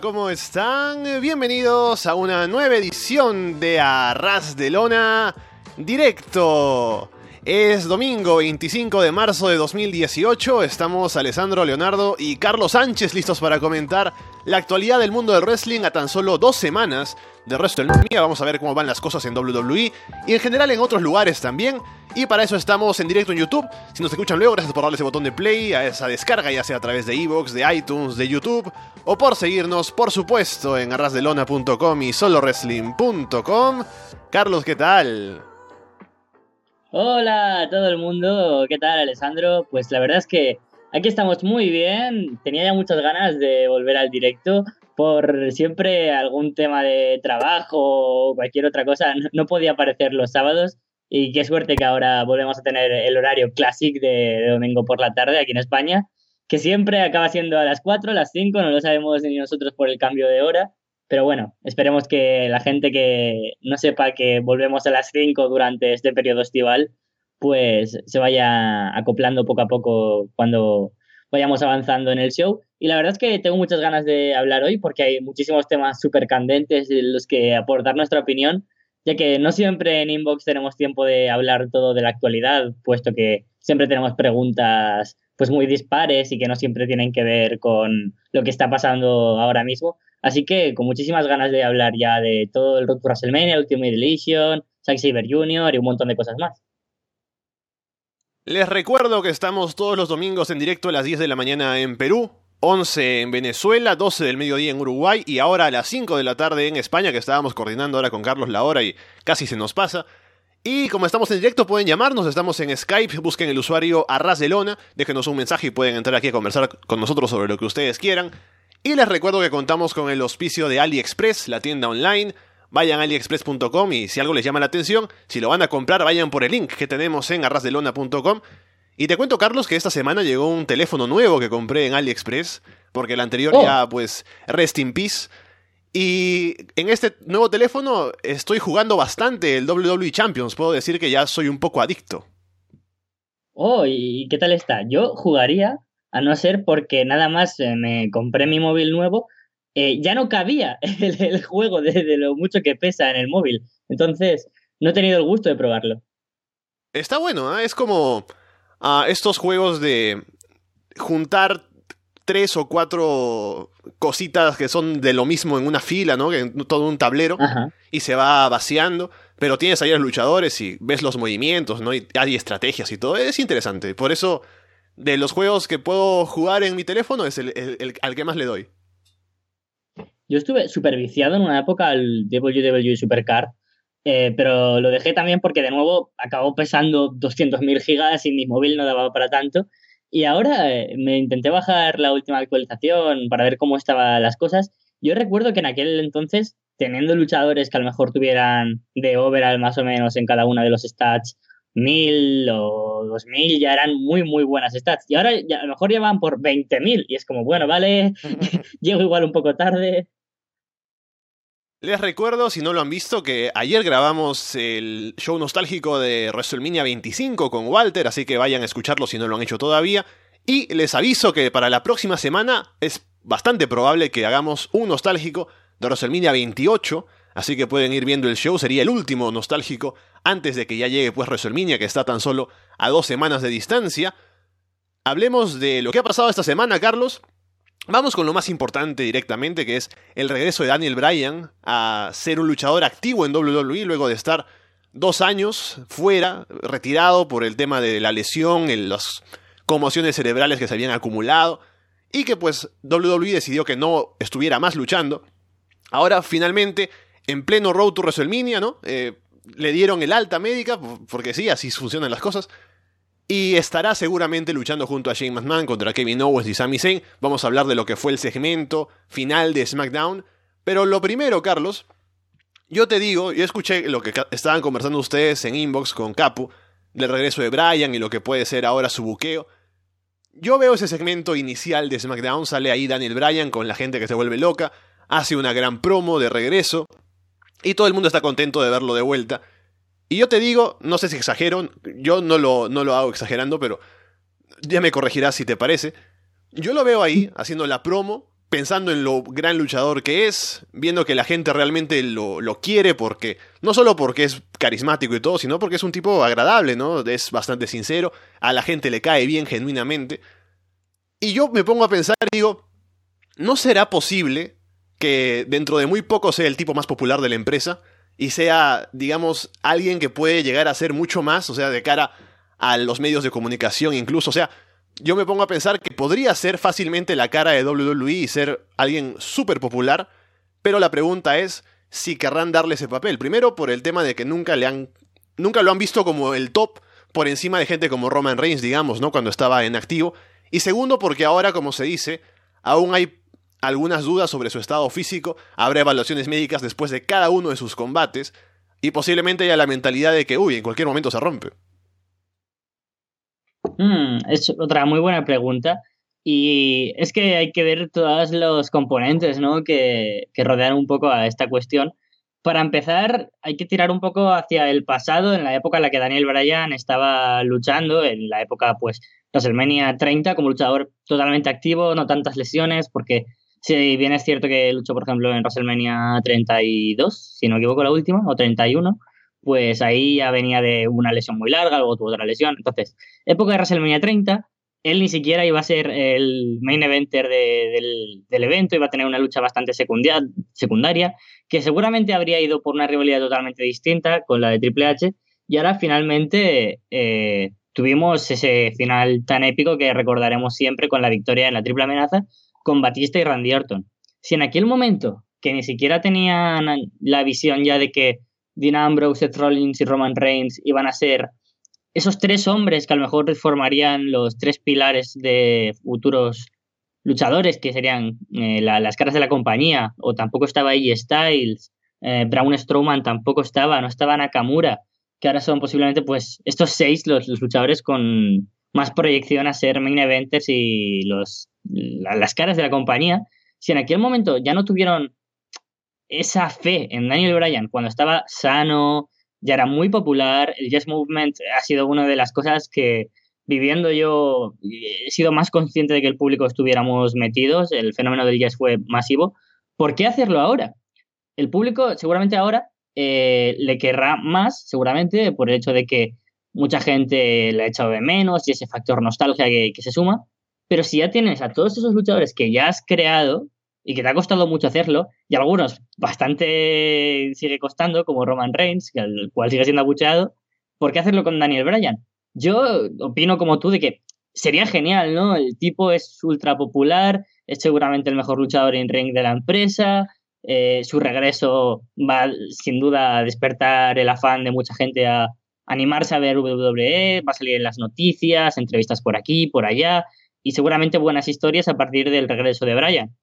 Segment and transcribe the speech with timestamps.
[0.00, 1.20] ¿cómo están?
[1.20, 5.34] Bienvenidos a una nueva edición de Arras de Lona
[5.76, 7.10] Directo.
[7.44, 13.58] Es domingo 25 de marzo de 2018, estamos Alessandro Leonardo y Carlos Sánchez listos para
[13.58, 14.12] comentar
[14.44, 18.20] la actualidad del mundo del wrestling a tan solo dos semanas de WrestleMania.
[18.20, 19.92] Vamos a ver cómo van las cosas en WWE
[20.26, 21.80] y en general en otros lugares también.
[22.14, 23.68] Y para eso estamos en directo en YouTube.
[23.92, 26.64] Si nos escuchan luego, gracias por darle ese botón de play a esa descarga, ya
[26.64, 28.72] sea a través de Evox, de iTunes, de YouTube,
[29.04, 33.84] o por seguirnos, por supuesto, en arrasdelona.com y solowrestling.com.
[34.30, 35.42] Carlos, ¿qué tal?
[36.90, 39.66] Hola a todo el mundo, ¿qué tal Alessandro?
[39.70, 40.58] Pues la verdad es que
[40.92, 44.64] aquí estamos muy bien, tenía ya muchas ganas de volver al directo
[44.96, 47.76] por siempre algún tema de trabajo
[48.30, 50.78] o cualquier otra cosa, no podía aparecer los sábados
[51.08, 55.14] y qué suerte que ahora volvemos a tener el horario clásico de, domingo por la
[55.14, 56.04] tarde aquí en España,
[56.48, 59.72] que siempre acaba siendo a las 4, a las 5, no lo sabemos ni nosotros
[59.74, 60.72] por el cambio de hora,
[61.08, 65.94] pero bueno, esperemos que la gente que no sepa que volvemos a las 5 durante
[65.94, 66.90] este periodo estival,
[67.38, 70.92] pues se vaya acoplando poco a poco cuando
[71.30, 72.60] vayamos avanzando en el show.
[72.78, 76.00] Y la verdad es que tengo muchas ganas de hablar hoy porque hay muchísimos temas
[76.00, 78.66] súper candentes en los que aportar nuestra opinión,
[79.08, 83.14] ya que no siempre en Inbox tenemos tiempo de hablar todo de la actualidad, puesto
[83.14, 88.14] que siempre tenemos preguntas pues muy dispares y que no siempre tienen que ver con
[88.32, 89.96] lo que está pasando ahora mismo.
[90.20, 93.92] Así que con muchísimas ganas de hablar ya de todo el Road to WrestleMania, Ultimate
[93.92, 95.74] Deletion, Zack Saber Jr.
[95.74, 96.62] y un montón de cosas más.
[98.44, 101.80] Les recuerdo que estamos todos los domingos en directo a las 10 de la mañana
[101.80, 106.16] en Perú, 11 en Venezuela, 12 del mediodía en Uruguay y ahora a las 5
[106.16, 109.46] de la tarde en España, que estábamos coordinando ahora con Carlos la hora y casi
[109.46, 110.06] se nos pasa.
[110.64, 114.48] Y como estamos en directo, pueden llamarnos, estamos en Skype, busquen el usuario Arras de
[114.48, 117.64] Lona, déjenos un mensaje y pueden entrar aquí a conversar con nosotros sobre lo que
[117.64, 118.32] ustedes quieran.
[118.82, 122.34] Y les recuerdo que contamos con el auspicio de AliExpress, la tienda online.
[122.70, 126.04] Vayan a aliexpress.com y si algo les llama la atención, si lo van a comprar,
[126.04, 128.40] vayan por el link que tenemos en arrasdelona.com.
[129.00, 132.62] Y te cuento, Carlos, que esta semana llegó un teléfono nuevo que compré en AliExpress,
[132.92, 133.62] porque el anterior Oh.
[133.62, 135.28] ya, pues, rest in peace.
[135.92, 140.56] Y en este nuevo teléfono estoy jugando bastante el WWE Champions.
[140.56, 142.26] Puedo decir que ya soy un poco adicto.
[143.54, 144.82] Oh, ¿y qué tal está?
[144.88, 145.78] Yo jugaría,
[146.10, 149.28] a no ser porque nada más eh, me compré mi móvil nuevo,
[149.76, 153.28] eh, ya no cabía el, el juego de, de lo mucho que pesa en el
[153.28, 153.62] móvil.
[153.88, 154.48] Entonces,
[154.80, 156.02] no he tenido el gusto de probarlo.
[156.92, 157.64] Está bueno, ¿eh?
[157.64, 158.26] es como
[158.80, 160.22] ah, estos juegos de
[160.98, 161.64] juntar
[162.24, 166.32] tres o cuatro cositas que son de lo mismo en una fila, ¿no?
[166.32, 167.70] En todo un tablero Ajá.
[167.90, 171.94] y se va vaciando, pero tienes ahí a los luchadores y ves los movimientos, ¿no?
[171.94, 173.94] Y hay estrategias y todo, es interesante.
[173.94, 174.42] Por eso,
[174.96, 178.24] de los juegos que puedo jugar en mi teléfono, es el, el- el- al que
[178.24, 178.68] más le doy.
[180.28, 183.48] Yo estuve súper viciado en una época al WWE Supercar,
[184.10, 188.78] eh, pero lo dejé también porque de nuevo acabó pesando 200.000 gigas y mi móvil
[188.78, 189.68] no daba para tanto.
[190.10, 194.72] Y ahora eh, me intenté bajar la última actualización para ver cómo estaban las cosas.
[195.02, 199.58] Yo recuerdo que en aquel entonces, teniendo luchadores que a lo mejor tuvieran de overall
[199.58, 201.36] más o menos en cada una de los stats
[201.74, 205.04] 1000 o 2000, ya eran muy, muy buenas stats.
[205.08, 208.14] Y ahora ya, a lo mejor ya van por 20.000 y es como, bueno, vale,
[208.80, 210.08] llego igual un poco tarde.
[211.80, 216.82] Les recuerdo, si no lo han visto, que ayer grabamos el show nostálgico de WrestleMania
[216.82, 220.04] 25 con Walter, así que vayan a escucharlo si no lo han hecho todavía.
[220.44, 225.46] Y les aviso que para la próxima semana es bastante probable que hagamos un nostálgico
[225.78, 229.94] de WrestleMania 28, así que pueden ir viendo el show, sería el último nostálgico
[230.24, 233.50] antes de que ya llegue pues WrestleMania, que está tan solo a dos semanas de
[233.50, 234.16] distancia.
[235.04, 237.22] Hablemos de lo que ha pasado esta semana, Carlos.
[237.90, 242.38] Vamos con lo más importante directamente, que es el regreso de Daniel Bryan a ser
[242.38, 244.44] un luchador activo en WWE luego de estar
[244.92, 249.22] dos años fuera, retirado por el tema de la lesión, las
[249.64, 251.60] conmociones cerebrales que se habían acumulado,
[252.12, 255.22] y que pues WWE decidió que no estuviera más luchando.
[255.90, 256.90] Ahora finalmente,
[257.26, 258.80] en pleno Road to WrestleMania, ¿no?
[258.82, 259.18] Eh,
[259.56, 262.50] le dieron el alta médica, porque sí, así funcionan las cosas.
[263.30, 267.02] Y estará seguramente luchando junto a Shane McMahon contra Kevin Owens y Sami Zayn.
[267.20, 270.24] Vamos a hablar de lo que fue el segmento final de SmackDown.
[270.64, 271.84] Pero lo primero, Carlos,
[272.70, 276.50] yo te digo, yo escuché lo que estaban conversando ustedes en inbox con Capu,
[276.94, 279.46] del regreso de Bryan y lo que puede ser ahora su buqueo.
[280.32, 284.08] Yo veo ese segmento inicial de SmackDown, sale ahí Daniel Bryan con la gente que
[284.08, 284.72] se vuelve loca,
[285.08, 286.86] hace una gran promo de regreso,
[287.62, 289.42] y todo el mundo está contento de verlo de vuelta.
[290.08, 293.60] Y yo te digo, no sé si exagero, yo no lo, no lo hago exagerando,
[293.60, 293.78] pero
[294.62, 295.92] ya me corregirás si te parece.
[296.50, 301.04] Yo lo veo ahí, haciendo la promo, pensando en lo gran luchador que es, viendo
[301.04, 305.38] que la gente realmente lo, lo, quiere porque, no solo porque es carismático y todo,
[305.38, 307.00] sino porque es un tipo agradable, ¿no?
[307.00, 310.22] Es bastante sincero, a la gente le cae bien genuinamente.
[311.20, 312.66] Y yo me pongo a pensar y digo,
[313.36, 314.56] ¿no será posible
[314.98, 317.82] que dentro de muy poco sea el tipo más popular de la empresa
[318.18, 322.10] y sea, digamos, alguien que puede llegar a ser mucho más, o sea, de cara
[322.58, 324.50] a los medios de comunicación incluso, o sea,
[325.00, 328.66] yo me pongo a pensar que podría ser fácilmente la cara de WWE y ser
[328.76, 330.10] alguien súper popular,
[330.60, 333.16] pero la pregunta es si querrán darle ese papel.
[333.16, 334.90] Primero por el tema de que nunca le han
[335.36, 336.80] nunca lo han visto como el top
[337.12, 339.12] por encima de gente como Roman Reigns, digamos, ¿no?
[339.12, 340.14] Cuando estaba en activo.
[340.50, 342.20] Y segundo porque ahora, como se dice,
[342.62, 343.20] aún hay
[343.60, 347.76] algunas dudas sobre su estado físico, habrá evaluaciones médicas después de cada uno de sus
[347.76, 348.34] combates
[348.80, 351.50] y posiblemente haya la mentalidad de que, uy, en cualquier momento se rompe.
[353.78, 355.82] Mm, es otra muy buena pregunta.
[356.24, 359.64] Y es que hay que ver todos los componentes ¿no?
[359.64, 361.94] que, que rodean un poco a esta cuestión.
[362.42, 365.90] Para empezar, hay que tirar un poco hacia el pasado, en la época en la
[365.90, 369.00] que Daniel Bryan estaba luchando, en la época, pues,
[369.32, 373.26] WrestleMania 30, como luchador totalmente activo, no tantas lesiones, porque
[373.68, 377.84] si bien es cierto que luchó, por ejemplo, en WrestleMania 32, si no me equivoco,
[377.84, 378.98] la última, o 31,
[379.42, 382.54] pues ahí ya venía de una lesión muy larga, luego tuvo otra lesión.
[382.56, 384.48] Entonces, época de WrestleMania 30,
[384.84, 389.18] él ni siquiera iba a ser el main eventer del, evento, iba a tener una
[389.18, 391.14] lucha bastante secundaria,
[391.46, 395.12] que seguramente habría ido por una rivalidad totalmente distinta con la de Triple H,
[395.46, 401.48] y ahora finalmente eh, tuvimos ese final tan épico que recordaremos siempre con la victoria
[401.48, 402.24] en la triple amenaza
[402.62, 403.88] con Batista y Randy Orton.
[404.20, 406.66] Si en aquel momento, que ni siquiera tenían
[407.00, 408.18] la visión ya de que
[408.54, 411.28] Dean Ambrose, Seth Rollins y Roman Reigns iban a ser
[411.94, 416.46] esos tres hombres que a lo mejor formarían los tres pilares de futuros
[417.04, 422.26] luchadores, que serían eh, las caras de la compañía, o tampoco estaba ahí Styles, eh,
[422.28, 424.80] Braun Strowman tampoco estaba, no estaba Nakamura,
[425.20, 429.98] que ahora son posiblemente pues estos seis los, luchadores con más proyección a ser main
[429.98, 433.22] eventers y los, las caras de la compañía.
[433.58, 435.14] Si en aquel momento ya no tuvieron
[436.08, 439.10] esa fe en Daniel Bryan cuando estaba sano,
[439.40, 440.54] ya era muy popular.
[440.58, 443.06] El Yes Movement ha sido una de las cosas que
[443.46, 447.72] viviendo yo he sido más consciente de que el público estuviéramos metidos.
[447.72, 449.34] El fenómeno del Yes fue masivo.
[449.76, 450.74] ¿Por qué hacerlo ahora?
[451.36, 456.14] El público seguramente ahora eh, le querrá más, seguramente, por el hecho de que
[456.52, 460.24] mucha gente le ha echado de menos y ese factor nostalgia que se suma.
[460.68, 463.48] Pero si ya tienes a todos esos luchadores que ya has creado,
[463.88, 468.90] y que te ha costado mucho hacerlo, y algunos bastante sigue costando, como Roman Reigns,
[468.92, 470.34] que el cual sigue siendo abucheado,
[470.76, 472.04] ¿por qué hacerlo con Daniel Bryan?
[472.34, 474.02] Yo opino como tú de que
[474.34, 475.36] sería genial, ¿no?
[475.36, 480.06] El tipo es ultra popular, es seguramente el mejor luchador en ring de la empresa,
[480.42, 485.28] eh, su regreso va sin duda a despertar el afán de mucha gente a
[485.68, 490.04] animarse a ver WWE, va a salir en las noticias, entrevistas por aquí, por allá,
[490.42, 493.16] y seguramente buenas historias a partir del regreso de Bryan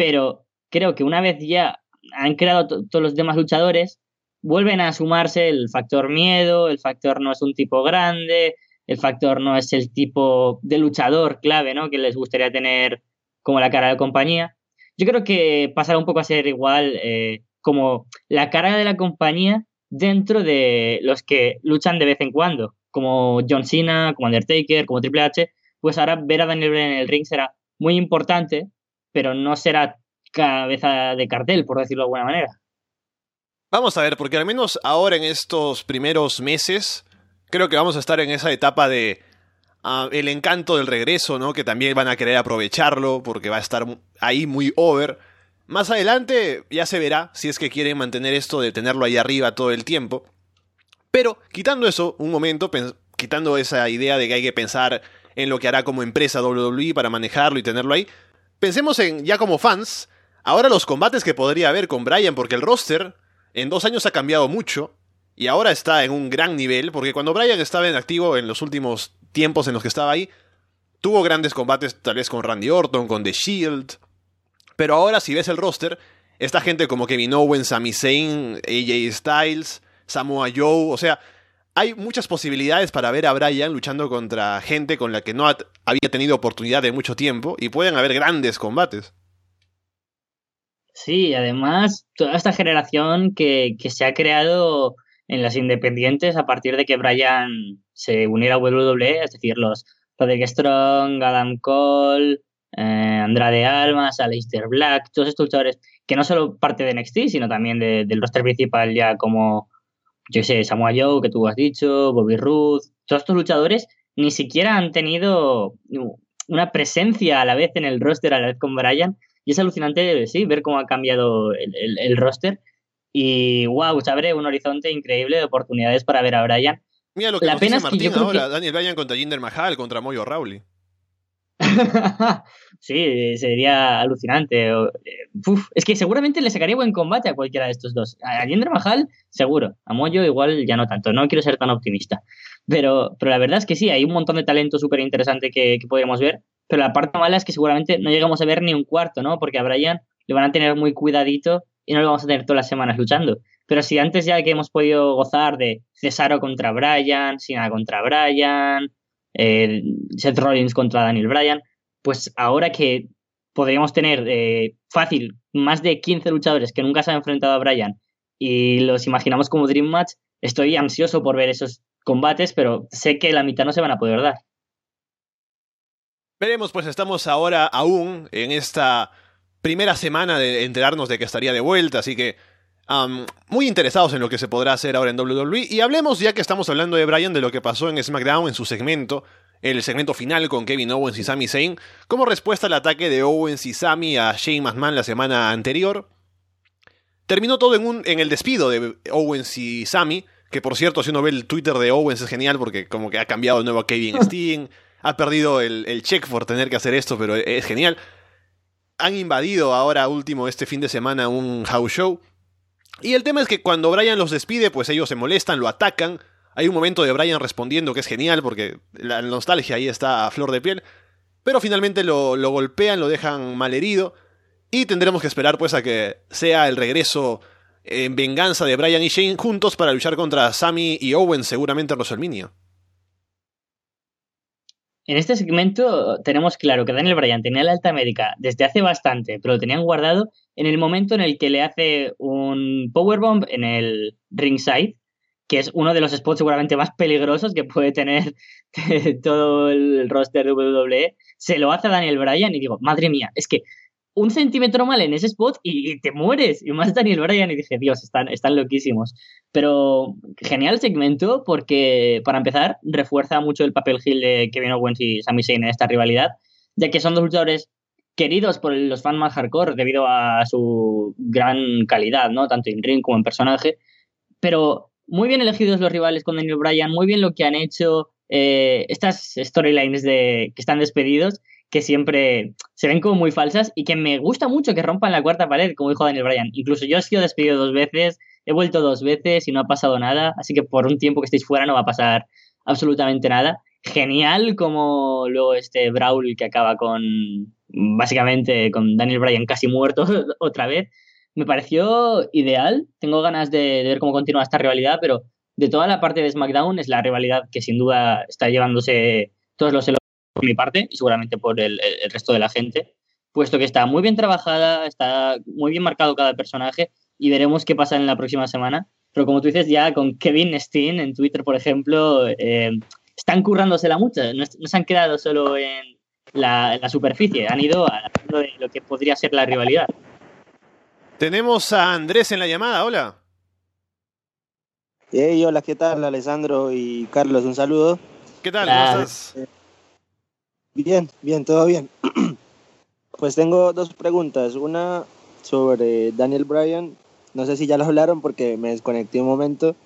[0.00, 1.78] pero creo que una vez ya
[2.14, 4.00] han creado todos los demás luchadores,
[4.40, 8.54] vuelven a sumarse el factor miedo, el factor no es un tipo grande,
[8.86, 11.90] el factor no es el tipo de luchador clave, ¿no?
[11.90, 13.02] Que les gustaría tener
[13.42, 14.56] como la cara de compañía.
[14.96, 18.96] Yo creo que pasará un poco a ser igual eh, como la cara de la
[18.96, 24.86] compañía dentro de los que luchan de vez en cuando, como John Cena, como Undertaker,
[24.86, 28.70] como Triple H, pues ahora ver a Daniel Bryan en el ring será muy importante
[29.12, 29.96] pero no será
[30.32, 32.60] cabeza de cartel, por decirlo de alguna manera.
[33.70, 37.04] Vamos a ver, porque al menos ahora en estos primeros meses,
[37.50, 39.22] creo que vamos a estar en esa etapa de
[39.82, 41.52] ah, el encanto del regreso, ¿no?
[41.52, 43.86] Que también van a querer aprovecharlo porque va a estar
[44.20, 45.18] ahí muy over.
[45.70, 49.54] Más adelante ya se verá si es que quieren mantener esto de tenerlo ahí arriba
[49.54, 50.24] todo el tiempo.
[51.10, 52.70] Pero quitando eso, un momento,
[53.16, 55.00] quitando esa idea de que hay que pensar
[55.34, 58.06] en lo que hará como empresa WWE para manejarlo y tenerlo ahí,
[58.60, 60.10] Pensemos en, ya como fans,
[60.44, 63.16] ahora los combates que podría haber con Brian, porque el roster
[63.54, 64.94] en dos años ha cambiado mucho
[65.34, 68.60] y ahora está en un gran nivel, porque cuando Brian estaba en activo en los
[68.60, 70.28] últimos tiempos en los que estaba ahí,
[71.00, 73.96] tuvo grandes combates tal vez con Randy Orton, con The Shield,
[74.80, 75.98] pero ahora si ves el roster,
[76.38, 81.20] esta gente como Kevin Owens, Sami Zayn, AJ Styles, Samoa Joe, o sea,
[81.74, 86.10] hay muchas posibilidades para ver a Brian luchando contra gente con la que no había
[86.10, 89.12] tenido oportunidad de mucho tiempo y pueden haber grandes combates.
[90.94, 94.94] Sí, además, toda esta generación que, se ha creado
[95.28, 99.84] en las independientes a partir de que Brian se uniera a WWE, es decir, los
[100.18, 102.38] Roderick Strong, Adam Cole,
[102.76, 107.48] eh, Andrade Almas, Aleister Black, todos estos luchadores que no solo parte de NXT, sino
[107.48, 109.68] también del roster principal ya como,
[110.28, 113.86] yo sé, Samoa Joe, que tú has dicho, Bobby Roode, todos estos luchadores
[114.16, 115.74] ni siquiera han tenido
[116.48, 119.58] una presencia a la vez en el roster, a la vez con Brian, y es
[119.58, 122.60] alucinante, sí, ver cómo ha cambiado el, roster.
[123.12, 126.82] Y wow, se abre un horizonte increíble de oportunidades para ver a Brian.
[127.14, 130.24] Mira lo que la pena es Martín ahora, Daniel Bryan contra Jinder Mahal, contra Moyo
[130.24, 130.62] Rawley.
[132.80, 134.70] sí, sería alucinante.
[134.70, 134.90] Eh,
[135.74, 138.16] es que seguramente le sacaría buen combate a cualquiera de estos dos.
[138.22, 139.76] A Jinder Mahal, seguro.
[139.84, 141.12] A Moyo igual ya no tanto.
[141.12, 142.22] No quiero ser tan optimista.
[142.66, 145.78] Pero, pero la verdad es que sí, hay un montón de talento súper interesante que,
[145.80, 146.42] que podríamos ver.
[146.68, 149.38] Pero la parte mala es que seguramente no llegamos a ver ni un cuarto, ¿no?
[149.38, 152.46] Porque a Brian le van a tener muy cuidadito y no lo vamos a tener
[152.46, 153.38] todas las semanas luchando.
[153.66, 158.92] Pero si antes ya que hemos podido gozar de Cesaro contra Brian, Sina contra Brian,
[159.34, 159.82] eh,
[160.16, 161.62] Seth Rollins contra Daniel Bryan,
[162.02, 163.08] pues ahora que
[163.52, 168.00] podríamos tener eh, fácil más de 15 luchadores que nunca se han enfrentado a Bryan
[168.38, 173.32] y los imaginamos como Dream Match, estoy ansioso por ver esos combates, pero sé que
[173.32, 174.34] la mitad no se van a poder dar.
[176.40, 179.10] Veremos, pues estamos ahora aún en esta
[179.60, 182.36] primera semana de enterarnos de que estaría de vuelta, así que
[183.48, 185.66] muy interesados en lo que se podrá hacer ahora en WWE.
[185.70, 188.54] Y hablemos, ya que estamos hablando de Bryan, de lo que pasó en SmackDown en
[188.54, 189.22] su segmento,
[189.62, 191.78] el segmento final con Kevin Owens y Sami Zayn,
[192.08, 196.08] como respuesta al ataque de Owens y Sami a Shane McMahon la semana anterior.
[197.26, 201.10] Terminó todo en, un, en el despido de Owens y Sami, que por cierto, si
[201.10, 203.78] uno ve el Twitter de Owens es genial porque como que ha cambiado de nuevo
[203.78, 204.68] a Kevin Steen
[205.02, 207.96] ha perdido el, check por tener que hacer esto, pero es genial.
[208.98, 212.20] Han invadido ahora último este fin de semana un house show.
[213.02, 216.20] Y el tema es que cuando Brian los despide, pues ellos se molestan, lo atacan.
[216.54, 220.30] Hay un momento de Brian respondiendo que es genial porque la nostalgia ahí está a
[220.30, 220.82] flor de piel.
[221.42, 224.14] Pero finalmente lo, lo golpean, lo dejan malherido.
[224.70, 227.40] Y tendremos que esperar pues a que sea el regreso
[227.84, 231.98] en venganza de Brian y Shane juntos para luchar contra Sammy y Owen seguramente en
[231.98, 232.52] WrestleMania.
[235.10, 239.40] En este segmento tenemos claro que Daniel Bryan tenía la alta médica desde hace bastante,
[239.40, 243.64] pero lo tenían guardado en el momento en el que le hace un powerbomb en
[243.64, 244.94] el ringside,
[245.48, 248.34] que es uno de los spots seguramente más peligrosos que puede tener
[249.24, 251.16] todo el roster de WWE.
[251.38, 253.62] Se lo hace a Daniel Bryan y digo, madre mía, es que
[254.14, 256.64] un centímetro mal en ese spot y, te mueres.
[256.64, 259.14] Y más Daniel Bryan y dije, Dios, están, están loquísimos.
[259.52, 265.22] Pero genial segmento porque, para empezar, refuerza mucho el papel Hill de Kevin Owens y
[265.22, 266.30] Sami Zayn en esta rivalidad,
[266.76, 267.68] ya que son dos luchadores
[268.16, 272.48] queridos por los fans más hardcore debido a su gran calidad, ¿no?
[272.48, 273.78] Tanto en ring como en personaje.
[274.40, 278.10] Pero muy bien elegidos los rivales con Daniel Bryan, muy bien lo que han hecho.
[278.32, 281.40] Eh, estas storylines de que están despedidos
[281.70, 285.22] que siempre se ven como muy falsas y que me gusta mucho que rompan la
[285.22, 286.50] cuarta pared, como dijo Daniel Bryan.
[286.52, 289.98] Incluso yo he sido despedido dos veces, he vuelto dos veces y no ha pasado
[289.98, 292.26] nada, así que por un tiempo que estéis fuera no va a pasar
[292.64, 293.58] absolutamente nada.
[293.82, 297.02] Genial como luego este Brawl que acaba con,
[297.68, 300.04] básicamente, con Daniel Bryan casi muerto
[300.40, 300.88] otra vez.
[301.36, 305.22] Me pareció ideal, tengo ganas de, ver cómo continúa esta rivalidad, pero
[305.56, 309.72] de toda la parte de SmackDown es la rivalidad que sin duda está llevándose todos
[309.72, 309.84] los
[310.32, 312.94] por mi parte y seguramente por el, resto de la gente,
[313.32, 317.74] puesto que está muy bien trabajada, está muy bien marcado cada personaje y veremos qué
[317.74, 318.88] pasa en la próxima semana.
[319.12, 322.70] Pero como tú dices, ya con Kevin Steen en Twitter, por ejemplo, eh,
[323.16, 325.98] están currándosela mucho, no, no, se han quedado solo en
[326.32, 328.10] la, superficie, han ido a
[328.58, 329.86] lo que podría ser la rivalidad.
[331.18, 333.16] Tenemos a Andrés en la llamada, hola.
[335.12, 337.44] Hey, hola, ¿qué tal, Alessandro y Carlos?
[337.44, 337.98] Un saludo.
[338.42, 338.68] ¿Qué tal?
[338.68, 339.34] ¿Cómo estás?
[340.82, 341.88] Bien, bien, todo bien.
[343.18, 344.54] Pues tengo dos preguntas.
[344.54, 345.04] Una
[345.42, 346.96] sobre Daniel Bryan.
[347.34, 349.76] No sé si ya lo hablaron porque me desconecté un momento.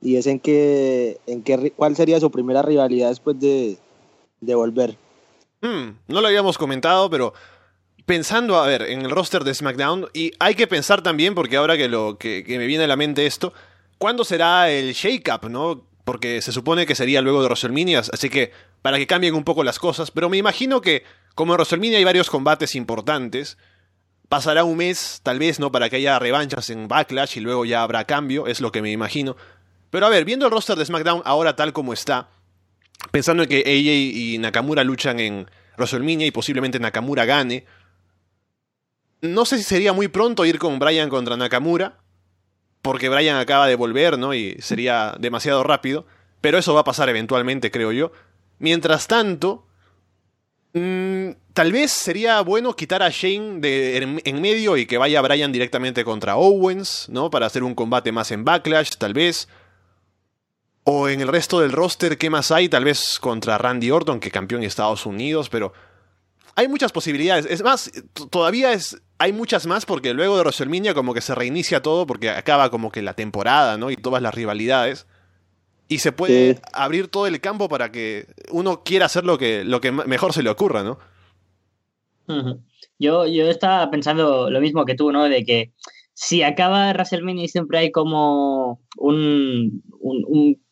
[0.00, 3.76] Y es en qué, en qué, cuál sería su primera rivalidad después de,
[4.40, 4.96] de volver.
[5.60, 7.34] Hmm, no lo habíamos comentado, pero
[8.06, 11.76] pensando, a ver, en el roster de SmackDown, y hay que pensar también, porque ahora
[11.76, 13.52] que, lo, que, que me viene a la mente esto,
[13.98, 15.84] ¿cuándo será el shake-up, no?
[16.04, 19.64] Porque se supone que sería luego de WrestleMania, así que para que cambien un poco
[19.64, 21.02] las cosas, pero me imagino que
[21.34, 23.56] como en WrestleMania hay varios combates importantes,
[24.28, 25.72] pasará un mes, tal vez, ¿no?
[25.72, 28.90] Para que haya revanchas en Backlash y luego ya habrá cambio, es lo que me
[28.90, 29.36] imagino.
[29.90, 32.28] Pero a ver, viendo el roster de SmackDown ahora tal como está,
[33.10, 37.64] pensando en que AJ y Nakamura luchan en WrestleMania y posiblemente Nakamura gane,
[39.20, 41.98] no sé si sería muy pronto ir con Bryan contra Nakamura,
[42.84, 44.32] porque Bryan acaba de volver, ¿no?
[44.32, 46.06] Y sería demasiado rápido,
[46.40, 48.12] pero eso va a pasar eventualmente, creo yo.
[48.60, 49.66] Mientras tanto,
[50.74, 55.52] Mm, tal vez sería bueno quitar a Shane de, en, medio y que vaya Brian
[55.52, 57.30] directamente contra Owens, ¿no?
[57.30, 59.48] Para hacer un combate más en Backlash, tal vez.
[60.82, 62.68] O en el resto del roster, ¿qué más hay?
[62.68, 65.72] Tal vez contra Randy Orton, que campeón en Estados Unidos, pero
[66.56, 67.46] hay muchas posibilidades.
[67.46, 67.90] Es más,
[68.30, 72.30] todavía es, hay muchas más porque luego de WrestleMania como que se reinicia todo porque
[72.30, 73.90] acaba como que la temporada, ¿no?
[73.90, 75.06] Y todas las rivalidades.
[75.88, 79.80] Y se puede abrir todo el campo para que uno quiera hacer lo que, lo
[79.80, 80.98] que mejor se le ocurra, ¿no?
[82.98, 85.24] yo, yo estaba pensando lo mismo que tú, ¿no?
[85.24, 85.72] De que
[86.14, 90.62] si acaba WrestleMania siempre hay como un, un,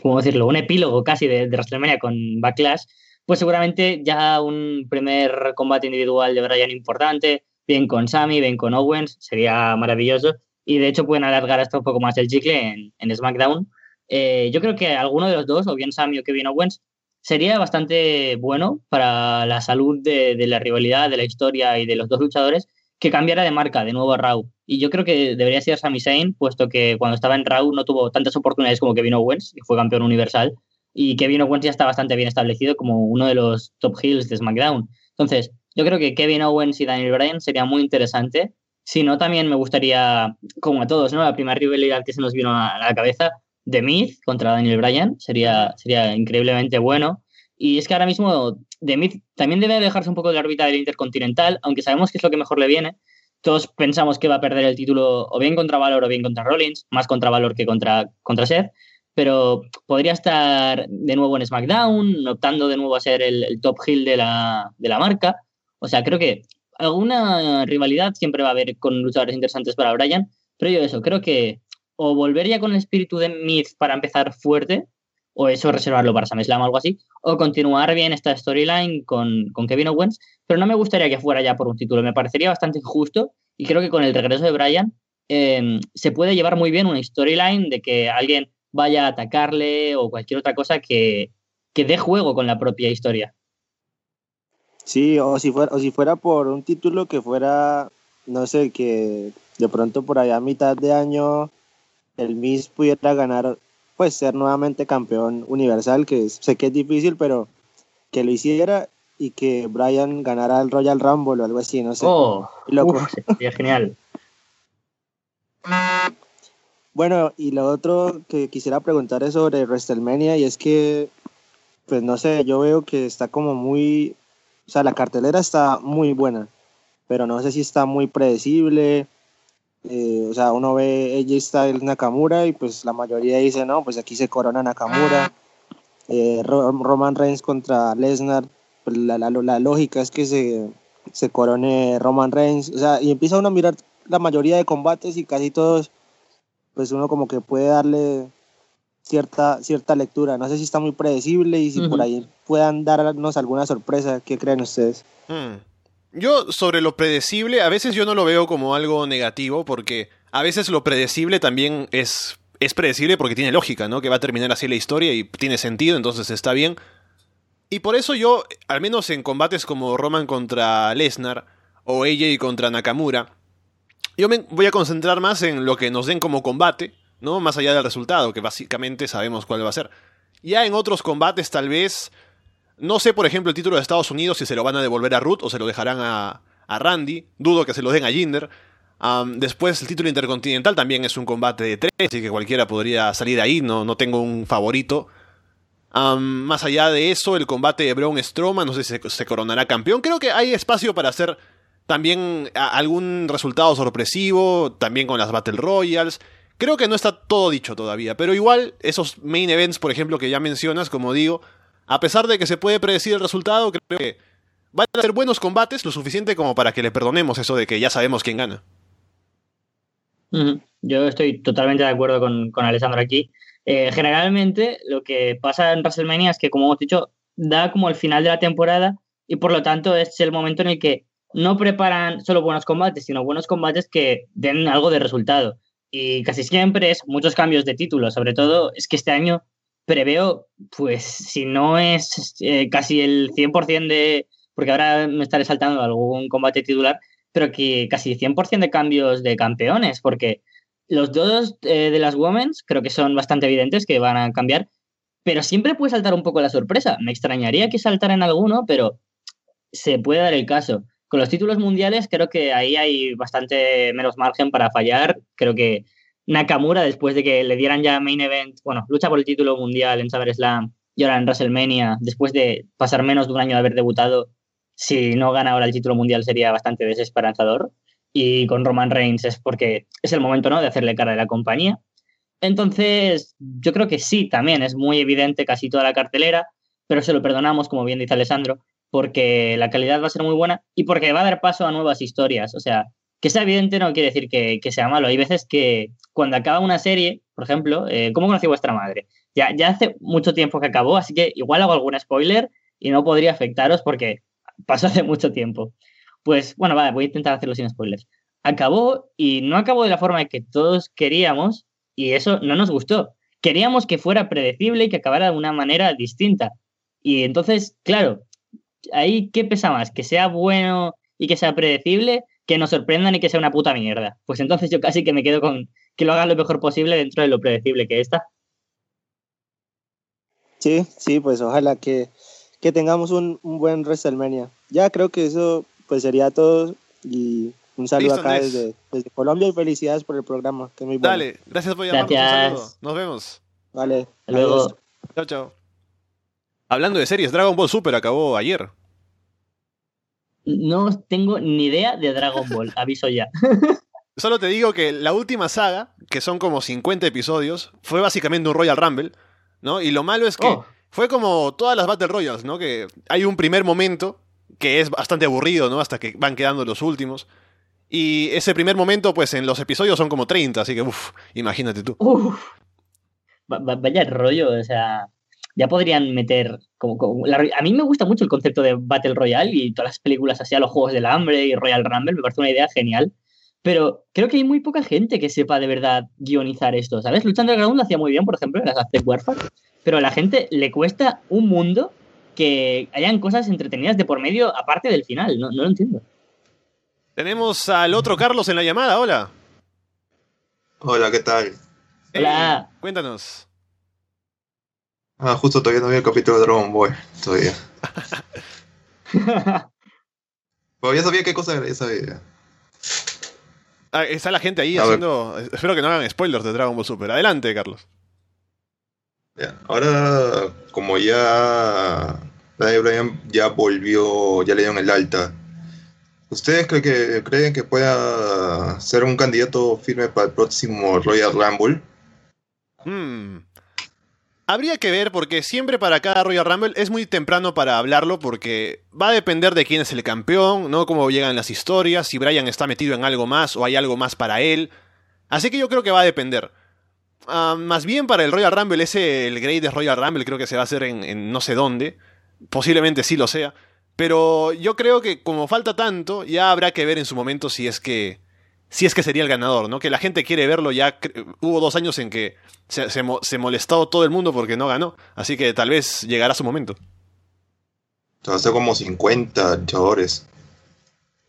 [0.00, 0.46] ¿cómo decirlo?
[0.46, 2.84] Un epílogo casi de, de WrestleMania con Backlash,
[3.28, 8.72] pues seguramente ya un primer combate individual de Brian importante, bien con Sammy, bien con
[8.72, 10.36] Owens, sería maravilloso.
[10.64, 13.68] Y de hecho pueden alargar hasta un poco más el chicle en, en SmackDown
[14.08, 16.80] eh, yo creo que alguno de los dos, o bien Sammy o Kevin Owens,
[17.20, 22.08] sería bastante bueno para la salud de, la rivalidad, de la historia y de los
[22.08, 22.68] dos luchadores
[22.98, 24.50] que cambiara de marca de nuevo a Raw.
[24.66, 27.84] Y yo creo que debería ser Sami Zayn, puesto que cuando estaba en Raw no
[27.84, 30.54] tuvo tantas oportunidades como Kevin Owens, que fue campeón universal,
[30.94, 34.36] y Kevin Owens ya está bastante bien establecido como uno de los top heels de
[34.36, 34.88] SmackDown.
[35.10, 38.52] Entonces, yo creo que Kevin Owens y Daniel Bryan sería muy interesante.
[38.84, 41.22] Si no, también me gustaría, como a todos, ¿no?
[41.22, 43.30] La primera rivalidad que se nos vino a la cabeza,
[43.70, 47.22] The contra Daniel Bryan sería, sería increíblemente bueno.
[47.56, 50.76] Y es que ahora mismo The también debe dejarse un poco de la órbita del
[50.76, 52.96] Intercontinental, aunque sabemos que es lo que mejor le viene.
[53.40, 56.44] Todos pensamos que va a perder el título o bien contra Valor o bien contra
[56.44, 58.70] Rollins, más contra Valor que contra, contra Seth,
[59.18, 64.04] pero podría estar de nuevo en SmackDown, optando de nuevo a ser el, top heel
[64.04, 65.34] de la, de la marca.
[65.80, 66.42] O sea, creo que
[66.78, 71.20] alguna rivalidad siempre va a haber con luchadores interesantes para Bryan, pero yo eso, creo
[71.20, 71.60] que
[71.96, 74.86] o volver ya con el espíritu de Myth para empezar fuerte,
[75.34, 79.66] o eso reservarlo para SummerSlam o algo así, o continuar bien esta storyline con, con,
[79.66, 82.78] Kevin Owens, pero no me gustaría que fuera ya por un título, me parecería bastante
[82.78, 84.92] injusto y creo que con el regreso de Bryan
[85.26, 90.10] em, se puede llevar muy bien una storyline de que alguien vaya a atacarle o
[90.10, 91.30] cualquier otra cosa que,
[91.72, 93.34] que dé juego con la propia historia.
[94.84, 97.90] Sí, o si fuera, o si fuera por un título que fuera,
[98.26, 101.50] no sé, que de pronto por allá a mitad de año
[102.16, 103.58] el Miss pudiera ganar,
[103.96, 107.48] pues ser nuevamente campeón universal, que sé que es difícil, pero
[108.10, 112.06] que lo hiciera y que Brian ganara el Royal Rumble o algo así, no sé.
[112.08, 112.48] Oh,
[113.28, 113.96] sería genial.
[116.98, 121.08] Bueno, y lo otro que quisiera preguntar es sobre WrestleMania y es que,
[121.86, 124.16] pues no sé, yo veo que está como muy,
[124.66, 126.48] o sea, la cartelera está muy buena,
[127.06, 129.06] pero no sé si está muy predecible
[129.84, 133.96] eh, o sea, uno ve AJ Styles Nakamura y pues la mayoría dice, no, pues
[133.96, 135.32] aquí se corona Nakamura.
[136.08, 138.44] Eh, Roman Reigns contra Lesnar,
[138.82, 140.68] pues la, la, la, lógica es que se,
[141.12, 142.70] se corone Roman Reigns.
[142.70, 143.76] O sea, y empieza uno a mirar
[144.08, 145.92] la mayoría de combates y casi todos,
[146.78, 148.28] pues uno como que puede darle
[149.02, 150.38] cierta, cierta lectura.
[150.38, 154.20] No sé si está muy predecible y si por ahí puedan darnos alguna sorpresa.
[154.24, 155.04] ¿Qué creen ustedes?
[155.26, 155.56] Hmm.
[156.12, 160.44] Yo sobre lo predecible, a veces yo no lo veo como algo negativo porque a
[160.44, 164.00] veces lo predecible también es, es predecible porque tiene lógica, ¿no?
[164.00, 166.76] Que va a terminar así la historia y tiene sentido, entonces está bien.
[167.70, 171.44] Y por eso yo, al menos en combates como Roman contra Lesnar
[171.82, 173.32] o AJ contra Nakamura,
[174.18, 177.40] yo me voy a concentrar más en lo que nos den como combate, ¿no?
[177.40, 179.90] Más allá del resultado, que básicamente sabemos cuál va a ser.
[180.42, 182.12] Ya en otros combates tal vez
[182.80, 185.14] no sé, por ejemplo, el título de Estados Unidos si se lo van a devolver
[185.14, 187.26] a Ruth o se lo dejarán a, Randy.
[187.38, 188.48] Dudo que se lo den a Jinder.
[189.36, 193.40] después, el título intercontinental también es un combate de tres, así que cualquiera podría salir
[193.40, 193.60] ahí.
[193.60, 195.08] No, no tengo un favorito.
[195.92, 200.00] más allá de eso, el combate de Braun Strowman, no sé si se, coronará campeón.
[200.00, 201.36] Creo que hay espacio para hacer
[201.88, 206.20] también algún resultado sorpresivo, también con las Battle Royals.
[206.58, 210.28] Creo que no está todo dicho todavía, pero igual esos main events, por ejemplo, que
[210.28, 211.40] ya mencionas, como digo,
[211.86, 214.18] a pesar de que se puede predecir el resultado, creo que
[214.70, 217.80] van a ser buenos combates, lo suficiente como para que le perdonemos eso de que
[217.80, 218.62] ya sabemos quién gana.
[220.82, 223.30] Yo estoy totalmente de acuerdo con, Alessandro aquí.
[223.64, 227.94] Eh, generalmente lo que pasa en WrestleMania es que, como hemos dicho, da como el
[227.94, 231.56] final de la temporada y por lo tanto es el momento en el que no
[231.56, 235.58] preparan solo buenos combates, sino buenos combates que den algo de resultado.
[235.90, 239.42] Y casi siempre es muchos cambios de título, sobre todo es que este año
[239.86, 245.80] preveo, pues si no es eh, casi el 100% de, porque ahora me estaré saltando
[245.80, 247.00] algún combate titular,
[247.32, 250.42] pero que casi 100% de cambios de campeones, porque
[250.88, 254.68] los dos eh, de las Women's creo que son bastante evidentes que van a cambiar,
[255.22, 256.96] pero siempre puede saltar un poco la sorpresa.
[257.00, 258.98] Me extrañaría que saltaran alguno, pero
[259.72, 260.84] se puede dar el caso.
[261.08, 265.18] Con los títulos mundiales creo que ahí hay bastante menos margen para fallar.
[265.34, 265.84] Creo que
[266.26, 270.00] Nakamura, después de que le dieran ya main event, bueno, lucha por el título mundial
[270.00, 273.74] en SummerSlam y ahora en WrestleMania, después de pasar menos de un año de haber
[273.74, 274.28] debutado,
[274.74, 277.72] si no gana ahora el título mundial sería bastante desesperanzador.
[278.12, 281.26] Y con Roman Reigns es porque es el momento, ¿no?, de hacerle cara a la
[281.26, 281.78] compañía.
[282.40, 286.46] Entonces, yo creo que sí, también es muy evidente casi toda la cartelera,
[286.86, 290.34] pero se lo perdonamos, como bien dice Alessandro, porque la calidad va a ser muy
[290.34, 292.54] buena y porque va a dar paso a nuevas historias.
[292.54, 292.86] O sea,
[293.20, 295.08] que sea evidente no quiere decir que, sea malo.
[295.08, 299.06] Hay veces que cuando acaba una serie, por ejemplo, eh, ¿cómo conocí vuestra madre?
[299.34, 303.04] Ya, ya hace mucho tiempo que acabó, así que igual hago algún spoiler y no
[303.04, 304.22] podría afectaros porque
[304.66, 305.72] pasó hace mucho tiempo.
[306.22, 308.06] Pues bueno, vale, voy a intentar hacerlo sin spoilers.
[308.42, 313.14] Acabó y no acabó de la forma que todos queríamos y eso no nos gustó.
[313.40, 316.52] Queríamos que fuera predecible y que acabara de una manera distinta.
[317.02, 318.22] Y entonces, claro,
[318.92, 323.20] ahí qué pesa más, que sea bueno y que sea predecible, que nos sorprendan y
[323.20, 324.16] que sea una puta mierda.
[324.26, 327.22] Pues entonces yo casi que me quedo con que lo haga lo mejor posible dentro
[327.22, 328.24] de lo predecible que está.
[330.58, 332.08] Sí, sí, pues ojalá que,
[332.60, 334.50] tengamos un, buen WrestleMania.
[334.70, 338.74] Ya creo que eso pues sería todo y un saludo acá desde,
[339.14, 341.10] Colombia y felicidades por el programa, que es muy bueno.
[341.10, 342.70] Dale, gracias por llamarnos, un saludo.
[342.80, 343.42] Nos vemos.
[343.72, 344.76] Vale, luego.
[345.14, 345.52] Chao, chao.
[346.68, 348.68] Hablando de series, Dragon Ball Super acabó ayer.
[350.48, 353.28] No tengo ni idea de Dragon Ball, aviso ya.
[354.16, 358.54] Solo te digo que la última saga, que son como 50 episodios, fue básicamente un
[358.54, 359.12] Royal Rumble,
[359.60, 359.82] ¿no?
[359.82, 360.64] Y lo malo es que oh.
[360.90, 362.58] fue como todas las Battle Royals, ¿no?
[362.58, 364.22] Que hay un primer momento
[364.58, 365.80] que es bastante aburrido, ¿no?
[365.80, 367.28] Hasta que van quedando los últimos.
[367.90, 371.82] Y ese primer momento, pues en los episodios son como 30, así que, uff, imagínate
[371.82, 371.94] tú.
[371.98, 372.42] Uf.
[373.46, 375.08] Vaya rollo, o sea
[375.58, 379.74] ya podrían meter como, a mí me gusta mucho el concepto de Battle Royale y
[379.74, 382.50] todas las películas así a los Juegos del Hambre y Royal Rumble, me parece una
[382.50, 383.12] idea genial.
[383.62, 387.24] Pero creo que hay muy poca gente que sepa de verdad guionizar esto, ¿sabes?
[387.24, 389.40] Luchando Ground lo hacía muy bien, por ejemplo, en las Aztec Warfare,
[389.82, 391.92] pero a la gente le cuesta un mundo
[392.36, 396.00] que hayan cosas entretenidas de por medio aparte del final, no, lo entiendo.
[397.16, 399.30] Tenemos al otro Carlos en la llamada, hola.
[400.78, 401.50] Hola, ¿qué tal?
[402.14, 402.70] Hola.
[402.78, 403.47] Cuéntanos.
[405.18, 407.52] Ah, justo todavía no había el capítulo de Dragon Ball, todavía.
[410.80, 412.22] Pero ya sabía qué cosa era, ya sabía.
[413.90, 415.36] Ah, está la gente ahí haciendo.
[415.52, 417.10] Espero que no hagan spoilers de Dragon Ball Super.
[417.10, 417.88] Adelante, Carlos.
[419.66, 422.20] Ahora, como ya.
[422.58, 425.32] Daniel Bryan ya volvió, ya le dieron el alta.
[426.28, 431.80] ¿Ustedes creen que, creen que pueda ser un candidato firme para el próximo Royal Rumble?
[432.84, 433.38] Hmm.
[434.50, 438.82] Habría que ver porque siempre para cada Royal Rumble es muy temprano para hablarlo porque
[438.98, 440.86] va a depender de quién es el campeón, ¿no?
[440.86, 444.16] Cómo llegan las historias, si Brian está metido en algo más o hay algo más
[444.16, 444.70] para él.
[445.28, 446.50] Así que yo creo que va a depender.
[447.26, 450.56] Ah, más bien para el Royal Rumble, ese, el Greatest Royal Rumble creo que se
[450.56, 451.98] va a hacer en, en no sé dónde.
[452.48, 453.52] Posiblemente sí lo sea.
[453.96, 457.66] Pero yo creo que como falta tanto, ya habrá que ver en su momento si
[457.66, 458.22] es que
[458.68, 459.78] si es que sería el ganador, ¿no?
[459.78, 460.98] Que la gente quiere verlo ya.
[461.40, 462.36] Hubo dos años en que
[462.68, 464.94] se, se, molestó todo el mundo porque no ganó.
[465.14, 466.74] Así que tal vez llegará su momento.
[468.26, 470.26] Hace como 50 luchadores.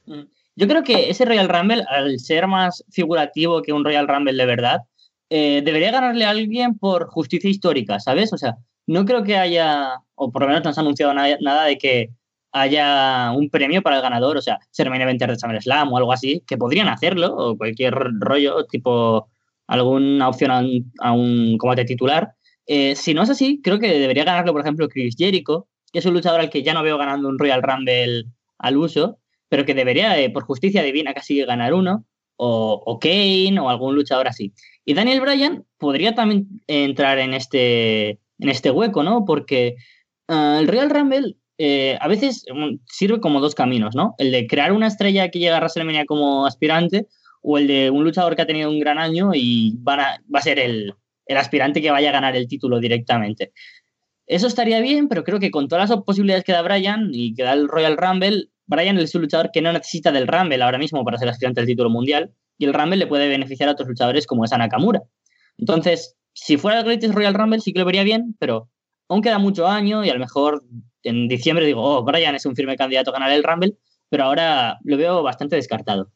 [0.06, 0.24] Mm.
[0.56, 4.46] Yo creo que ese Royal Rumble, al ser más figurativo que un Royal Rumble de
[4.46, 4.82] verdad,
[5.30, 8.34] eh, debería ganarle a alguien por justicia histórica, ¿sabes?
[8.34, 11.64] O sea, no creo que haya, o por lo menos no se ha anunciado nada
[11.64, 12.10] de que
[12.52, 16.12] haya un premio para el ganador, o sea, ser main eventer de SummerSlam o algo
[16.12, 19.28] así, que podrían hacerlo, o cualquier rollo, tipo
[19.68, 20.52] alguna opción
[21.00, 22.34] a un, combate titular.
[22.66, 26.06] Eh, si no es así, creo que debería ganarlo, por ejemplo, Chris Jericho, que es
[26.06, 28.26] un luchador al que ya no veo ganando un Royal Rumble
[28.58, 33.60] al uso, pero que debería, eh, por justicia divina, casi ganar uno, o, o, Kane,
[33.60, 34.54] o algún luchador así.
[34.86, 39.26] Y Daniel Bryan podría también entrar en este, en este hueco, ¿no?
[39.26, 39.76] Porque
[40.28, 42.46] eh, el Royal Rumble eh, a veces
[42.90, 44.16] sirve como dos caminos, ¿no?
[44.18, 47.08] El de crear una estrella que llega a WrestleMania como aspirante
[47.42, 50.58] o el de un luchador que ha tenido un gran año y va a ser
[50.58, 50.94] el,
[51.28, 53.52] aspirante que vaya a ganar el título directamente.
[54.26, 57.44] Eso estaría bien, pero creo que con todas las posibilidades que da Bryan y que
[57.44, 61.04] da el Royal Rumble, Bryan es un luchador que no necesita del Rumble ahora mismo
[61.04, 64.26] para ser aspirante al título mundial y el Rumble le puede beneficiar a otros luchadores
[64.26, 65.02] como es Nakamura.
[65.58, 68.70] Entonces, si fuera el Greatest Royal Rumble sí que lo vería bien, pero
[69.10, 70.64] aún queda mucho año y a lo mejor
[71.04, 73.76] en diciembre digo, oh, Brian es un firme candidato a ganar el Rumble,
[74.10, 76.12] pero ahora lo veo bastante descartado.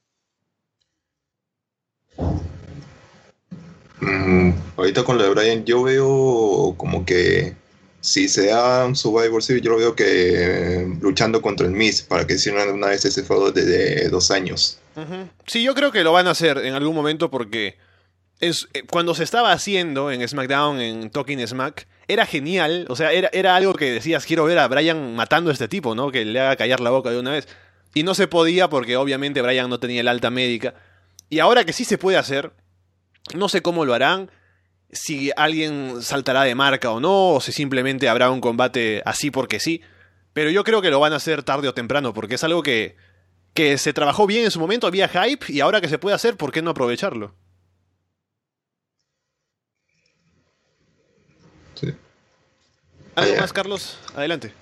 [4.02, 7.56] Mm, ahorita con lo de Brian, yo veo como que
[8.02, 12.02] si se da un Survivor Series, yo lo veo que eh, luchando contra el Miz
[12.02, 14.80] para que hicieran una vez ese feudo de, de dos años.
[15.48, 17.78] Sí, yo creo que lo van a hacer en algún momento porque
[18.44, 22.86] eh, cuando se estaba haciendo en SmackDown, en Talking Smack, era genial.
[22.90, 25.96] O sea, era, era algo que decías, quiero ver a Brian matando a este tipo,
[25.96, 26.12] ¿no?
[26.12, 27.48] Que le haga callar la boca de una vez.
[27.94, 30.74] Y no se podía porque obviamente Brian no tenía el alta médica.
[31.30, 32.52] Y ahora que sí se puede hacer,
[33.34, 34.30] no sé cómo lo harán.
[34.92, 39.60] Si alguien saltará de marca o no, o si simplemente habrá un combate así porque
[39.60, 39.82] sí.
[40.34, 42.96] Pero yo creo que lo van a hacer tarde o temprano, porque es algo que,
[43.54, 46.38] que se trabajó bien en su momento, había hype, y ahora que se puede hacer,
[46.38, 47.36] ¿por qué no aprovecharlo?
[53.16, 53.42] ¿Algo ya.
[53.42, 53.98] más, Carlos?
[54.16, 54.54] Adelante.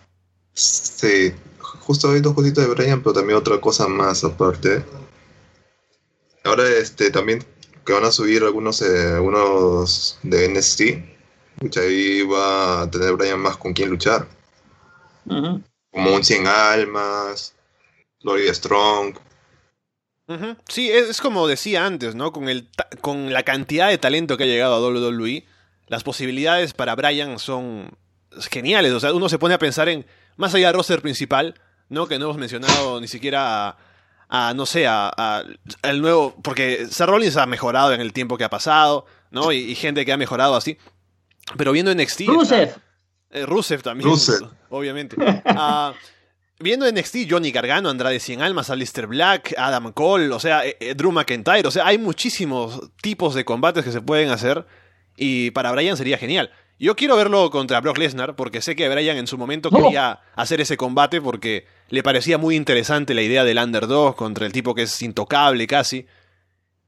[0.54, 4.84] Sí, justo hay dos cositas de Brian, pero también otra cosa más aparte.
[6.44, 7.46] Ahora este también
[7.86, 11.04] que van a subir algunos eh, algunos de.
[11.58, 14.28] Pucha, ahí va a tener Brian más con quien luchar.
[15.26, 17.54] Como un 100 almas,
[18.22, 19.16] Gloria Strong.
[20.68, 22.32] Sí, es, es como decía antes, ¿no?
[22.32, 22.70] Con, el
[23.02, 25.46] con la cantidad de talento que ha llegado a WWE,
[25.88, 27.98] las posibilidades para Brian son
[28.50, 28.92] geniales.
[28.94, 30.06] O sea, uno se pone a pensar en,
[30.38, 31.56] más allá del roster principal,
[31.90, 32.08] ¿no?
[32.08, 33.78] Que no hemos mencionado ni siquiera a,
[34.30, 35.44] a, no sé, a, a-
[35.82, 39.52] al nuevo, porque Seth Rollins ha mejorado en el tiempo que ha pasado, ¿no?
[39.52, 40.78] Y, y gente que ha mejorado así.
[41.58, 42.22] Pero viendo NXT...
[42.22, 42.76] está- Rusev.
[43.32, 44.48] eh, Rusev también, Rusev.
[44.70, 45.18] obviamente.
[45.46, 45.94] Ah,
[46.60, 50.94] viendo NXT, Johnny Gargano, Andrade Cien Almas, Alistair Black, Adam Cole, o sea, eh, eh,
[50.96, 54.66] Drew McIntyre, o sea, hay muchísimos tipos de combates que se pueden hacer
[55.18, 56.52] y para Bryan sería genial.
[56.84, 60.62] Yo quiero verlo contra Brock Lesnar porque sé que Bryan en su momento quería hacer
[60.62, 64.82] ese combate porque le parecía muy interesante la idea del underdog contra el tipo que
[64.82, 66.08] es intocable casi.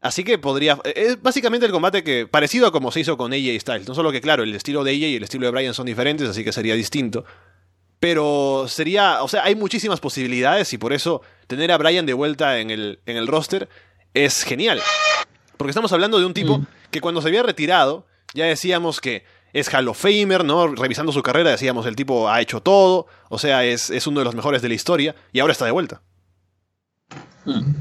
[0.01, 0.79] Así que podría.
[0.95, 2.25] Es básicamente el combate que.
[2.25, 3.87] parecido a como se hizo con AJ Styles.
[3.87, 6.27] No solo que, claro, el estilo de AJ y el estilo de Bryan son diferentes,
[6.27, 7.23] así que sería distinto.
[7.99, 9.23] Pero sería.
[9.23, 12.99] O sea, hay muchísimas posibilidades y por eso tener a Bryan de vuelta en el,
[13.05, 13.69] en el roster
[14.13, 14.81] es genial.
[15.55, 16.65] Porque estamos hablando de un tipo Mm.
[16.91, 20.67] que cuando se había retirado, ya decíamos que es Hall of Famer, ¿no?
[20.67, 23.05] Revisando su carrera, decíamos el tipo ha hecho todo.
[23.29, 25.71] O sea, es, es uno de los mejores de la historia y ahora está de
[25.71, 26.01] vuelta.
[27.45, 27.75] Mm.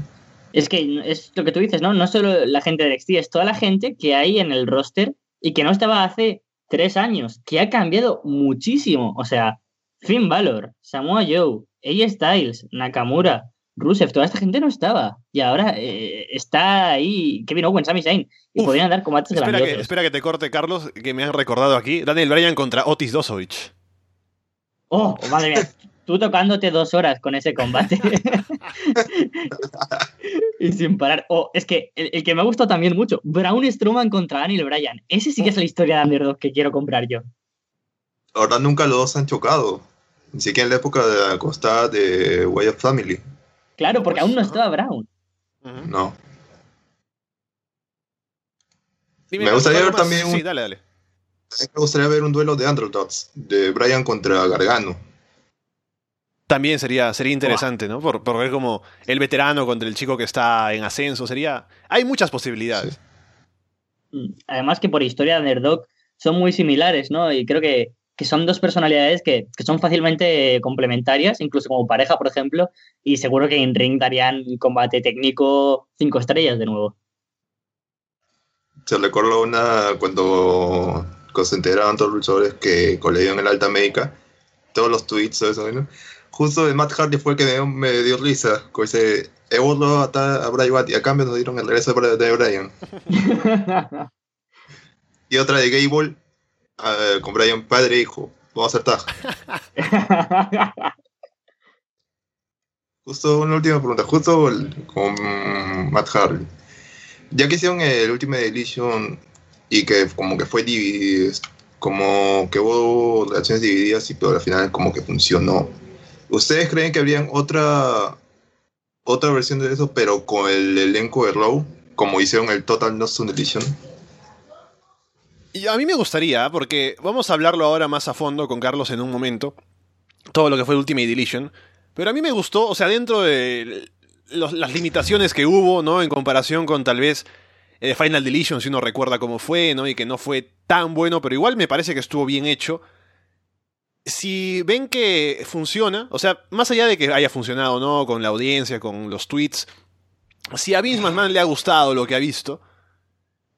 [0.53, 1.93] Es que es lo que tú dices, ¿no?
[1.93, 5.15] No solo la gente de NXT, es toda la gente que hay en el roster
[5.41, 9.15] y que no estaba hace tres años, que ha cambiado muchísimo.
[9.17, 9.59] O sea,
[9.99, 15.17] Finn Balor, Samoa Joe, AJ Styles, Nakamura, Rusev, toda esta gente no estaba.
[15.31, 18.29] Y ahora eh, está ahí Kevin Owens, Sami Zayn.
[18.53, 19.81] Y Uf, podrían dar combates Espera que, grandiosos.
[19.81, 22.03] espera que te corte, Carlos, que me han recordado aquí.
[22.03, 23.73] Daniel Bryan contra Otis Dosovich.
[24.89, 25.69] Oh, madre mía.
[26.05, 27.99] Tú tocándote dos horas con ese combate.
[30.59, 31.25] y sin parar.
[31.29, 34.65] Oh, es que el, el que me ha gustado también mucho, Braun Strowman contra Daniel
[34.65, 35.01] Bryan.
[35.07, 37.21] Ese sí que es la historia de Underdog que quiero comprar yo.
[38.33, 39.81] Ahora nunca los dos han chocado.
[40.33, 43.19] Ni siquiera en la época de la costa de Wyatt Family.
[43.75, 44.47] Claro, porque Pues, aún no ajá.
[44.47, 45.07] estaba Brown.
[45.89, 46.13] No.
[49.29, 50.79] Dime, Me gustaría ¿algo ver también un- Sí, dale, dale.
[51.59, 53.31] Me gustaría ver un duelo de underdogs.
[53.33, 54.95] De Brian contra Gargano.
[56.47, 57.99] También sería, sería interesante, ¿no?
[57.99, 61.25] Por, por ver como el veterano contra el chico que está en ascenso.
[61.25, 61.67] Sería.
[61.89, 62.99] Hay muchas posibilidades.
[64.11, 67.31] Mm, Además que por historia de Underdog son muy similares, ¿no?
[67.31, 72.17] Y creo que, que son dos personalidades que, que son fácilmente complementarias, incluso como pareja,
[72.17, 72.69] por ejemplo,
[73.03, 76.95] y seguro que en ring darían combate técnico cinco estrellas de nuevo.
[78.85, 83.69] Se recuerdo una cuando, cuando se enteraron todos los luchadores que colegieron en la alta
[83.69, 84.13] médica,
[84.73, 85.87] todos los tweets, eso, ¿no?
[86.31, 89.99] Justo de Matt Hardy fue el que me, me dio risa, que dice, he volado
[89.99, 92.71] a, a Bray y a cambio nos dieron el regreso de Brian.
[95.29, 96.15] Y otra de Gable,
[96.83, 99.01] eh, con Brian padre e hijo, vamos a hacer tag.
[103.05, 105.13] Justo una última pregunta, justo el- con
[105.91, 106.45] Matt Hardy.
[107.31, 109.19] Ya que hicieron el Ultimate Edition
[109.69, 111.33] y que como que fue dividido,
[111.79, 115.69] como que hubo reacciones divididas, y pero al final como que funcionó.
[116.29, 118.17] ¿Ustedes creen que habrían otra
[119.03, 123.29] otra versión de eso, pero con el elenco de Raw, como hicieron el Total Nostrum
[123.31, 123.63] Edition?
[125.53, 128.89] Y a mí me gustaría, porque vamos a hablarlo ahora más a fondo con Carlos
[128.89, 129.55] en un momento,
[130.31, 131.53] todo lo que fue Ultimate Deletion,
[131.93, 133.87] pero a mí me gustó, o sea, dentro de
[134.31, 136.01] las limitaciones que hubo, ¿no?
[136.01, 137.27] En comparación con tal vez
[137.81, 139.87] eh, Final Deletion, si uno recuerda cómo fue, ¿no?
[139.87, 142.81] Y que no fue tan bueno, pero igual me parece que estuvo bien hecho.
[144.05, 148.07] Si ven que funciona, o sea, más allá de que haya funcionado, ¿no?
[148.07, 149.67] Con la audiencia, con los tweets,
[150.55, 152.59] si a Vince McMahon le ha gustado lo que ha visto,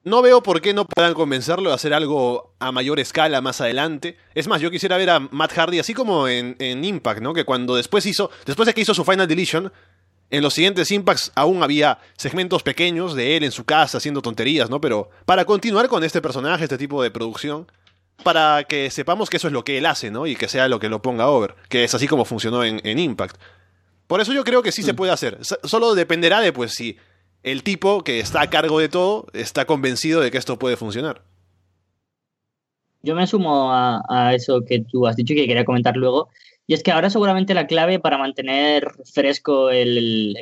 [0.05, 4.17] No veo por qué no puedan convencerlo de hacer algo a mayor escala más adelante.
[4.35, 7.33] Es más, yo quisiera ver a Matt Hardy así como en, en Impact, ¿no?
[7.33, 9.73] Que cuando después hizo, después de que hizo su Final Deletion,
[10.29, 14.69] en los siguientes Impacts aún había segmentos pequeños de él en su casa haciendo tonterías,
[14.69, 14.79] ¿no?
[14.79, 17.71] Pero para continuar con este personaje, este tipo de producción,
[18.23, 20.27] para que sepamos que eso es lo que él hace, ¿no?
[20.27, 22.99] Y que sea lo que lo ponga over, que es así como funcionó en, en
[22.99, 23.37] Impact.
[24.05, 25.39] Por eso yo creo que sí se puede hacer.
[25.63, 26.97] Solo dependerá de, pues, si
[27.45, 31.21] el tipo que está a cargo de todo está convencido de que esto puede funcionar.
[33.03, 36.29] Yo me sumo a, eso que tú has dicho y que quería comentar luego.
[36.65, 40.35] Y es que ahora seguramente la clave para mantener fresco el,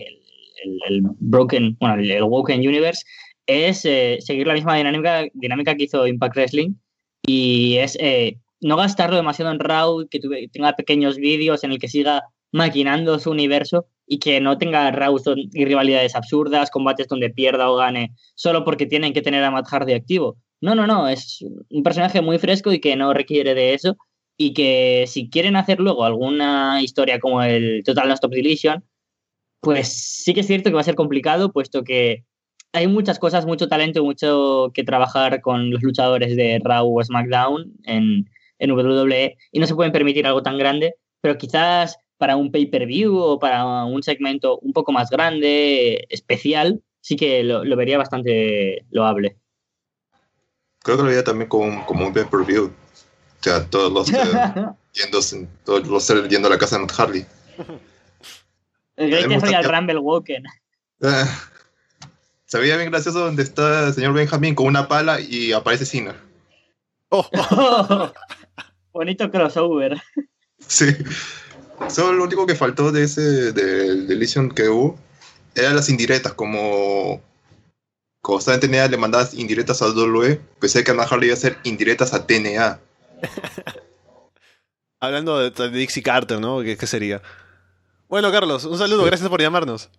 [0.87, 3.03] el- Broken, bueno, el, el Woken Universe
[3.47, 6.75] es eh, seguir la misma dinámica, dinámica que hizo Impact Wrestling
[7.21, 11.79] y es eh, no gastarlo demasiado en Raw, que tuve- tenga pequeños vídeos en el
[11.79, 17.29] que siga maquinando su universo y que no tenga don- y rivalidades absurdas, combates donde
[17.29, 20.37] pierda o gane solo porque tienen que tener a Matt Hardy activo.
[20.61, 23.97] No, no, no, es un personaje muy fresco y que no requiere de eso
[24.37, 28.83] y que si quieren hacer luego alguna historia como el Total No Stop Deletion,
[29.61, 29.89] pues
[30.23, 32.23] sí que es cierto que va a ser complicado puesto que
[32.73, 37.71] hay muchas cosas, mucho talento, mucho que trabajar con los luchadores de Raw o SmackDown
[37.83, 38.25] en,
[38.57, 43.17] en WWE y no se pueden permitir algo tan grande, pero quizás para un pay-per-view
[43.17, 48.85] o para un segmento un poco más grande, especial, sí que lo, lo vería bastante
[48.91, 49.35] loable.
[50.79, 52.67] Creo que lo veía también como, como un pay-per-view.
[52.67, 54.15] O sea, todos los eh,
[54.93, 55.19] yendo,
[55.65, 56.93] todos los seres yendo a la casa de Matt
[59.33, 60.43] gusta Royal que- Rumble Woken.
[61.01, 61.25] Eh,
[62.45, 66.15] se veía bien gracioso donde está el señor Benjamin con una pala y aparece Cena.
[67.09, 67.27] Oh,
[68.93, 70.01] Bonito crossover.
[70.65, 70.85] Sí.
[71.89, 74.97] Solo lo único que faltó de ese del Deletion que hubo
[75.55, 77.21] eran las indirectas, como
[78.21, 81.57] constantemente tenía le mandabas indirectas a WWE, pensé que a Matt Hardy iba a hacer
[81.63, 82.79] indirectas a TNA.
[85.03, 86.61] hablando de, de Dixie Carter, ¿no?
[86.61, 87.21] ¿Qué, qué sería?
[88.07, 89.89] Bueno, Carlos, un saludo, gracias por llamarnos.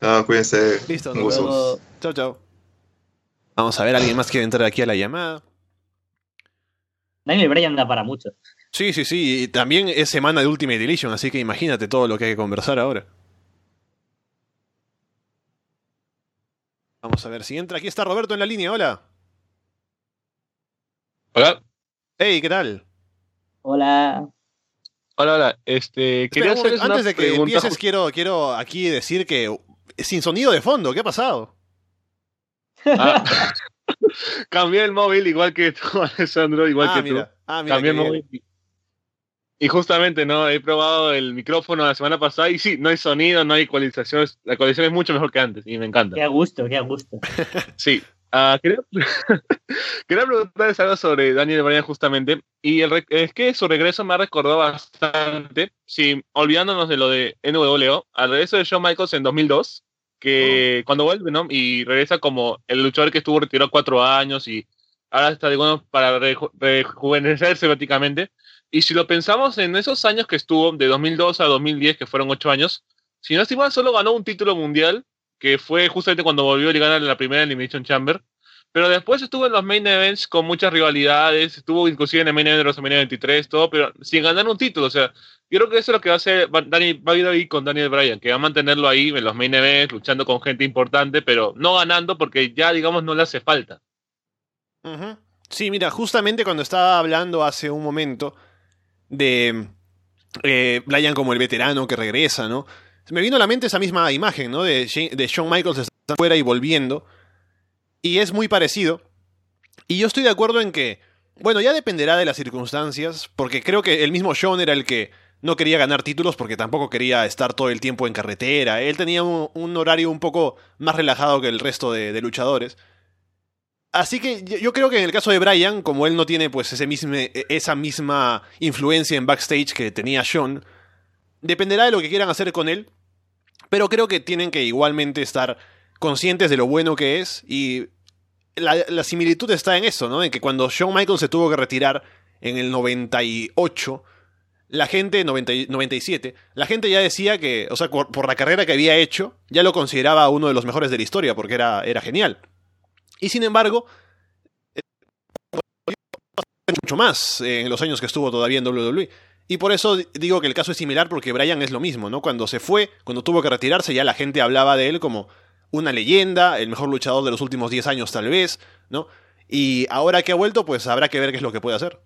[0.00, 0.80] Ah, cuídense.
[0.88, 1.78] Listo, nos vemos.
[2.00, 2.38] Chao, chao.
[3.56, 5.42] Vamos a ver, ¿alguien más quiere entrar aquí a la llamada?
[7.28, 8.30] Daniel Bryan da para mucho.
[8.72, 12.16] Sí, sí, sí, y también es semana de Ultimate Deletion, así que imagínate todo lo
[12.16, 13.06] que hay que conversar ahora.
[17.02, 17.76] Vamos a ver si entra.
[17.78, 19.02] Aquí está Roberto en la línea, hola.
[21.34, 21.62] Hola,
[22.18, 22.84] Hey, ¿qué tal?
[23.62, 24.26] Hola.
[25.16, 25.58] hola, hola.
[25.66, 27.42] Este, Espera, una antes de que pregunta.
[27.42, 29.54] empieces, quiero, quiero aquí decir que
[29.98, 31.54] sin sonido de fondo, ¿qué ha pasado?
[32.86, 33.22] Ah,
[34.50, 37.26] cambié el móvil igual que tú, Alessandro, igual ah, que mira.
[37.26, 37.32] tú.
[37.46, 37.76] Ah, mira.
[37.76, 38.06] Cambié el bien.
[38.06, 38.42] móvil.
[39.60, 40.48] Y justamente, ¿no?
[40.48, 44.24] He probado el micrófono la semana pasada y sí, no hay sonido, no hay ecualización.
[44.44, 46.14] La ecualización es mucho mejor que antes y me encanta.
[46.14, 47.18] Qué a gusto, qué a gusto.
[47.76, 48.02] Sí.
[48.30, 48.78] Ah, quería,
[50.06, 52.42] quería preguntarles algo sobre Daniel Bryan justamente.
[52.60, 57.08] Y el re- es que su regreso me ha recordado bastante, sí, olvidándonos de lo
[57.08, 59.82] de NWO, al regreso de Shawn Michaels en 2002,
[60.18, 61.46] que cuando vuelve, ¿no?
[61.48, 64.66] Y regresa como el luchador que estuvo retirado cuatro años y
[65.10, 68.30] ahora está, digamos, para reju- rejuvenecerse prácticamente.
[68.70, 72.30] Y si lo pensamos en esos años que estuvo, de 2002 a 2010, que fueron
[72.30, 72.84] ocho años,
[73.20, 75.04] si no estoy mal, solo ganó un título mundial
[75.38, 78.20] que fue justamente cuando volvió a ganar la primera Elimination Chamber.
[78.72, 82.46] Pero después estuvo en los main events con muchas rivalidades, estuvo inclusive en el main
[82.46, 84.86] event de WrestleMania 23, todo, pero sin ganar un título.
[84.86, 85.12] O sea,
[85.50, 87.48] yo creo que eso es lo que va a hacer Dani, va a ir ahí
[87.48, 90.64] con Daniel Bryan, que va a mantenerlo ahí en los main events, luchando con gente
[90.64, 93.80] importante, pero no ganando porque ya, digamos, no le hace falta.
[95.48, 98.36] Sí, mira, justamente cuando estaba hablando hace un momento
[99.08, 99.68] de
[100.42, 102.66] eh, Bryan como el veterano que regresa, ¿no?
[103.10, 104.62] Me vino a la mente esa misma imagen, ¿no?
[104.62, 107.06] De, de Shawn Michaels fuera y volviendo.
[108.02, 109.02] Y es muy parecido.
[109.86, 111.00] Y yo estoy de acuerdo en que,
[111.40, 115.10] bueno, ya dependerá de las circunstancias, porque creo que el mismo Shawn era el que
[115.40, 118.82] no quería ganar títulos porque tampoco quería estar todo el tiempo en carretera.
[118.82, 122.76] Él tenía un, horario un poco más relajado que el resto de, de luchadores.
[123.92, 126.72] Así que yo- creo que en el caso de Brian, como él no tiene pues
[126.72, 130.64] ese misme, esa misma influencia en backstage que tenía Sean,
[131.40, 132.90] dependerá de lo que quieran hacer con él,
[133.70, 135.56] pero creo que tienen que igualmente estar
[135.98, 137.86] conscientes de lo bueno que es y
[138.56, 140.22] la, similitud está en eso, ¿no?
[140.24, 142.02] En que cuando Shawn Michaels se tuvo que retirar
[142.40, 144.02] en el 98,
[144.68, 148.34] la gente, 90 y- 97, la gente ya decía que, o sea, por, por la
[148.34, 151.54] carrera que había hecho, ya lo consideraba uno de los mejores de la historia porque
[151.54, 152.40] era, era genial.
[153.20, 153.86] Y sin embargo,
[154.74, 154.80] eh,
[156.82, 159.08] mucho más eh, en los años que estuvo todavía en WWE.
[159.46, 162.10] Y por eso di- digo que el caso es similar porque Brian es lo mismo,
[162.10, 162.20] ¿no?
[162.20, 165.28] Cuando se fue, cuando tuvo que retirarse, ya la gente hablaba de él como
[165.70, 168.58] una leyenda, el mejor luchador de los últimos 10 años tal vez,
[168.90, 169.08] ¿no?
[169.48, 172.00] Y ahora que ha vuelto, pues habrá que ver qué es lo que puede hacer.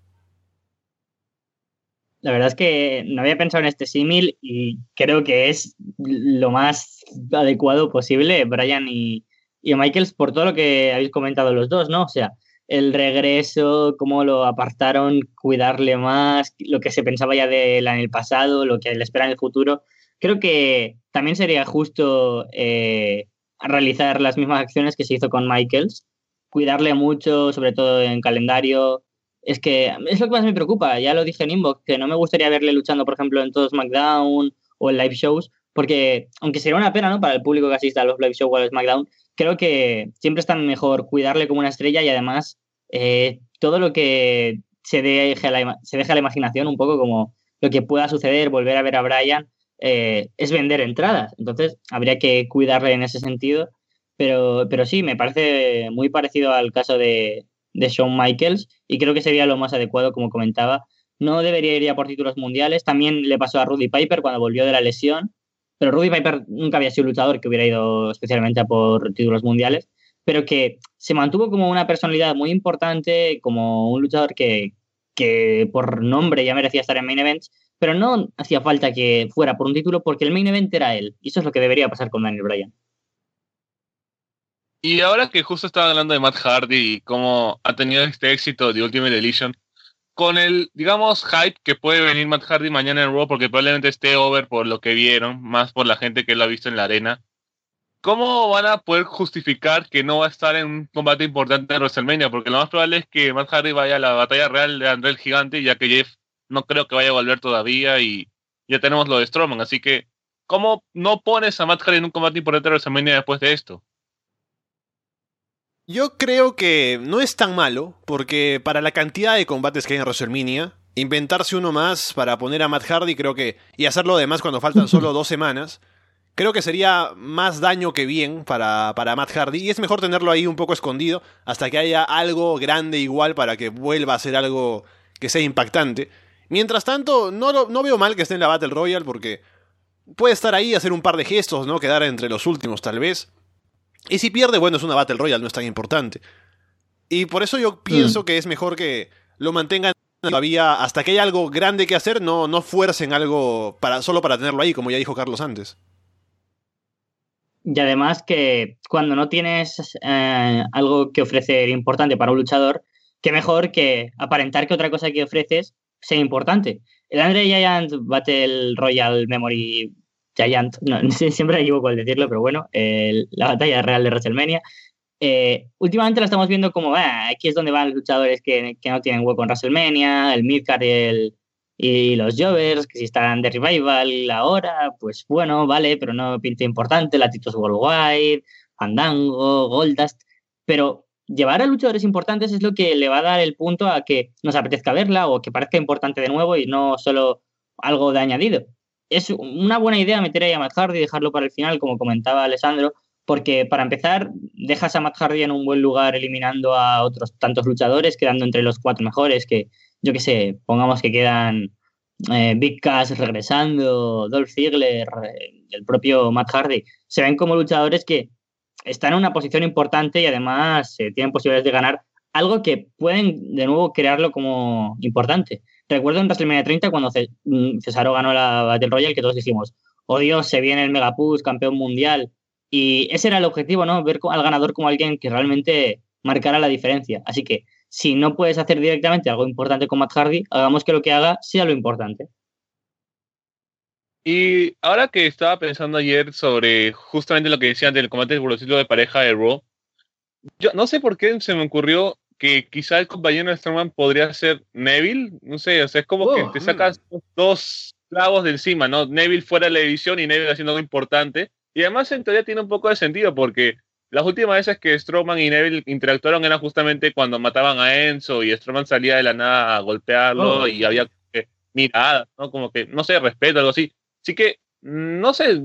[2.20, 6.52] La verdad es que no había pensado en este símil y creo que es lo
[6.52, 9.24] más adecuado posible, Brian y,
[9.60, 12.04] y Michaels, por todo lo que habéis comentado los dos, ¿no?
[12.04, 12.32] O sea,
[12.68, 17.98] el regreso, cómo lo apartaron, cuidarle más, lo que se pensaba ya de él en
[17.98, 19.82] el pasado, lo que le espera en el futuro.
[20.20, 23.26] Creo que también sería justo eh,
[23.62, 26.06] realizar las mismas acciones que se hizo con Michaels,
[26.50, 29.02] cuidarle mucho, sobre todo en calendario,
[29.42, 31.00] es que es lo que más me preocupa.
[31.00, 33.70] Ya lo dije en Inbox, que no me gustaría verle luchando, por ejemplo, en todos
[33.70, 37.20] SmackDown o en live shows, porque aunque sería una pena, ¿no?
[37.20, 40.40] Para el público que asista a los live shows o a SmackDown, creo que siempre
[40.40, 42.58] está mejor cuidarle como una estrella y además
[42.90, 47.34] eh, todo lo que se deje, la, se deja a la imaginación, un poco como
[47.60, 49.48] lo que pueda suceder, volver a ver a Brian,
[49.84, 51.34] eh, es vender entradas.
[51.38, 53.68] Entonces, habría que cuidarle en ese sentido.
[54.16, 59.12] Pero, pero sí, me parece muy parecido al caso de, de Shawn Michaels y creo
[59.12, 60.84] que sería lo más adecuado, como comentaba.
[61.18, 62.84] No debería ir ya por títulos mundiales.
[62.84, 65.34] También le pasó a Rudy Piper cuando volvió de la lesión,
[65.78, 69.88] pero Rudy Piper nunca había sido luchador que hubiera ido especialmente a por títulos mundiales,
[70.24, 74.74] pero que se mantuvo como una personalidad muy importante, como un luchador que,
[75.16, 77.50] que por nombre ya merecía estar en main events,
[77.82, 81.16] pero no hacía falta que fuera por un título porque el main event era él.
[81.20, 82.72] Y eso es lo que debería pasar con Daniel Bryan.
[84.80, 88.72] Y ahora que justo estaba hablando de Matt Hardy y cómo ha tenido este éxito
[88.72, 89.56] de Ultimate Edition,
[90.14, 94.14] con el, digamos, hype que puede venir Matt Hardy mañana en Raw, porque probablemente esté
[94.14, 96.84] over por lo que vieron, más por la gente que lo ha visto en la
[96.84, 97.24] arena,
[98.00, 101.80] ¿cómo van a poder justificar que no va a estar en un combate importante en
[101.80, 102.30] WrestleMania?
[102.30, 105.10] Porque lo más probable es que Matt Hardy vaya a la batalla real de André
[105.10, 106.14] el Gigante, ya que Jeff
[106.52, 108.28] no creo que vaya a volver todavía y
[108.68, 110.06] ya tenemos lo de Strowman, así que,
[110.46, 113.82] ¿cómo no pones a Matt Hardy en un combate importante en WrestleMania después de esto?
[115.86, 119.98] Yo creo que no es tan malo, porque para la cantidad de combates que hay
[119.98, 123.58] en WrestleMania, inventarse uno más para poner a Matt Hardy, creo que.
[123.76, 125.80] y hacerlo además cuando faltan solo dos semanas,
[126.34, 129.58] creo que sería más daño que bien para, para Matt Hardy.
[129.58, 133.56] Y es mejor tenerlo ahí un poco escondido hasta que haya algo grande igual para
[133.56, 134.84] que vuelva a ser algo
[135.18, 136.10] que sea impactante.
[136.52, 139.40] Mientras tanto, no, no veo mal que esté en la Battle Royale porque
[140.16, 141.80] puede estar ahí, hacer un par de gestos, ¿no?
[141.80, 143.32] Quedar entre los últimos tal vez.
[144.10, 146.20] Y si pierde, bueno, es una Battle Royale, no es tan importante.
[147.08, 148.24] Y por eso yo pienso mm.
[148.26, 152.46] que es mejor que lo mantengan todavía hasta que haya algo grande que hacer, no,
[152.48, 155.78] no fuercen algo para, solo para tenerlo ahí, como ya dijo Carlos antes.
[157.64, 162.84] Y además que cuando no tienes eh, algo que ofrecer importante para un luchador,
[163.22, 166.82] qué mejor que aparentar que otra cosa que ofreces sea importante.
[167.08, 169.92] El Andre Giant Battle Royale Memory
[170.36, 174.62] Giant, no, siempre me equivoco al decirlo, pero bueno, la batalla real de WrestleMania.
[175.24, 178.90] Eh, últimamente la estamos viendo como, ah, aquí es donde van los luchadores que, que
[178.90, 181.32] no tienen hueco en WrestleMania, el Midcard y,
[181.76, 186.64] y los Jovers, que si están de Revival ahora, pues bueno, vale, pero no pinta
[186.64, 188.42] importante, Latitos Worldwide,
[188.76, 190.22] Fandango, Goldust,
[190.64, 194.02] pero llevar a luchadores importantes es lo que le va a dar el punto a
[194.02, 197.42] que nos apetezca verla o que parezca importante de nuevo y no solo
[197.78, 198.66] algo de añadido.
[199.08, 201.98] Es una buena idea meter ahí a Matt Hardy y dejarlo para el final, como
[201.98, 202.92] comentaba Alessandro,
[203.24, 207.66] porque para empezar, dejas a Matt Hardy en un buen lugar eliminando a otros tantos
[207.66, 209.68] luchadores, quedando entre los cuatro mejores, que
[210.02, 211.70] yo qué sé, pongamos que quedan
[212.30, 218.04] eh, Big Cass regresando, Dolph Ziggler, eh, el propio Matt Hardy, se ven como luchadores
[218.04, 218.30] que
[218.84, 222.02] están en una posición importante y además eh, tienen posibilidades de ganar
[222.32, 225.62] algo que pueden de nuevo crearlo como importante.
[225.88, 227.10] Recuerdo en WrestleMania 30 cuando
[227.44, 229.74] mm, Cesaro ganó la Battle Royale que todos dijimos,
[230.06, 232.30] oh Dios, se viene el Megapush, campeón mundial.
[232.70, 234.02] Y ese era el objetivo, ¿no?
[234.02, 237.22] Ver al ganador como alguien que realmente marcara la diferencia.
[237.26, 241.02] Así que si no puedes hacer directamente algo importante con Matt Hardy, hagamos que lo
[241.02, 242.28] que haga sea lo importante.
[244.24, 248.84] Y ahora que estaba pensando ayer sobre justamente lo que decían del combate por de
[248.84, 249.62] pareja de Raw,
[250.58, 254.32] yo no sé por qué se me ocurrió que quizá el compañero de Strowman podría
[254.34, 257.16] ser Neville, no sé, o sea, es como que oh, te sacas mm.
[257.36, 259.06] dos clavos de encima, ¿no?
[259.06, 261.50] Neville fuera de la edición y Neville haciendo algo importante.
[261.72, 263.78] Y además en teoría tiene un poco de sentido porque
[264.10, 268.54] las últimas veces que Strowman y Neville interactuaron era justamente cuando mataban a Enzo y
[268.56, 270.66] Strowman salía de la nada a golpearlo oh.
[270.68, 271.08] y había
[271.74, 272.50] miradas, ¿no?
[272.50, 273.92] Como que, no sé, respeto, algo así.
[274.22, 275.60] Así que, no sé,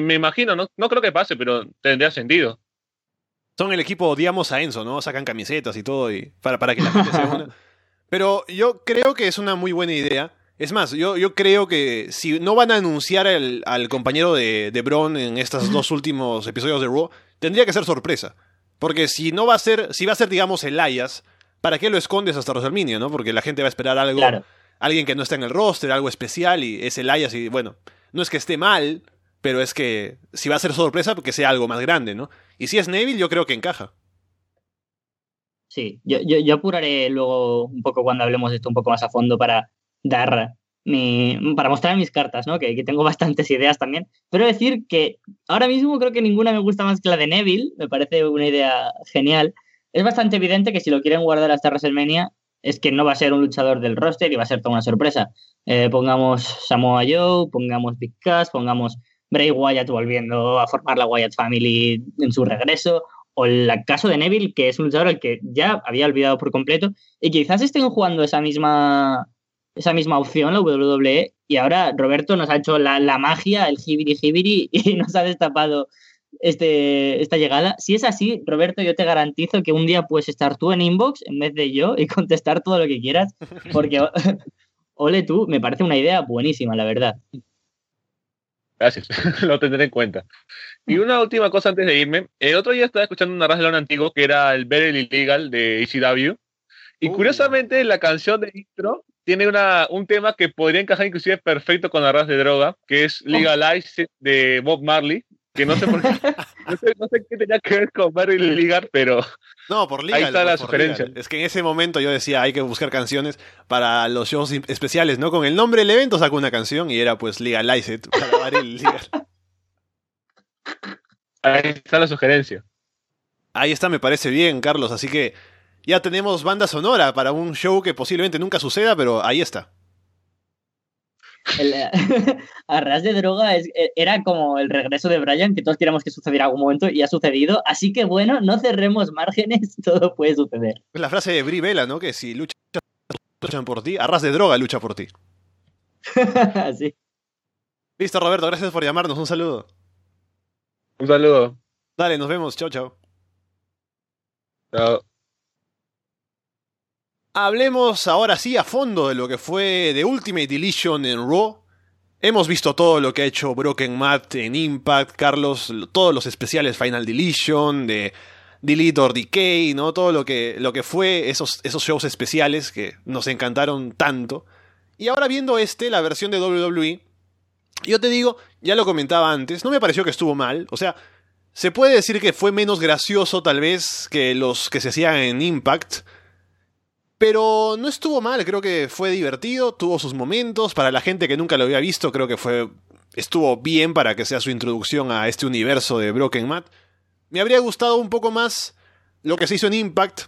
[0.00, 2.58] me imagino, no, no creo que pase, pero tendría sentido
[3.56, 5.00] son el equipo odiamos a Enzo, ¿no?
[5.00, 7.48] Sacan camisetas y todo y para, para que la gente se una.
[8.10, 12.08] Pero yo creo que es una muy buena idea Es más, yo, yo creo que
[12.10, 16.46] si no van a anunciar el- al compañero de, de Braun en estos dos últimos
[16.48, 18.34] episodios de Raw, tendría que ser sorpresa.
[18.80, 21.22] Porque si no va a ser, si va a ser, digamos, Elias,
[21.60, 23.08] ¿para qué lo escondes hasta WrestleMania, no?
[23.08, 24.44] Porque la gente va a esperar algo, Claro.
[24.78, 27.76] Alguien que no está en el roster, algo especial, y es Elias, y bueno,
[28.12, 29.02] no es que esté mal,
[29.40, 32.30] pero es que si va a ser sorpresa, que sea algo más grande, ¿no?
[32.58, 33.92] Y si es Neville, yo creo que encaja.
[35.68, 39.10] Sí, yo, yo, apuraré luego un poco cuando hablemos de esto un poco más a
[39.10, 39.70] fondo para
[40.02, 40.54] dar
[40.84, 42.58] mi, para mostrar mis cartas, ¿no?
[42.58, 44.06] Que, que tengo bastantes ideas también.
[44.30, 45.18] Pero decir que
[45.48, 48.46] ahora mismo creo que ninguna me gusta más que la de Neville, me parece una
[48.46, 49.52] idea genial.
[49.92, 52.30] Es bastante evidente que si lo quieren guardar hasta WrestleMania
[52.64, 54.72] es que no va a ser un luchador del roster y va a ser toda
[54.72, 55.30] una sorpresa.
[55.66, 58.96] Eh, pongamos Samoa Joe, pongamos Big Cass, pongamos
[59.30, 63.02] Bray Wyatt volviendo a formar la Wyatt Family en su regreso,
[63.34, 66.50] o el caso de Neville, que es un luchador al que ya había olvidado por
[66.50, 69.28] completo, y quizás estén jugando esa misma,
[69.74, 73.76] esa misma opción, la WWE, y ahora Roberto nos ha hecho la, la magia, el
[73.84, 75.88] hibiri hibiri, y nos ha destapado
[76.44, 77.74] este, esta llegada.
[77.78, 81.22] Si es así, Roberto, yo te garantizo que un día puedes estar tú en inbox
[81.26, 83.34] en vez de yo y contestar todo lo que quieras,
[83.72, 84.00] porque
[84.94, 87.14] ole tú, me parece una idea buenísima, la verdad.
[88.78, 89.08] Gracias,
[89.42, 90.26] lo tendré en cuenta.
[90.86, 92.26] Y una última cosa antes de irme.
[92.38, 96.36] El otro día estaba escuchando un Arras antiguo que era el Very Illegal de ECW.
[97.00, 97.12] Y Oh.
[97.12, 102.04] curiosamente, la canción de intro tiene una, un tema que podría encajar inclusive perfecto con
[102.04, 105.24] Arras de Droga, que es Legalize de Bob Marley.
[105.54, 106.08] Que no sé por qué.
[106.66, 109.20] No sé, no sé qué tenía que ver con Very Illegal, pero
[109.68, 110.20] No, por Legal.
[110.22, 111.06] Ahí está la sugerencia.
[111.14, 113.38] Es que en ese momento yo decía, hay que buscar canciones
[113.68, 115.30] para los shows especiales, ¿no?
[115.30, 118.54] Con el nombre del evento saco una canción y era pues Legalize It, para dar
[118.54, 119.08] el legal.
[121.42, 122.64] ahí está la sugerencia.
[123.52, 124.90] Ahí está, me parece bien, Carlos.
[124.90, 125.34] Así que
[125.84, 129.70] ya tenemos banda sonora para un show que posiblemente nunca suceda, pero ahí está.
[131.58, 131.74] El,
[132.68, 136.10] Arras de droga es- e, era como el regreso de Brian, que todos queríamos que
[136.10, 137.62] sucediera algún momento y ha sucedido.
[137.66, 140.82] Así que bueno, no cerremos márgenes, todo puede suceder.
[140.92, 141.98] Es la frase de Brie Vela, ¿no?
[141.98, 142.54] Que si luchan,
[143.40, 145.06] luchan por ti, arras de droga lucha por ti.
[146.54, 146.94] Así.
[147.98, 149.16] Listo, Roberto, gracias por llamarnos.
[149.18, 149.66] Un saludo.
[150.98, 151.58] Un saludo.
[151.96, 152.56] Dale, nos vemos.
[152.56, 152.96] Chao, chao.
[154.72, 155.00] Chao.
[157.36, 161.58] Hablemos ahora sí a fondo de lo que fue The Ultimate Deletion en Raw.
[162.20, 166.26] Hemos visto todo lo que ha hecho Broken Matt en Impact, Carlos, lo- todos los
[166.26, 168.12] especiales Final Deletion, de
[168.62, 169.92] Delete or Decay, ¿no?
[169.92, 174.46] Todo lo que, lo que fue esos, esos shows especiales que nos encantaron tanto.
[174.96, 177.00] Y ahora viendo este, la versión de WWE,
[177.84, 180.68] yo te digo, ya lo comentaba antes, no me pareció que estuvo mal.
[180.70, 180.94] O sea,
[181.52, 185.42] se puede decir que fue menos gracioso tal vez que los que se hacían en
[185.42, 186.06] Impact.
[187.18, 190.74] Pero no estuvo mal, creo que fue divertido, tuvo sus momentos.
[190.74, 192.68] Para la gente que nunca lo había visto, creo que fue.
[193.14, 196.66] estuvo bien para que sea su introducción a este universo de Broken Matt.
[197.30, 198.74] Me habría gustado un poco más
[199.22, 200.22] lo que se hizo en Impact,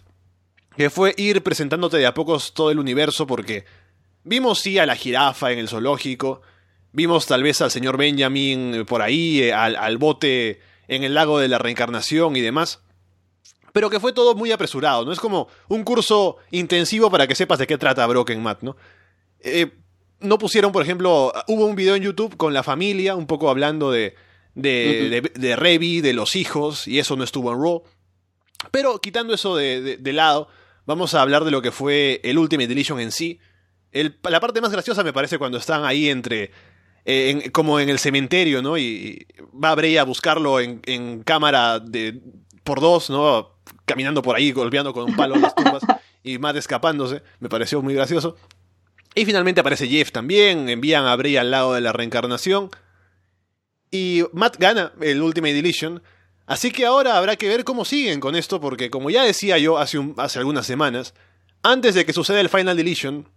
[0.75, 3.65] que fue ir presentándote de a pocos todo el universo, porque
[4.23, 6.41] vimos sí a la jirafa en el zoológico,
[6.93, 11.39] vimos tal vez al señor Benjamin por ahí, eh, al, al bote en el lago
[11.39, 12.81] de la reencarnación y demás
[13.77, 15.11] pero que fue todo muy apresurado, ¿no?
[15.11, 18.75] Es como un curso intensivo para que sepas de qué trata Broken Matt, ¿no?
[19.41, 19.67] Eh,
[20.19, 23.91] no pusieron, por ejemplo, hubo un video en YouTube con la familia, un poco hablando
[23.91, 24.15] de,
[24.55, 27.83] de, de, de Revi, de los hijos, y eso no estuvo en Raw.
[28.71, 30.47] Pero quitando eso de, de- de lado,
[30.87, 33.39] vamos a hablar de lo que fue el Ultimate Deletion en sí.
[33.91, 36.51] El- la parte más graciosa me parece cuando están ahí entre.
[37.05, 38.77] eh, en- como en el cementerio, ¿no?
[38.77, 39.27] Y, y
[39.63, 42.19] va Bray a buscarlo en, en cámara de,
[42.63, 43.55] por dos, ¿no?
[43.87, 45.81] Caminando por ahí, golpeando con un palo las tumbas
[46.23, 47.23] y Matt escapándose.
[47.39, 48.35] Me pareció muy gracioso.
[49.15, 50.67] Y finalmente aparece Jeff también.
[50.67, 52.69] Envían a Bray al lado de la reencarnación.
[53.89, 56.03] Y Matt gana el Ultimate Deletion.
[56.45, 59.77] Así que ahora habrá que ver cómo siguen con esto, porque como ya decía yo
[59.77, 61.13] hace, hace algunas semanas,
[61.63, 63.27] antes de que suceda el Final Deletion,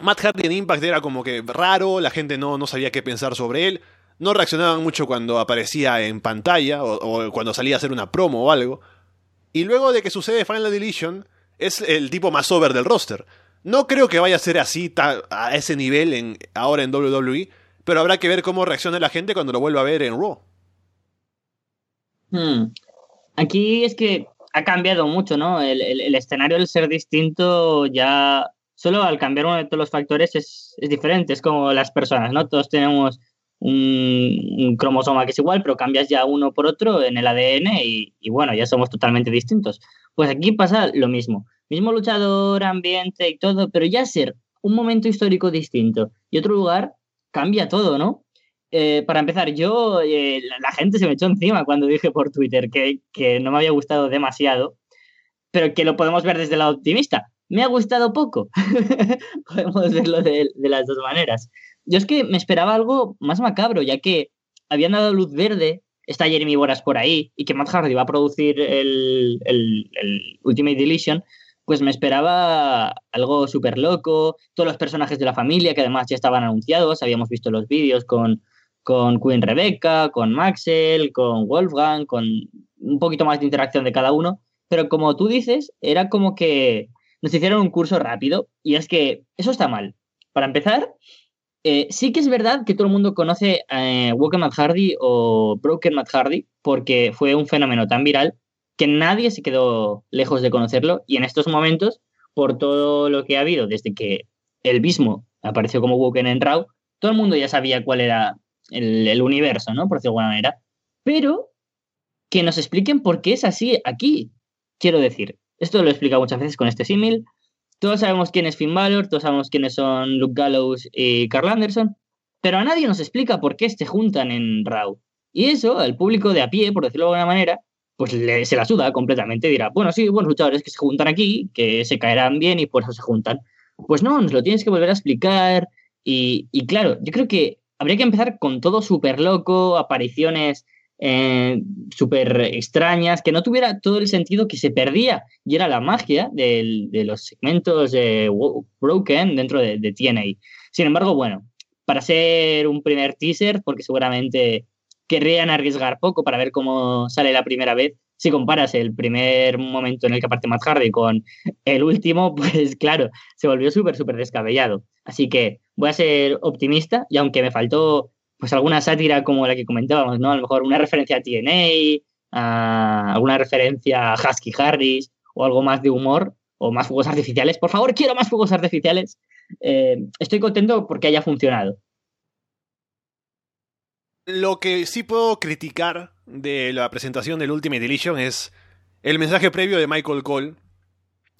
[0.00, 3.34] Matt Hardy en Impact era como que raro, la gente no, no sabía qué pensar
[3.34, 3.80] sobre él,
[4.18, 8.50] no reaccionaban mucho cuando aparecía en pantalla o cuando salía a hacer una promo o
[8.50, 8.80] algo.
[9.54, 11.26] Y luego de que sucede Final Deletion,
[11.58, 13.24] es el tipo más over del roster.
[13.62, 14.92] No creo que vaya a ser así
[15.30, 17.48] a ese nivel en, ahora en WWE,
[17.84, 20.40] pero habrá que ver cómo reacciona la gente cuando lo vuelva a ver en Raw.
[22.30, 22.72] Hmm.
[23.36, 25.60] Aquí es que ha cambiado mucho, ¿no?
[25.60, 29.90] El, el- el escenario al ser distinto ya solo al cambiar uno de todos los
[29.90, 32.48] factores es, es diferente, es como las personas, ¿no?
[32.48, 33.18] Todos tenemos
[33.64, 38.12] un, cromosoma que es igual, pero cambias ya uno por otro en el ADN y,
[38.30, 39.80] bueno, ya somos totalmente distintos.
[40.14, 41.46] Pues aquí pasa lo mismo.
[41.70, 46.92] Mismo luchador, ambiente y todo, pero ya ser un momento histórico distinto y otro lugar,
[47.30, 48.22] cambia todo, ¿no?
[48.70, 52.68] Eh, para empezar, yo, eh, la, gente se me echó encima cuando dije por Twitter
[52.70, 54.76] que, que, no me había gustado demasiado,
[55.52, 57.28] pero que lo podemos ver desde lado optimista.
[57.48, 58.48] Me ha gustado poco.
[59.46, 61.50] podemos verlo de, las dos maneras.
[61.86, 64.30] Yo es que me esperaba algo más macabro, ya que
[64.68, 68.06] habían dado luz verde, está Jeremy Boras por ahí, y que Matt Hardy va a
[68.06, 71.24] producir el, el, Ultimate Deletion,
[71.64, 76.14] pues me esperaba algo súper loco, todos los personajes de la familia que además ya
[76.14, 78.42] estaban anunciados, habíamos visto los vídeos con,
[78.82, 82.24] con Queen Rebecca, con Maxwell, con Wolfgang, con
[82.78, 86.90] un poquito más de interacción de cada uno, pero como tú dices, era como que
[87.22, 89.94] nos hicieron un curso rápido y es que eso está mal.
[90.32, 90.92] Para empezar,
[91.64, 95.56] eh, sí que es verdad que todo el mundo conoce eh, Walker Matt Hardy o
[95.56, 96.10] Broken Matt
[96.62, 98.34] porque fue un fenómeno tan viral
[98.76, 102.00] que nadie se quedó lejos de conocerlo y en estos momentos,
[102.34, 104.26] por todo lo que ha habido desde que
[104.62, 106.66] el mismo apareció como Woken en Raw,
[106.98, 108.36] todo el mundo ya sabía cuál era
[108.70, 109.88] el, universo, ¿no?
[109.88, 110.58] Por decirlo de alguna manera.
[111.02, 111.50] Pero
[112.30, 114.32] que nos expliquen por qué es así aquí.
[114.78, 117.24] Quiero decir, esto lo he explicado muchas veces con este símil.
[117.84, 121.94] Todos sabemos quién es Finn Balor, todos sabemos quiénes son Luke Gallows y Carl Anderson,
[122.40, 124.98] pero a nadie nos explica por qué se juntan en Raw.
[125.34, 127.60] Y eso, al público de a pie, por decirlo de alguna manera,
[127.96, 129.48] pues se la suda completamente.
[129.48, 132.84] Dirá, bueno, sí, buenos luchadores que se juntan aquí, que se caerán bien y por
[132.84, 133.40] eso se juntan.
[133.76, 135.68] Pues no, nos lo tienes que volver a explicar.
[136.02, 140.64] Y, y claro, yo creo que habría que empezar con todo súper loco, apariciones
[140.98, 141.62] eh,
[141.94, 146.30] súper extrañas, que no tuviera todo el sentido que se perdía y era la magia
[146.32, 148.30] de los segmentos de
[148.80, 150.22] Broken dentro de, de TNA.
[150.70, 151.46] Sin embargo, bueno,
[151.84, 154.66] para ser un primer teaser, porque seguramente
[155.06, 157.94] querrían arriesgar poco para ver cómo sale la primera vez.
[158.16, 161.24] Si comparas el primer momento en el que aparte Matt Hardy con
[161.64, 164.84] el último, pues claro, se volvió súper, súper descabellado.
[165.04, 169.56] Así que voy a ser optimista y aunque me faltó pues alguna sátira como la
[169.56, 170.32] que comentábamos, ¿no?
[170.32, 175.62] A lo mejor una referencia a TNA, a alguna referencia a Husky Harris o algo
[175.62, 177.58] más de humor o más fuegos artificiales.
[177.58, 179.18] Por favor, quiero más fuegos artificiales.
[179.60, 181.78] Eh, estoy contento porque haya funcionado.
[184.26, 188.52] Lo que sí puedo criticar de la presentación del Ultimate Edition es
[189.02, 190.54] el mensaje previo de Michael Cole,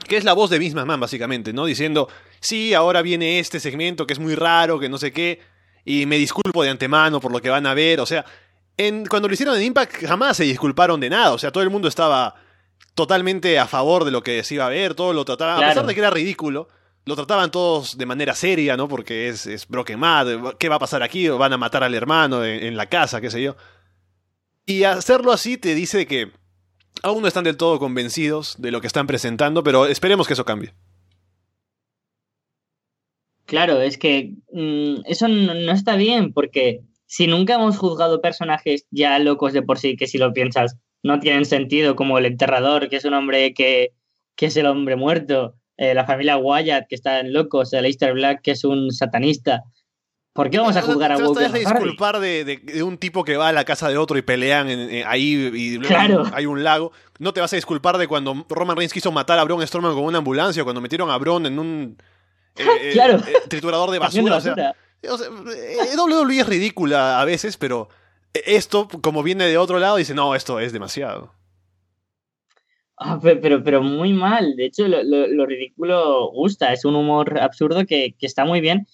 [0.06, 1.64] que es la voz de Vince McMahon, básicamente, ¿no?
[1.64, 2.08] Diciendo,
[2.40, 5.40] sí, ahora viene este segmento que es muy raro, que no sé qué,
[5.84, 8.24] y me disculpo de antemano por lo que van a ver, o sea,
[8.76, 11.70] en, cuando lo hicieron en Impact jamás se disculparon de nada, o sea, todo el
[11.70, 12.34] mundo estaba
[12.94, 15.86] totalmente a favor de lo que se iba a ver, todo lo trataban, a pesar
[15.86, 16.68] de que era ridículo,
[17.04, 18.88] lo trataban todos de manera seria, ¿no?
[18.88, 21.28] Porque es, es Broken Mad, ¿qué va a pasar aquí?
[21.28, 23.56] ¿Van a matar al hermano en, la casa, qué sé yo?
[24.64, 26.32] Y hacerlo así te dice que
[27.02, 30.46] aún no están del todo convencidos de lo que están presentando, pero esperemos que eso
[30.46, 30.72] cambie.
[33.46, 39.18] Claro, es que mm, eso no, está bien, porque si nunca hemos juzgado personajes ya
[39.18, 42.96] locos de por sí, que si lo piensas no tienen sentido, como el enterrador, que
[42.96, 43.92] es un hombre que,
[44.36, 48.40] que es el hombre muerto, eh, la familia Wyatt, que están locos, el Easter Black,
[48.42, 49.62] que es un satanista.
[50.32, 51.52] ¿Por qué vamos a juzgar a Woken?
[51.52, 54.66] de disculpar de, de, un tipo que va a la casa de otro y pelean
[55.06, 56.24] ahí y claro.
[56.32, 56.90] hay un lago.
[57.20, 60.02] No te vas a disculpar de cuando Roman Reigns quiso matar a Braun Strowman con
[60.02, 61.96] una ambulancia o cuando metieron a Braun en un
[62.56, 63.20] eh, eh, claro.
[63.48, 64.36] triturador de basura.
[64.36, 67.88] O sea, WWE es ridícula a veces, pero
[68.32, 71.32] esto, como viene de otro lado, dice, no, esto es demasiado.
[72.96, 74.56] Ah, pero, pero muy mal.
[74.56, 76.72] De hecho, lo, ridículo gusta.
[76.72, 78.86] Es un humor absurdo que, está muy bien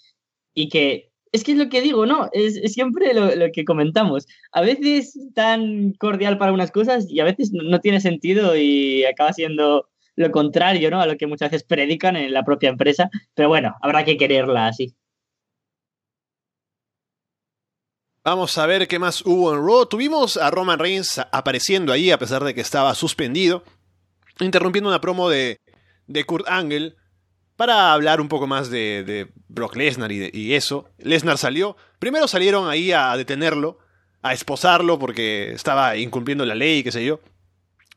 [0.55, 2.29] y que es que es lo que digo, ¿no?
[2.33, 4.27] Es, siempre lo, que comentamos.
[4.53, 9.33] A veces tan cordial para unas cosas y a veces no, tiene sentido y acaba
[9.33, 11.01] siendo lo contrario, ¿no?
[11.01, 13.11] A lo que muchas veces predican en la propia empresa.
[13.35, 14.95] Pero bueno, habrá que quererla así.
[18.23, 19.87] Vamos a ver qué más hubo en Raw.
[19.87, 23.65] Tuvimos a Roman Reigns apareciendo ahí a pesar de que estaba suspendido
[24.45, 25.61] interrumpiendo una promo de,
[26.07, 26.97] de Kurt Angle
[27.57, 30.89] para hablar un poco más de, Brock Lesnar y, y, eso.
[30.99, 31.77] Lesnar salió.
[31.99, 33.79] Primero salieron ahí a detenerlo,
[34.23, 37.21] a esposarlo porque estaba incumpliendo la ley, qué sé yo.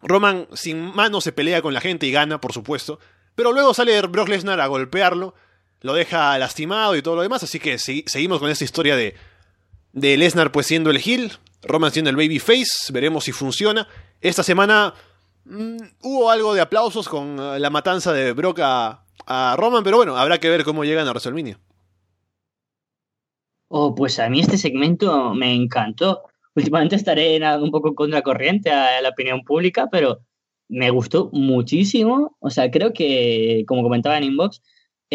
[0.04, 3.00] Roman sin mano se pelea con la gente y gana, por supuesto.
[3.36, 5.34] Pero luego sale Brock Lesnar a golpearlo,
[5.82, 7.44] lo deja lastimado y todo lo demás.
[7.44, 9.16] Así que seguimos con esta historia de,
[9.92, 11.32] de Lesnar pues siendo el heel,
[11.64, 12.92] Roman siendo el babyface.
[12.92, 13.88] Veremos si funciona.
[14.22, 14.94] Esta semana
[15.46, 19.00] Mm, hubo algo de aplausos con eh, la matanza de Brock a,
[19.58, 21.58] Roman, pero bueno, habrá que ver cómo llegan a WrestleMania.
[23.70, 26.24] Oh, pues a mí este segmento me encantó.
[26.56, 30.20] Últimamente estaré un poco contracorriente a la opinión pública, pero
[30.70, 32.36] me gustó muchísimo.
[32.40, 34.62] O sea, creo que, como comentaba en Inbox,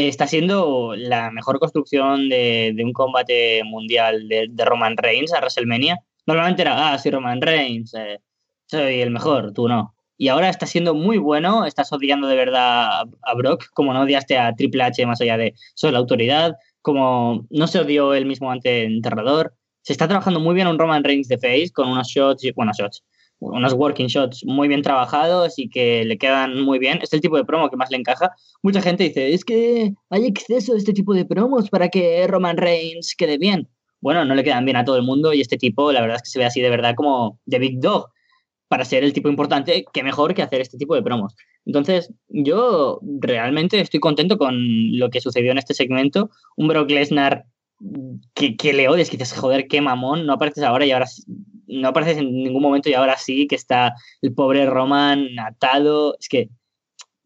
[0.07, 5.99] está siendo la mejor construcción de, un combate mundial de, Roman Reigns a WrestleMania.
[6.27, 8.21] Normalmente era, ah, sí, Roman Reigns, eh,
[8.67, 9.95] soy el mejor, tú no.
[10.17, 14.37] Y ahora está siendo muy bueno, estás odiando de verdad a Brock, como no odiaste
[14.37, 18.51] a Triple H más allá de soy la autoridad, como no se odió él mismo
[18.51, 19.55] ante Enterrador.
[19.89, 23.03] Se está trabajando muy bien un Roman Reigns de face con unos shots, bueno, shots,
[23.39, 26.99] unos working shots muy bien trabajados y que le quedan muy bien.
[27.01, 28.31] Es el tipo de promo que más le encaja.
[28.63, 32.59] Mucha gente dice, es que hay exceso de este tipo de promos para que Roman
[32.59, 33.67] Reigns quede bien.
[34.03, 36.23] Bueno, no le quedan bien a todo el mundo y este tipo, la verdad es
[36.25, 38.11] que se ve así de verdad como de Big Dog.
[38.69, 41.35] Para ser el tipo importante, qué mejor que hacer este tipo de promos.
[41.65, 46.29] Entonces, yo realmente estoy contento con lo que sucedió en este segmento.
[46.59, 47.47] Un Brock Lesnar
[48.35, 51.07] que, que le odies, que dices, joder, qué mamón, no apareces ahora y ahora
[51.67, 56.17] no apareces en ningún momento y ahora sí que está el pobre Roman atado.
[56.19, 56.49] Es que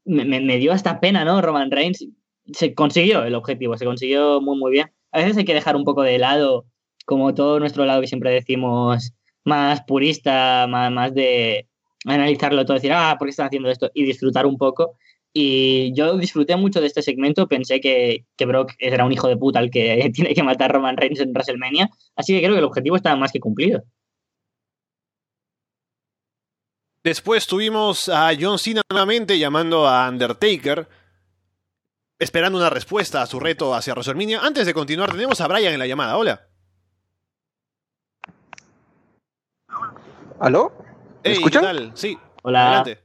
[0.05, 1.41] me, me, dio hasta pena, ¿no?
[1.41, 2.07] Roman Reigns
[2.53, 4.93] se consiguió el objetivo, se consiguió muy, muy bien.
[5.13, 6.67] A veces hay que dejar un poco de lado,
[7.07, 9.13] como todo nuestro lado que siempre decimos,
[9.45, 11.69] más purista, más, más de
[12.05, 13.91] analizarlo todo, decir, ah, ¿por qué están haciendo esto?
[13.95, 14.97] Y disfrutar un poco.
[15.35, 19.37] Y yo disfruté mucho de este segmento, pensé que, que Brock era un hijo de
[19.37, 22.59] puta el que tiene que matar a Roman Reigns en WrestleMania, así que creo que
[22.59, 23.83] el objetivo estaba más que cumplido.
[27.05, 30.87] Después tuvimos a John Cena nuevamente llamando a Undertaker,
[32.19, 34.41] esperando una respuesta a su reto hacia WrestleMania.
[34.41, 36.17] Antes de continuar, tenemos a Brian en la llamada.
[36.17, 36.47] Hola.
[40.39, 40.73] ¿Aló?
[41.25, 41.97] ¿Me escuchan?
[41.97, 42.17] Sí.
[42.43, 42.81] Hola.
[42.81, 43.02] Adelante.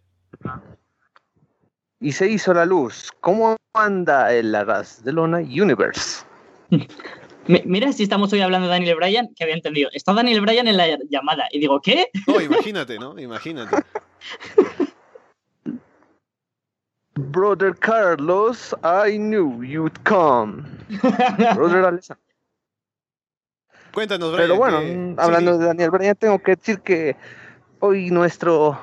[2.00, 3.12] Y se hizo la luz.
[3.22, 6.26] ¿Cómo anda el Lagas de Lona Universe?
[7.48, 9.90] Mira si estamos hoy hablando de Daniel Bryan, que había entendido.
[9.94, 11.46] Está Daniel Bryan en la llamada.
[11.52, 12.10] Y digo, ¿qué?
[12.28, 13.18] No, imagínate, ¿no?
[13.18, 13.78] Imagínate.
[17.16, 20.64] Brother Carlos, I knew you'd come.
[21.56, 22.24] Brother Alessandro.
[23.94, 24.50] Cuéntanos, Brian.
[24.50, 27.16] Pero bueno, hablando de Daniel Bryan, tengo que decir que
[27.80, 28.78] hoy nuestro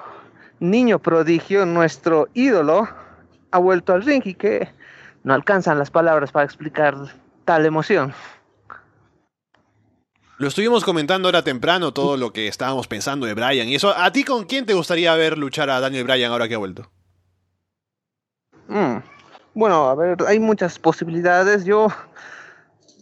[0.58, 2.88] niño prodigio, nuestro ídolo,
[3.54, 4.68] ha vuelto al ring y que
[5.22, 6.96] no alcanzan las palabras para explicar
[7.44, 8.12] tal emoción.
[10.38, 13.96] Lo estuvimos comentando ahora temprano, todo lo que estábamos pensando de Bryan y eso.
[13.96, 16.90] ¿A ti con quién te gustaría ver luchar a Daniel Bryan ahora que ha vuelto?
[18.66, 18.96] Mm,
[19.54, 21.64] bueno, a ver, hay muchas posibilidades.
[21.64, 21.86] Yo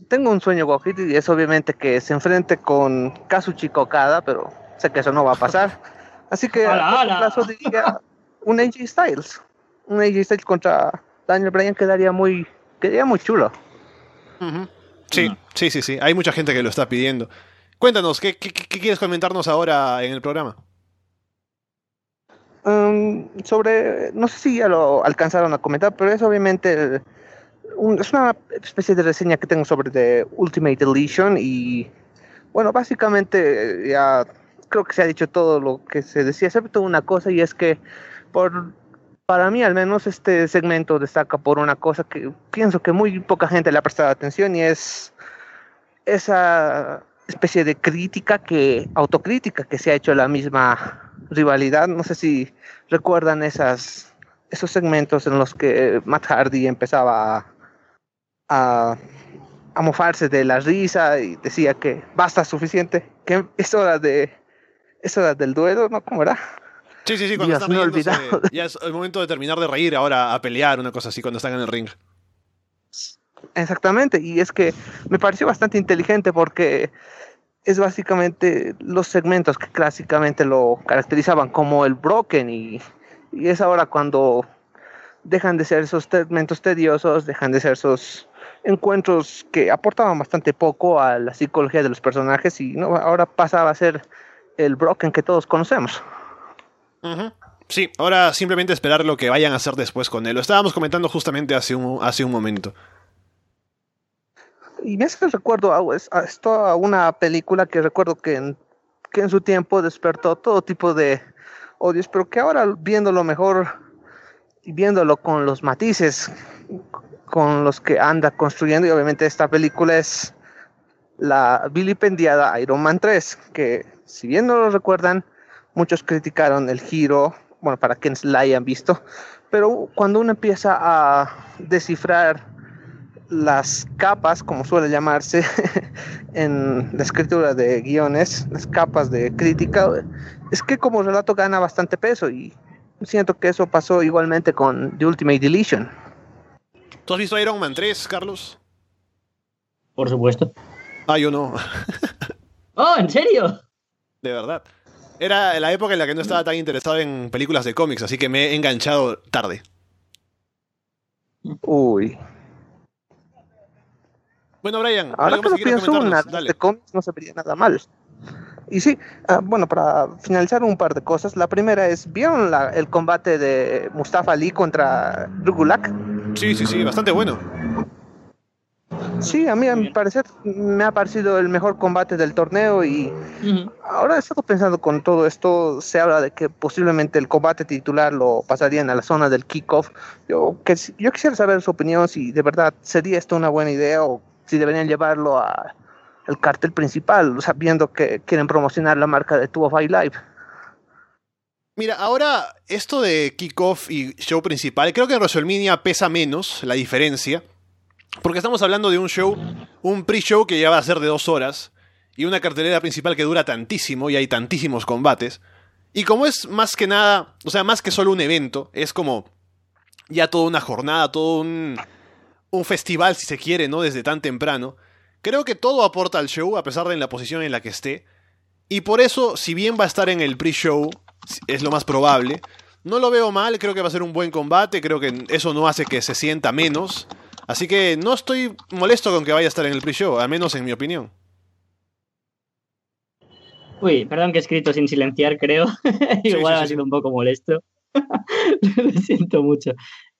[0.08, 4.90] tengo un sueño guajito y es obviamente que se enfrente con Kazuchi Kokada, pero sé
[4.90, 5.80] que eso no va a pasar.
[6.28, 7.98] Así que a plazo diría
[8.42, 9.40] un AJ Styles.
[9.86, 12.46] Un AJ Styles contra Daniel Bryan quedaría muy,
[12.80, 13.52] quedaría muy chulo.
[15.10, 15.98] Sí, sí, sí, sí.
[16.00, 17.28] Hay mucha gente que lo está pidiendo.
[17.78, 20.56] Cuéntanos, ¿qué, quieres comentarnos ahora en el programa?
[22.64, 27.02] Um, sobre, no sé si ya lo alcanzaron a comentar, pero es obviamente
[27.98, 31.90] es una especie de reseña que tengo sobre The Ultimate Edition y
[32.52, 34.26] bueno, básicamente ya
[34.68, 37.52] creo que se ha dicho todo lo que se decía, excepto una cosa y es
[37.52, 37.78] que
[38.30, 38.72] por
[39.26, 43.48] para mí al menos este segmento destaca por una cosa que pienso que muy poca
[43.48, 45.12] gente le ha prestado atención y es
[46.04, 51.88] esa especie de crítica que autocrítica que se ha hecho la misma rivalidad.
[51.88, 52.52] No sé si
[52.90, 54.12] recuerdan esas
[54.50, 57.46] esos segmentos en los que Matt Hardy empezaba
[58.48, 58.96] a,
[59.74, 64.30] a, mofarse de la risa y decía que basta suficiente, que es hora de
[65.00, 66.02] es hora del duelo, ¿no?
[66.02, 66.38] ¿Cómo era?
[67.04, 68.20] Sí, sí, sí, cuando están.
[68.52, 71.38] Ya es el momento de terminar de reír, ahora a pelear, una cosa así, cuando
[71.38, 71.88] están en el ring.
[73.54, 74.72] Exactamente, y es que
[75.08, 76.90] me pareció bastante inteligente porque
[77.64, 82.80] es básicamente los segmentos que clásicamente lo caracterizaban como el broken y,
[83.32, 84.46] y es ahora cuando
[85.24, 88.28] dejan de ser esos segmentos tediosos, dejan de ser esos
[88.64, 93.70] encuentros que aportaban bastante poco a la psicología de los personajes y no ahora pasaba
[93.70, 94.02] a ser
[94.56, 96.02] el broken que todos conocemos.
[97.68, 100.34] Sí, ahora simplemente esperar lo que vayan a hacer después con él.
[100.34, 102.74] Lo estábamos comentando justamente hace un, hace un momento.
[104.84, 108.56] Y me hace recuerdo a, esto a una película que recuerdo que en,
[109.12, 111.22] que en su tiempo despertó todo tipo de
[111.78, 113.80] odios, pero que ahora viéndolo mejor
[114.62, 116.30] y viéndolo con los matices
[117.26, 120.34] con los que anda construyendo, y obviamente esta película es
[121.16, 125.24] la vilipendiada Iron Man 3, que si bien no lo recuerdan,
[125.74, 129.02] Muchos criticaron el giro, bueno, para quienes la hayan visto,
[129.50, 132.44] pero cuando uno empieza a descifrar
[133.28, 135.44] las capas, como suele llamarse
[136.34, 139.90] en la escritura de guiones, las capas de crítica,
[140.50, 142.52] es que como relato gana bastante peso y
[143.02, 145.90] siento que eso pasó igualmente con The Ultimate Deletion.
[147.04, 148.58] ¿Tú has visto Iron Man 3, Carlos?
[149.94, 150.52] Por supuesto.
[151.06, 151.54] Ah, yo no.
[152.74, 153.60] ¡Oh, en serio!
[154.20, 154.62] De verdad.
[155.22, 158.18] Era la época en la que no estaba tan interesado en películas de cómics, así
[158.18, 159.62] que me he enganchado tarde.
[161.62, 162.18] Uy.
[164.64, 167.80] Bueno, Brian, Ahora ¿algo que lo pienso, una de cómics no se vería nada mal.
[168.68, 168.98] Y sí,
[169.28, 171.36] ah, bueno, para finalizar un par de cosas.
[171.36, 175.94] La primera es, ¿vieron la- el combate de Mustafa Ali contra Rugulak?
[176.34, 177.38] Sí, sí, sí, bastante bueno.
[179.22, 183.12] Sí, a mí, a mi parecer, me ha parecido el mejor combate del torneo y
[183.88, 188.12] ahora he estado pensando con todo esto, se habla de que posiblemente el combate titular
[188.12, 189.90] lo pasarían a la zona del kickoff.
[190.28, 194.02] Yo, que, yo quisiera saber su opinión, si de verdad sería esto una buena idea
[194.04, 195.74] o si deberían llevarlo a-
[196.26, 200.12] al cartel principal, sabiendo que quieren promocionar la marca de Two of I Live.
[201.76, 206.74] Mira, ahora esto de kickoff y show principal, creo que en WrestleMania pesa menos la
[206.74, 207.42] diferencia.
[208.20, 209.36] Porque estamos hablando de un show,
[209.80, 211.72] un pre-show que ya va a ser de dos horas,
[212.14, 215.40] y una cartelera principal que dura tantísimo, y hay tantísimos combates.
[215.94, 219.24] Y como es más que nada, o sea, más que solo un evento, es como
[220.08, 221.76] ya toda una jornada, todo un,
[222.50, 223.80] un festival, si se quiere, ¿no?
[223.80, 224.76] Desde tan temprano.
[225.22, 228.04] Creo que todo aporta al show, a pesar de la posición en la que esté.
[228.68, 230.90] Y por eso, si bien va a estar en el pre-show,
[231.46, 232.40] es lo más probable,
[232.84, 235.54] no lo veo mal, creo que va a ser un buen combate, creo que eso
[235.54, 237.06] no hace que se sienta menos.
[237.52, 240.54] Así que no estoy molesto con que vaya a estar en el pre-show, al menos
[240.54, 241.10] en mi opinión.
[243.82, 245.66] Uy, perdón que he escrito sin silenciar, creo.
[246.24, 246.68] Igual sí, ha sí.
[246.72, 247.62] sido un poco molesto.
[248.76, 249.72] Lo siento mucho.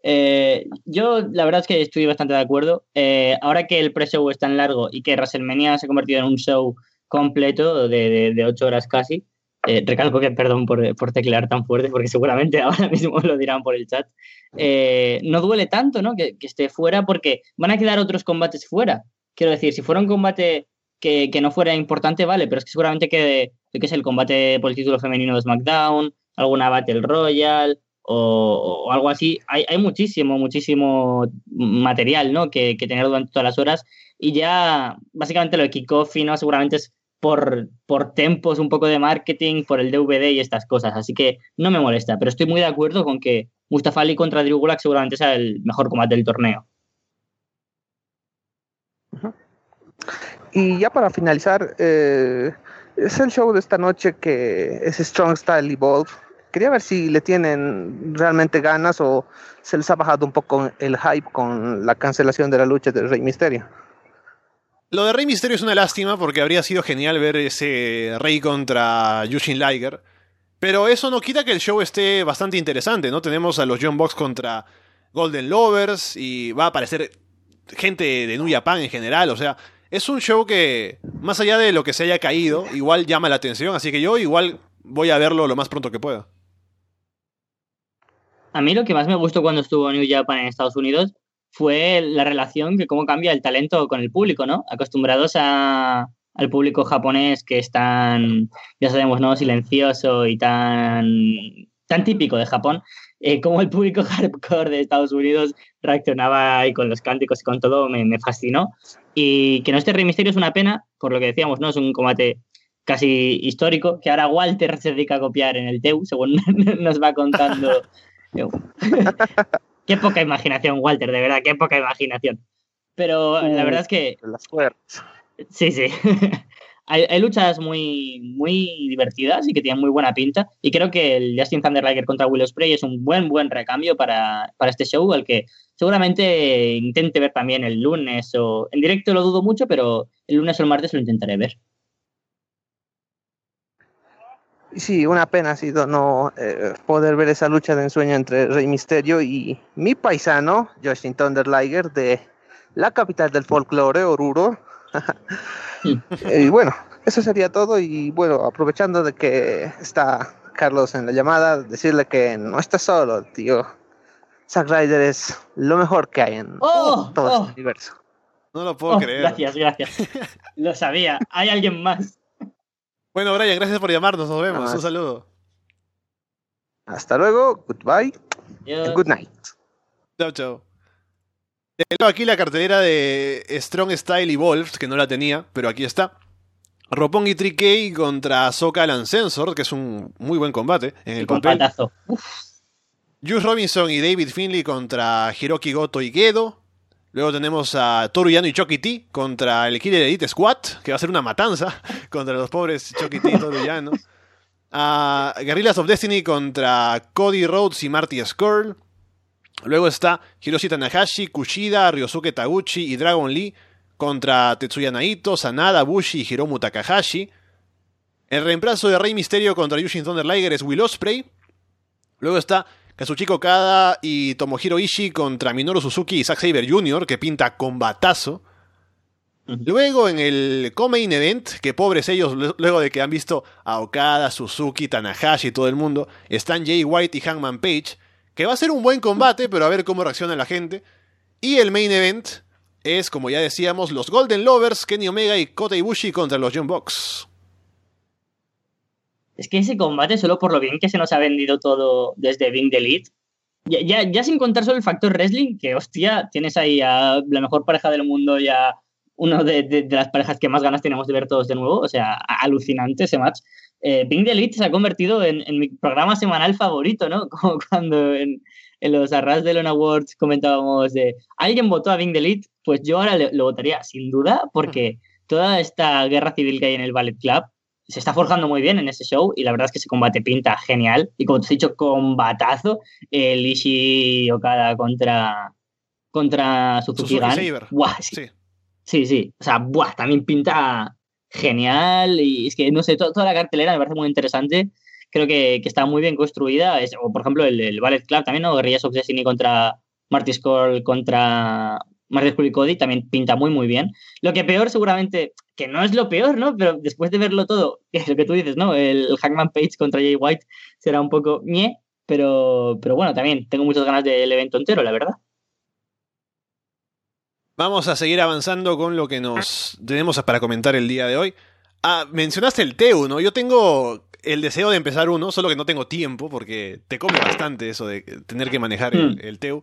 [0.03, 2.85] Eh, yo la verdad es que estoy bastante de acuerdo.
[2.93, 6.27] Eh, ahora que el pre-show es tan largo y que WrestleMania se ha convertido en
[6.27, 6.77] un show
[7.09, 9.25] completo de, de, de ocho horas casi,
[9.67, 13.63] eh, recalco que perdón por, por teclear tan fuerte, porque seguramente ahora mismo lo dirán
[13.63, 14.07] por el chat.
[14.57, 16.15] eh, no duele tanto ¿no?
[16.17, 19.05] Que, que esté fuera porque van a quedar otros combates fuera.
[19.35, 20.69] Quiero decir, si fuera un combate
[21.01, 24.59] que, que no fuera importante, vale, pero es que seguramente quede, qué sé, el combate
[24.61, 29.39] por el título femenino de SmackDown, alguna Battle Royale o, o algo así.
[29.49, 32.51] Hay, hay muchísimo, muchísimo material, ¿no?
[32.51, 33.85] Que, que tener durante todas las horas
[34.19, 36.93] y ya básicamente lo de kickoff seguramente es
[37.23, 40.93] por, por tempos, un poco de marketing, por el DVD y estas cosas.
[40.97, 44.43] Así que no me molesta, pero estoy muy de acuerdo con que Mustafa Ali contra
[44.43, 46.67] Drew Gulak seguramente sea el mejor combate del torneo.
[50.51, 52.51] Y ya para finalizar, eh,
[52.97, 56.11] es el show de esta noche que es Strong Style Evolve.
[56.51, 59.25] Quería ver si le tienen realmente ganas o
[59.63, 63.07] se les ha bajado un poco el hype con la cancelación de la lucha de
[63.07, 63.65] Rey Misterio.
[64.93, 69.25] Lo de Rey Misterio es una lástima porque habría sido genial ver ese Rey contra
[69.25, 70.03] Yushin Liger.
[70.59, 73.23] Pero eso no quita que el show esté bastante interesante, ¿no?
[73.23, 74.67] Tenemos a los John Box contra
[75.15, 77.11] Golden Lovers y va a aparecer
[77.69, 79.57] gente de New Japan en general, o sea,
[79.91, 83.37] es un show que, más allá de lo que se haya caído, igual llama la
[83.37, 86.29] atención, así que yo igual voy a verlo lo más pronto que pueda.
[88.53, 91.15] A mí lo que más me gustó cuando estuvo New Japan en Estados Unidos
[91.53, 94.65] fue la relación que cómo cambia el talento con el público, ¿no?
[94.71, 98.49] Acostumbrados a, al público japonés que es tan,
[98.81, 99.37] ya sabemos, ¿no?
[99.37, 101.45] Silencioso y tan,
[101.87, 102.83] tan típico de Japón,
[103.21, 107.61] eh, como el público hardcore de Estados Unidos reaccionaba ahí con los cánticos y con
[107.61, 108.71] todo, me, me fascinó.
[109.15, 111.69] Y que no esté Rey Misterio es una pena, por lo que decíamos, ¿no?
[111.69, 112.39] Es un combate
[112.85, 116.37] casi histórico, que ahora Walter se dedica a copiar en el TEU, según
[116.81, 117.83] nos va contando.
[119.87, 122.45] qué poca imaginación, Walter, de verdad, qué poca imaginación.
[122.95, 125.05] Pero la verdad es que Las fuerzas.
[125.51, 125.87] Sí, sí.
[126.87, 130.49] hay, hay, luchas muy, muy divertidas y que tienen muy buena pinta.
[130.61, 133.97] Y creo que el Justin Thunder Liger contra Will Spray es un buen, buen recambio
[133.97, 139.15] para, para este show, al que seguramente intente ver también el lunes o en directo
[139.15, 141.57] lo dudo mucho, pero el lunes o el martes lo intentaré ver.
[144.77, 148.67] Sí, una pena ha sido no eh, poder ver esa lucha de ensueño entre Rey
[148.67, 152.21] Misterio y mi paisano, Justin Thunder Liger, de
[152.75, 154.59] la capital del folclore, Oruro.
[155.85, 157.79] y bueno, eso sería todo.
[157.79, 163.23] Y bueno, aprovechando de que está Carlos en la llamada, decirle que no está solo,
[163.35, 163.67] tío.
[164.49, 167.41] Zack Ryder es lo mejor que hay en oh, todo oh.
[167.41, 167.95] este universo.
[168.55, 169.21] No lo puedo oh, creer.
[169.21, 170.09] Gracias, gracias.
[170.57, 171.19] lo sabía.
[171.31, 172.19] Hay alguien más.
[173.15, 174.29] Bueno, Brian, gracias por llamarnos.
[174.29, 174.71] Nos vemos.
[174.71, 174.75] Ah.
[174.75, 175.27] Un saludo.
[176.87, 177.65] Hasta luego.
[177.67, 178.13] Goodbye.
[178.67, 179.31] And good night.
[180.19, 180.65] Chao, chao.
[181.77, 186.19] Tengo aquí la cartelera de Strong Style Evolved, que no la tenía, pero aquí está.
[186.91, 191.59] Roppongi 3K contra Soka Lancensor, que es un muy buen combate en el papel.
[193.23, 196.62] Juice Robinson y David Finley contra Hiroki Goto y Gedo.
[197.13, 200.97] Luego tenemos a Toru Yano y Chucky T contra el Killer Elite Squad, que va
[200.97, 203.93] a ser una matanza contra los pobres Chucky T y Toru Yano.
[204.75, 208.75] A Guerrillas of Destiny contra Cody Rhodes y Marty Skrull.
[209.65, 213.55] Luego está Hiroshi Tanahashi, Kushida, Ryosuke Taguchi y Dragon Lee
[213.99, 217.31] contra Tetsuya Naito, Sanada, Bushi y Hiromu Takahashi.
[218.29, 221.27] El reemplazo de Rey Misterio contra Yushin Thunder Liger es Will Ospreay.
[222.19, 222.65] Luego está
[222.97, 228.43] Kazuchika Okada y Tomohiro Ishii contra Minoru Suzuki y Zack Saber Jr., que pinta combatazo.
[229.47, 234.31] Luego en el co-main event, que pobres ellos, luego de que han visto a Okada,
[234.31, 237.99] Suzuki, Tanahashi y todo el mundo, están Jay White y Hangman Page,
[238.35, 240.85] que va a ser un buen combate, pero a ver cómo reacciona la gente.
[241.41, 242.29] Y el main event
[242.85, 246.69] es, como ya decíamos, los Golden Lovers, Kenny Omega y Kota Ibushi contra los Young
[246.69, 247.27] Bucks.
[249.37, 252.51] Es que ese combate, solo por lo bien que se nos ha vendido todo desde
[252.51, 253.11] Bing the Elite,
[253.65, 257.41] ya, ya, ya, sin contar solo el factor wrestling, que hostia, tienes ahí a la
[257.41, 258.75] mejor pareja del mundo y a
[259.17, 261.79] uno de, de, de las parejas que más ganas tenemos de ver todos de nuevo,
[261.79, 263.41] o sea, alucinante ese match.
[263.81, 267.29] Eh, Bing the Elite se ha convertido en, en, mi programa semanal favorito, ¿no?
[267.31, 268.43] Como cuando en,
[268.81, 272.81] en los Arras de Lona Awards comentábamos de alguien votó a Bing the Elite, pues
[272.83, 276.81] yo ahora le, lo votaría sin duda, porque toda esta guerra civil que hay en
[276.81, 277.45] el Ballet Club
[277.89, 280.23] se está forjando muy bien en ese show y la verdad es que ese combate
[280.23, 281.11] pinta genial.
[281.17, 282.81] Y como te he dicho, combatazo,
[283.11, 285.53] el Ishii Okada contra,
[286.11, 287.19] contra Suzuki.
[287.71, 288.17] Buah, sí.
[288.17, 288.31] sí.
[288.85, 289.35] sí, sí.
[289.39, 290.97] O sea, buah, también pinta
[291.31, 294.71] genial y es que, no sé, to toda la cartelera me parece muy interesante.
[295.11, 296.81] Creo que, que está muy bien construida.
[296.81, 298.55] Es, o, por ejemplo, el, el, Ballet Club también, ¿no?
[298.55, 299.79] Guerrillas of Destiny contra
[300.11, 301.79] Marty Skull contra
[302.09, 303.93] Marty Skull y Cody también pinta muy, muy bien.
[304.21, 306.57] Lo que peor seguramente, que no es lo peor, ¿no?
[306.57, 308.75] Pero después de verlo todo, que es lo que tú dices, ¿no?
[308.75, 310.47] El, el Hackman Page contra Jay White
[310.79, 314.93] será un poco ñe, pero, pero bueno, también tengo muchas ganas del evento entero, la
[314.93, 315.15] verdad.
[317.57, 321.35] Vamos a seguir avanzando con lo que nos tenemos para comentar el día de hoy.
[321.83, 323.21] Ah, mencionaste el TEU, ¿no?
[323.21, 327.19] Yo tengo el deseo de empezar uno, solo que no tengo tiempo porque te come
[327.19, 329.63] bastante eso de tener que manejar el, el TEU.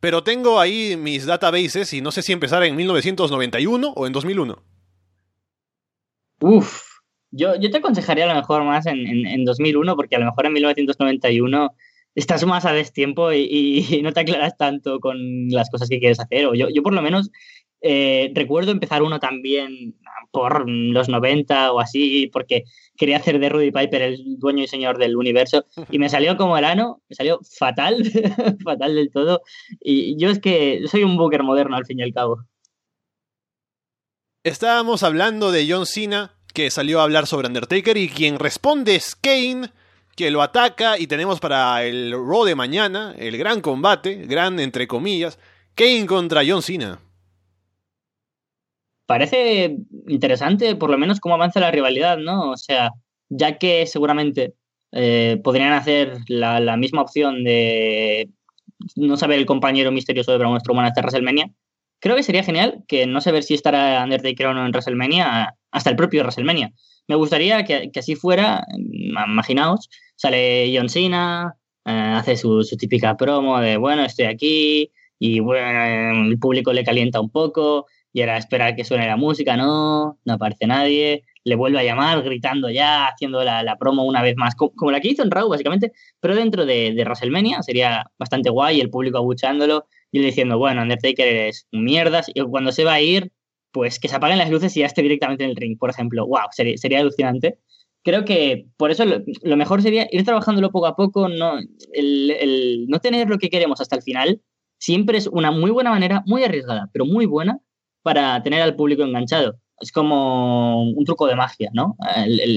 [0.00, 4.62] Pero tengo ahí mis databases y no sé si empezar en 1991 o en 2001.
[6.46, 10.18] Uf, yo, yo te aconsejaría a lo mejor más en, en, en, 2001 porque a
[10.18, 11.70] lo mejor en 1991
[12.14, 16.20] estás más a destiempo y, y, no te aclaras tanto con las cosas que quieres
[16.20, 16.44] hacer.
[16.44, 17.30] O yo, yo por lo menos
[17.80, 19.94] eh, recuerdo empezar uno también
[20.30, 22.64] por los 90 o así, porque
[22.94, 26.58] quería hacer de Rudy Piper el dueño y señor del universo, y me salió como
[26.58, 28.02] el ano, me salió fatal,
[28.64, 29.40] fatal del todo,
[29.80, 32.44] y yo es que soy un booker moderno al fin y al cabo.
[34.44, 39.14] Estábamos hablando de John Cena, que salió a hablar sobre Undertaker, y quien responde es
[39.14, 39.70] Kane,
[40.16, 44.86] que lo ataca, y tenemos para el Raw de mañana, el gran combate, gran entre
[44.86, 45.38] comillas,
[45.74, 47.00] Kane contra John Cena
[49.06, 49.76] parece
[50.08, 52.50] interesante, por lo menos, cómo avanza la rivalidad, ¿no?
[52.50, 52.90] O sea,
[53.28, 54.54] ya que seguramente
[54.92, 58.30] eh, podrían hacer la, misma opción de
[58.96, 61.50] no saber el compañero misterioso de nuestro humano hasta WrestleMania,
[62.00, 65.90] creo que sería genial que no saber si estará Undertaker o no en WrestleMania hasta
[65.90, 66.72] el propio WrestleMania.
[67.08, 73.16] Me gustaría que, que así fuera, imaginaos, sale John Cena, eh, hace su, su típica
[73.16, 78.38] promo de, bueno, estoy aquí, y bueno, el público le calienta un poco, y era
[78.38, 83.06] esperar que suene la música, no, no aparece nadie, le vuelve a llamar gritando ya,
[83.08, 85.92] haciendo la, la promo una vez más, como, como, la que hizo en Raw básicamente,
[86.20, 90.82] pero dentro de, de, WrestleMania sería bastante guay, el público abuchándolo y él diciendo, bueno,
[90.82, 93.32] Undertaker es mierdas, y cuando se va a ir,
[93.72, 96.24] pues que se apaguen las luces y ya esté directamente en el ring, por ejemplo,
[96.24, 97.58] wow, sería, sería alucinante.
[98.04, 101.58] Creo que por eso lo, mejor sería ir trabajándolo poco a poco, no,
[101.94, 104.40] el, no tener lo que queremos hasta el final,
[104.78, 107.58] siempre es una muy buena manera, muy arriesgada, pero muy buena
[108.02, 109.58] para tener al público enganchado.
[109.80, 111.96] Es como un truco de magia, ¿no?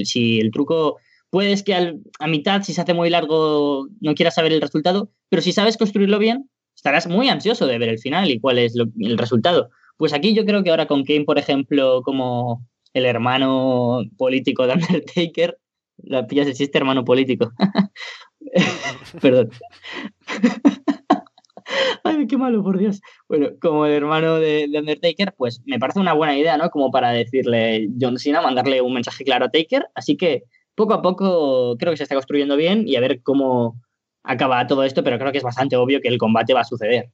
[0.04, 0.98] Si el truco
[1.28, 5.42] puedes que a mitad, si se hace muy largo, no quieras saber el resultado, pero
[5.42, 6.48] si sabes construirlo bien,
[6.78, 9.68] estarás muy ansioso de ver el final y cuál es lo, el resultado.
[9.96, 14.74] Pues aquí yo creo que ahora con Kane, por ejemplo, como el hermano político de
[14.74, 15.58] Undertaker,
[15.96, 17.50] la pillas el chiste hermano político.
[19.20, 19.50] Perdón.
[22.04, 23.00] Ay, qué malo, por Dios.
[23.28, 26.70] Bueno, como el hermano de, de, Undertaker, pues me parece una buena idea, ¿no?
[26.70, 29.88] Como para decirle John Cena, mandarle un mensaje claro a Taker.
[29.96, 30.44] Así que
[30.76, 33.80] poco a poco creo que se está construyendo bien y a ver cómo
[34.22, 37.10] acaba todo esto, pero creo que es bastante obvio que el combate va a suceder.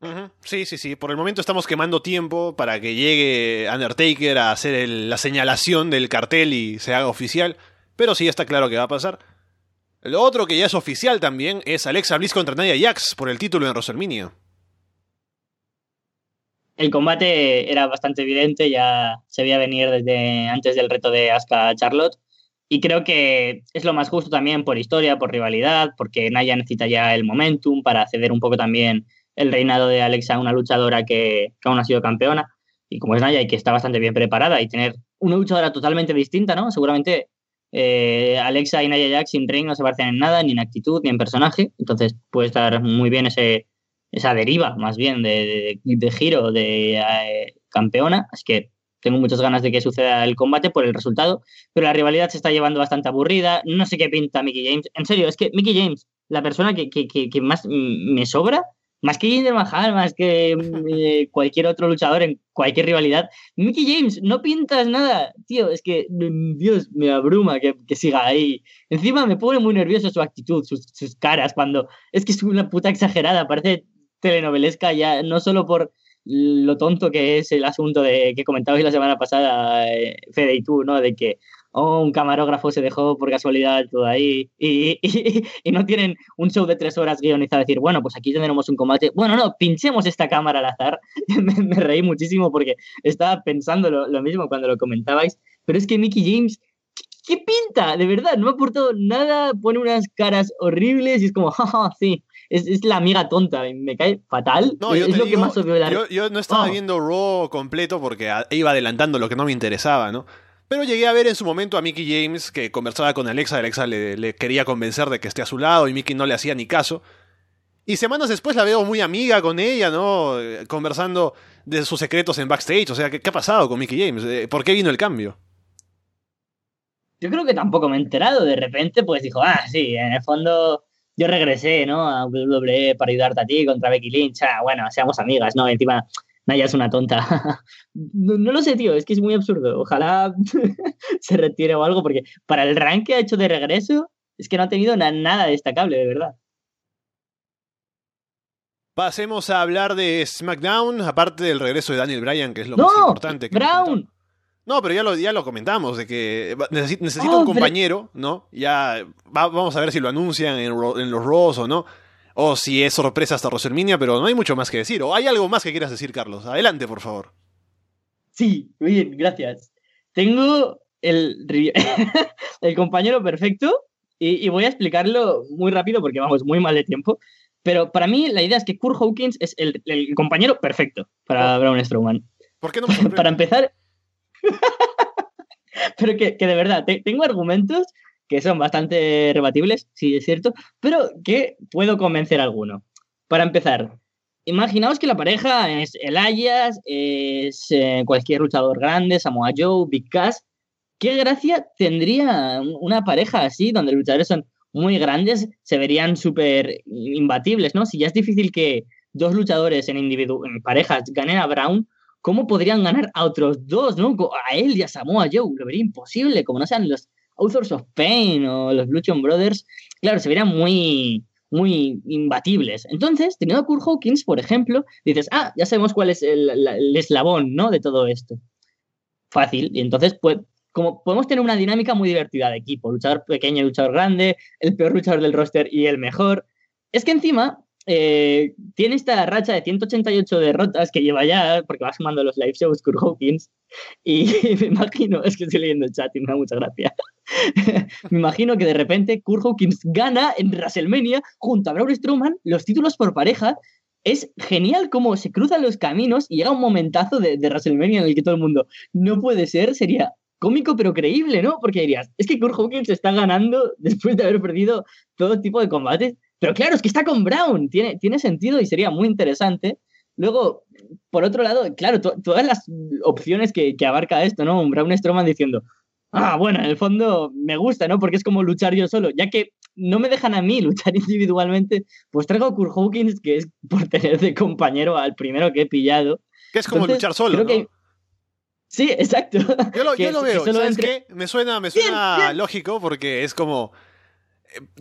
[0.00, 0.30] Uh -huh.
[0.40, 0.96] Sí, sí, sí.
[0.96, 5.90] Por el momento estamos quemando tiempo para que llegue Undertaker a hacer el, la señalación
[5.90, 7.56] del cartel y se haga oficial.
[7.96, 9.18] Pero sí está claro que va a pasar.
[10.00, 13.38] Lo otro que ya es oficial también es Alexa Bliss contra Nia Jax por el
[13.38, 14.32] título en WrestleMania.
[16.76, 21.74] el combate era bastante evidente, ya se veía venir desde antes del reto de Asuka
[21.74, 22.16] Charlotte.
[22.72, 26.86] Y creo que es lo más justo también por historia, por rivalidad, porque Naya necesita
[26.86, 31.48] ya el momentum para ceder un poco también el reinado de Alexa, una luchadora que,
[31.60, 32.46] que aún ha sido campeona.
[32.88, 36.14] Y como es Naya y que está bastante bien preparada y tener una luchadora totalmente
[36.14, 36.70] distinta, ¿no?
[36.70, 37.28] Seguramente
[37.72, 41.00] eh, Alexa y Naya Jax sin ring no se parecen en nada, ni en actitud,
[41.02, 41.72] ni en personaje.
[41.76, 43.66] Entonces puede estar muy bien ese,
[44.12, 48.28] esa deriva, más bien, de, de, giro de eh, campeona.
[48.30, 51.42] Así que tengo muchas ganas de que suceda el combate por el resultado.
[51.72, 53.62] Pero la rivalidad se está llevando bastante aburrida.
[53.64, 54.88] No sé qué pinta Mickey James.
[54.94, 58.64] En serio, es que Mickey James, la persona que, que, que más me sobra,
[59.02, 60.52] más que Jinder Mahal, más que
[60.90, 63.30] eh, cualquier otro luchador en cualquier rivalidad.
[63.56, 68.26] Mickey James, no pintas nada, tío, es que, mm, Dios, me abruma que, que siga
[68.26, 68.62] ahí.
[68.90, 72.68] Encima me pone muy nervioso su actitud, sus, sus, caras, cuando es que es una
[72.70, 73.84] puta exagerada, parece
[74.20, 75.92] telenovelesca ya, no solo por
[76.24, 80.62] lo tonto que es el asunto de que comentabais la semana pasada, eh, Fede y
[80.62, 81.00] tú, ¿no?
[81.00, 81.38] De que
[81.72, 86.66] oh, un camarógrafo se dejó por casualidad todo ahí y, y, no tienen un show
[86.66, 89.10] de tres horas guionizado, decir, bueno, pues aquí tendremos un combate.
[89.14, 91.00] Bueno, no, pinchemos esta cámara al azar.
[91.42, 95.98] me, reí muchísimo porque estaba pensando lo, lo, mismo cuando lo comentabais, pero es que
[95.98, 96.60] Mickey James...
[97.26, 97.96] ¿Qué pinta?
[97.96, 102.24] De verdad, no ha aportado nada, pone unas caras horribles y es como, jaja, sí,
[102.50, 104.76] es, es, la amiga tonta, me cae fatal.
[104.80, 105.90] No, es, yo, es lo digo, que más de la...
[105.90, 106.70] yo, yo, no estaba oh.
[106.70, 110.26] viendo Raw completo porque iba adelantando lo que no me interesaba, ¿no?
[110.68, 113.86] Pero llegué a ver en su momento a Mickey James que conversaba con Alexa, Alexa
[113.86, 116.54] le, le, quería convencer de que esté a su lado y Mickey no le hacía
[116.54, 117.02] ni caso.
[117.86, 120.36] Y semanas después la veo muy amiga con ella, ¿no?
[120.68, 121.34] Conversando
[121.64, 122.90] de sus secretos en backstage.
[122.90, 124.24] O sea, ¿qué, qué ha pasado con Mickey James?
[124.24, 125.38] Eh, ¿Por qué vino el cambio?
[127.20, 128.44] Yo creo que tampoco me he enterado.
[128.44, 130.84] De repente, pues dijo, ah, sí, en el fondo
[131.16, 132.08] yo regresé, ¿no?
[132.08, 134.42] A WWE para ayudarte a ti contra Becky Lynch.
[134.42, 135.68] Ah, bueno, seamos amigas, ¿no?
[135.68, 136.04] Encima,
[136.46, 137.18] Naya es una tonta.
[137.94, 139.80] no, no, lo sé, tío, es que es muy absurdo.
[139.80, 140.34] Ojalá
[141.20, 144.56] se retire o algo, porque para el rank que ha hecho de regreso, es que
[144.56, 146.34] no ha tenido na nada destacable, de verdad.
[148.94, 152.84] Pasemos a hablar de SmackDown, aparte del regreso de Daniel Bryan, que es lo no,
[152.84, 153.48] más importante.
[153.48, 154.10] Que Brown.
[154.66, 158.20] No, pero ya lo, ya lo comentamos, de que necesita, necesita oh, un compañero, pero...
[158.20, 158.48] ¿no?
[158.52, 161.86] Ya va, vamos a ver si lo anuncian en, en los Raws o no.
[162.34, 165.02] O si es sorpresa hasta WrestleMania, pero no hay mucho más que decir.
[165.02, 166.46] ¿O hay algo más que quieras decir, Carlos?
[166.46, 167.32] Adelante, por favor.
[168.30, 169.72] Sí, bien, gracias.
[170.12, 171.46] Tengo el,
[172.60, 173.84] el compañero perfecto
[174.18, 177.18] y, y, voy a explicarlo muy rápido porque vamos muy mal de tiempo.
[177.62, 181.56] Pero para mí la idea es que Kurt Hawkins es el, el compañero perfecto para
[181.56, 181.60] oh.
[181.60, 182.24] Braun Strowman.
[182.58, 183.72] ¿Por qué no me Para empezar,
[185.98, 187.86] pero que, que, de verdad, te, tengo argumentos
[188.28, 192.84] que son bastante rebatibles, sí es cierto, pero que puedo convencer a alguno.
[193.26, 193.98] Para empezar,
[194.44, 200.44] imaginaos que la pareja es Elias, es eh, cualquier luchador grande, Samoa Joe, Big Cass.
[200.98, 206.82] ¿Qué gracia tendría una pareja así, donde los luchadores son muy grandes, se verían súper
[206.86, 207.84] imbatibles, ¿no?
[207.84, 211.88] Si ya es difícil que dos luchadores en, en parejas ganen a Brown,
[212.20, 214.16] ¿cómo podrían ganar a otros dos, ¿no?
[214.48, 217.82] A él y a Samoa Joe, lo vería imposible, como no sean los Authors of
[217.94, 219.66] Pain o los Luchon Brothers,
[220.00, 222.86] claro, se verían muy, muy imbatibles.
[222.90, 226.96] Entonces, teniendo a Kurt Hawkins, por ejemplo, dices, ah, ya sabemos cuál es el, el
[226.96, 227.70] eslabón, ¿no?
[227.70, 228.38] De todo esto.
[229.30, 229.70] Fácil.
[229.72, 230.38] Y entonces, pues,
[230.72, 234.92] como podemos tener una dinámica muy divertida de equipo, luchador pequeño, luchador grande, el peor
[234.92, 236.46] luchador del roster y el mejor.
[236.92, 241.92] Es que encima eh, tiene esta racha de 188 derrotas que lleva ya, porque va
[241.92, 243.50] sumando los live shows Kurt Hawkins,
[244.04, 244.26] y
[244.60, 246.94] me imagino, es que estoy leyendo el chat y me da mucha gracia,
[248.10, 252.64] me imagino que de repente Kurt Hawkins gana en WrestleMania junto a Braun Strowman los
[252.64, 253.56] títulos por pareja.
[254.02, 258.06] Es genial cómo se cruzan los caminos y llega un momentazo de, de WrestleMania en
[258.06, 261.58] el que todo el mundo no puede ser, sería cómico pero creíble, ¿no?
[261.60, 264.84] Porque dirías, es que Kurt Hawkins está ganando después de haber perdido
[265.16, 268.66] todo tipo de combates pero claro, es que está con Brown, tiene, tiene sentido y
[268.66, 269.78] sería muy interesante.
[270.16, 270.64] Luego,
[271.10, 272.64] por otro lado, claro, to todas las
[273.04, 274.60] opciones que, que, abarca esto, ¿no?
[274.60, 275.62] Un Brown Strowman diciendo,
[276.12, 277.98] ah, bueno, en el fondo me gusta, ¿no?
[277.98, 281.84] Porque es como luchar yo solo, ya que no me dejan a mí luchar individualmente,
[282.10, 285.66] pues traigo a Kurt Hawkins, que es por tener de compañero al primero que he
[285.66, 286.20] pillado.
[286.52, 287.46] Que es como Entonces, luchar solo, ¿no?
[287.46, 287.68] Que...
[288.66, 289.38] Sí, exacto.
[289.74, 291.06] Yo lo, yo lo veo, ¿sabes entre...
[291.06, 291.14] qué?
[291.14, 292.38] Me suena, me suena bien, bien.
[292.38, 293.72] lógico porque es como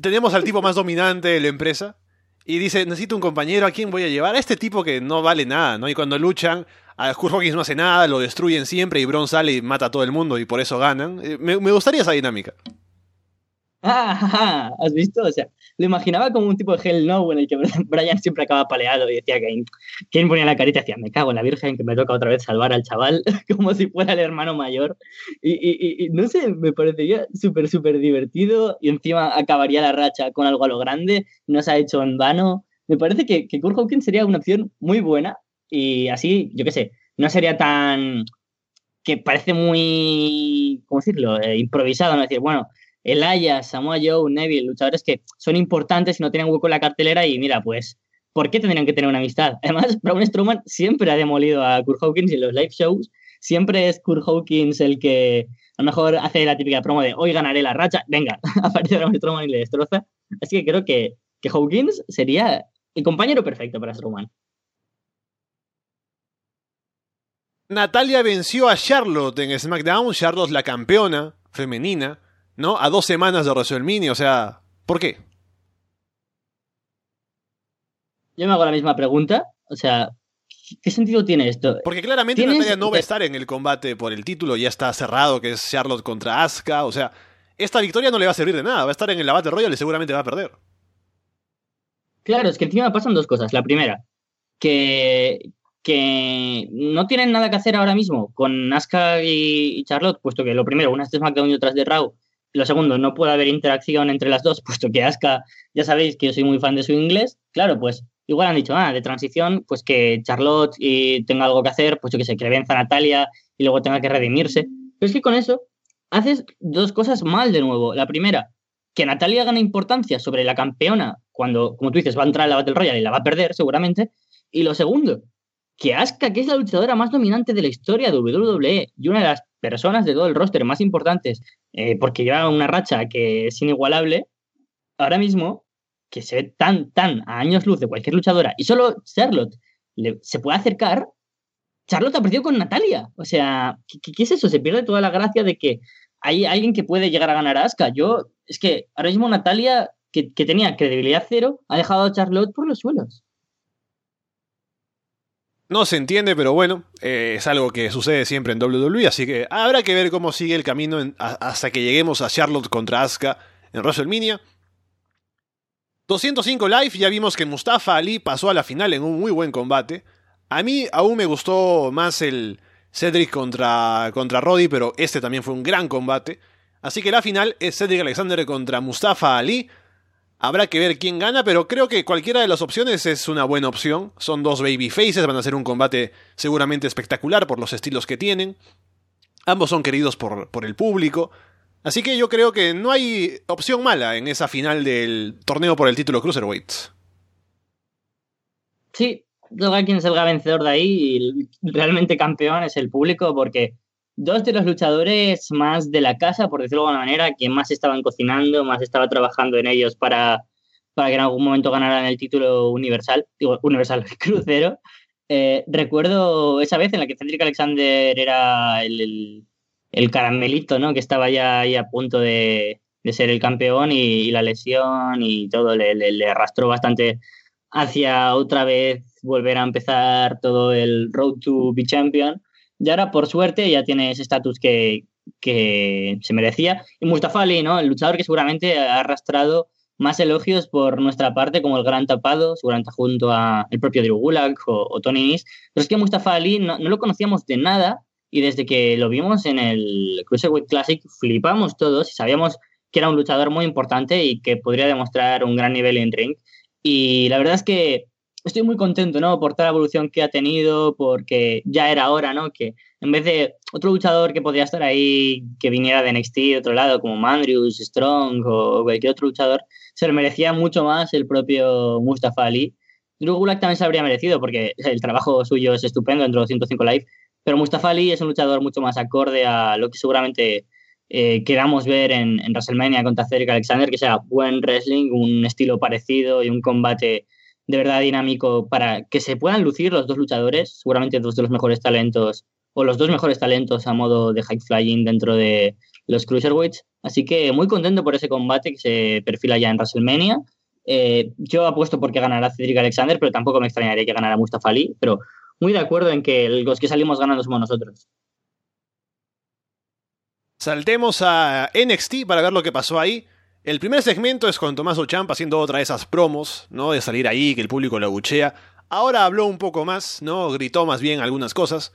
[0.01, 1.97] tenemos al tipo más dominante de la empresa
[2.45, 4.35] y dice, necesito un compañero, ¿a quién voy a llevar?
[4.35, 5.87] A este tipo que no vale nada, ¿no?
[5.87, 6.65] Y cuando luchan,
[6.97, 9.91] a Kurt Hawkins no hace nada, lo destruyen siempre y Bron sale y mata a
[9.91, 11.19] todo el mundo y por eso ganan.
[11.23, 12.53] Eh, me, me gustaría esa dinámica.
[13.81, 15.21] Ah, ¿has visto?
[15.23, 15.47] O sea,
[15.77, 19.09] lo imaginaba como un tipo de Hell No en el que Brian siempre acaba paleado
[19.09, 19.63] y decía que
[20.11, 22.43] quien ponía la carita decía, me cago en la Virgen que me toca otra vez
[22.43, 23.23] salvar al chaval,
[23.55, 24.97] como si fuera el hermano mayor.
[25.41, 30.65] Y, no sé, me parecería súper, súper divertido y encima acabaría la racha con algo
[30.65, 32.65] a lo grande, no se ha hecho en vano.
[32.87, 35.37] Me parece que, que Kurt Hawkins sería una opción muy buena
[35.69, 38.25] y así, yo qué sé, no sería tan
[39.03, 42.21] que parece muy, ¿cómo decirlo?, eh, improvisado, ¿no?
[42.21, 42.67] decir, bueno,
[43.03, 46.79] el Aya, Samoa Joe, Neville, luchadores que son importantes y no tienen hueco en la
[46.79, 47.97] cartelera y mira, pues,
[48.33, 49.53] ¿por qué tendrían que tener una amistad?
[49.63, 53.09] Además, Braun Strowman siempre ha demolido a Kurt Hawkins en los live shows,
[53.39, 55.47] siempre es Kurt Hawkins el que
[55.77, 59.15] a lo mejor hace la típica promo de hoy ganaré la racha, venga, aparece Braun
[59.15, 60.05] Strowman y le destroza.
[60.41, 62.65] Así que creo que, que Hawkins sería
[62.95, 64.29] el compañero perfecto para Strowman.
[67.71, 72.19] Natalia venció a Charlotte en SmackDown, Charlotte la campeona femenina,
[72.59, 72.77] ¿no?
[72.79, 75.17] A dos semanas de WrestleMania, o sea, ¿por qué?
[78.35, 80.09] Yo me hago la misma pregunta, o sea,
[80.81, 81.77] ¿qué sentido tiene esto?
[81.83, 84.91] Porque claramente Natalia no va a estar en el combate por el título, ya está
[84.93, 87.11] cerrado, que es Charlotte contra Asuka, o sea,
[87.57, 89.51] esta victoria no le va a servir de nada, va a estar en el Battle
[89.51, 90.51] Royale y seguramente va a perder.
[92.23, 93.53] Claro, es que encima pasan dos cosas.
[93.53, 94.03] La primera,
[94.59, 100.53] que, que no tienen nada que hacer ahora mismo con Asuka y Charlotte, puesto que
[100.53, 102.13] lo primero, una es de SmackDown y otra es de Raw.
[102.53, 105.43] Lo segundo, no puede haber interacción entre las dos, puesto que Asuka,
[105.73, 107.37] ya sabéis que yo soy muy fan de su inglés.
[107.51, 111.69] Claro, pues igual han dicho, ah, de transición, pues que Charlotte y tenga algo que
[111.69, 114.67] hacer, puesto que se que le venza a Natalia y luego tenga que redimirse.
[114.99, 115.61] Pero es que con eso
[116.11, 117.93] haces dos cosas mal de nuevo.
[117.93, 118.51] La primera,
[118.93, 122.51] que Natalia gane importancia sobre la campeona cuando, como tú dices, va a entrar en
[122.51, 124.11] la Battle Royale y la va a perder seguramente.
[124.51, 125.23] Y lo segundo,
[125.77, 129.19] que Asuka, que es la luchadora más dominante de la historia de WWE y una
[129.19, 131.41] de las personas de todo el roster más importantes,
[131.73, 134.27] eh, porque lleva una racha que es inigualable,
[134.97, 135.65] ahora mismo,
[136.09, 139.55] que se ve tan, tan a años luz de cualquier luchadora, y solo Charlotte
[140.21, 141.07] se puede acercar,
[141.87, 143.09] Charlotte ha perdido con Natalia.
[143.15, 144.47] O sea, ¿qué, es eso?
[144.47, 145.81] Se pierde toda la gracia de que
[146.21, 147.89] hay alguien que puede llegar a ganar a Asuka.
[147.89, 152.53] Yo, es que ahora mismo Natalia, que, que tenía credibilidad cero, ha dejado a Charlotte
[152.53, 153.23] por los suelos.
[155.69, 159.45] No se entiende, pero bueno, eh, es algo que sucede siempre en WWE, así que
[159.51, 163.37] habrá que ver cómo sigue el camino hasta que lleguemos a Charlotte contra Asuka
[163.71, 164.41] en WrestleMania.
[166.07, 169.51] 205 Live, ya vimos que Mustafa Ali pasó a la final en un muy buen
[169.51, 170.03] combate.
[170.49, 172.59] A mí aún me gustó más el
[172.91, 176.39] Cedric contra, contra Roddy, pero este también fue un gran combate.
[176.81, 179.69] Así que la final es Cedric Alexander contra Mustafa Ali.
[180.41, 183.67] Habrá que ver quién gana, pero creo que cualquiera de las opciones es una buena
[183.67, 184.13] opción.
[184.17, 188.15] Son dos baby faces, van a ser un combate seguramente espectacular por los estilos que
[188.15, 188.55] tienen.
[189.45, 191.29] Ambos son queridos por, por el público.
[191.83, 195.89] Así que yo creo que no hay opción mala en esa final del torneo por
[195.89, 196.71] el título Cruiserweight.
[198.93, 203.73] Sí, que quien salga vencedor de ahí y realmente campeón es el público porque
[204.19, 207.71] dos de los luchadores más de la casa, por decirlo de alguna manera, quien más
[207.71, 210.43] estaban cocinando, más estaba trabajando en ellos para,
[210.93, 214.79] para que en algún momento ganaran el título universal, digo, universal crucero.
[215.29, 219.45] Eh, recuerdo esa vez en la que Cedric Alexander era el,
[219.91, 220.93] el, caramelito, ¿no?
[220.93, 225.47] Que estaba ya ahí a punto de, de ser el campeón y, la lesión y
[225.47, 227.19] todo le, le, le arrastró bastante
[227.71, 232.41] hacia otra vez volver a empezar todo el road to be champion
[232.79, 235.03] y ahora, por suerte, ya tiene ese estatus que,
[235.39, 236.83] que se merecía.
[236.99, 237.79] Y Mustafa Ali, ¿no?
[237.79, 242.55] El luchador que seguramente ha arrastrado más elogios por nuestra parte, como el gran tapado,
[242.55, 245.45] seguramente junto a el propio Drew Gulak o, Tony Nis.
[245.73, 248.01] Pero es que Mustafa Ali no, no, lo conocíamos de nada
[248.31, 252.57] y desde que lo vimos en el Cruiserweight Classic flipamos todos y sabíamos
[252.91, 256.35] que era un luchador muy importante y que podría demostrar un gran nivel en ring.
[256.81, 258.05] Y la verdad es que
[258.43, 259.39] estoy muy contento, ¿no?
[259.39, 262.51] Por toda la evolución que ha tenido, porque ya era hora, ¿no?
[262.51, 266.57] Que en vez de otro luchador que podría estar ahí, que viniera de NXT de
[266.57, 269.63] otro lado, como Mandrius, Strong o cualquier otro luchador,
[269.93, 272.75] se lo merecía mucho más el propio Mustafa Ali.
[273.19, 276.83] Drew Gulak también se habría merecido, porque el trabajo suyo es estupendo dentro de 105
[276.85, 277.05] Live,
[277.43, 280.65] pero Mustafa Ali es un luchador mucho más acorde a lo que seguramente
[281.09, 285.79] eh, queramos ver en, en WrestleMania contra Cedric Alexander, que sea buen wrestling, un estilo
[285.79, 287.25] parecido y un combate
[287.69, 291.51] de verdad dinámico para que se puedan lucir los dos luchadores, seguramente dos de los
[291.51, 292.43] mejores talentos
[292.73, 295.75] o los dos mejores talentos a modo de high flying dentro de
[296.07, 296.83] los cruiserweights.
[297.03, 300.39] Así que muy contento por ese combate que se perfila ya en WrestleMania.
[300.83, 304.95] Eh, yo apuesto porque ganará Cedric Alexander, pero tampoco me extrañaría que ganara Mustafa Ali.
[304.99, 305.19] Pero
[305.59, 308.07] muy de acuerdo en que los que salimos ganando somos nosotros.
[310.57, 313.27] Saltemos a NXT para ver lo que pasó ahí.
[313.63, 316.91] El primer segmento es con Tomaso Champa haciendo otra de esas promos, ¿no?
[316.91, 318.53] De salir ahí, que el público lo abuchea.
[318.89, 320.49] Ahora habló un poco más, ¿no?
[320.51, 321.91] Gritó más bien algunas cosas.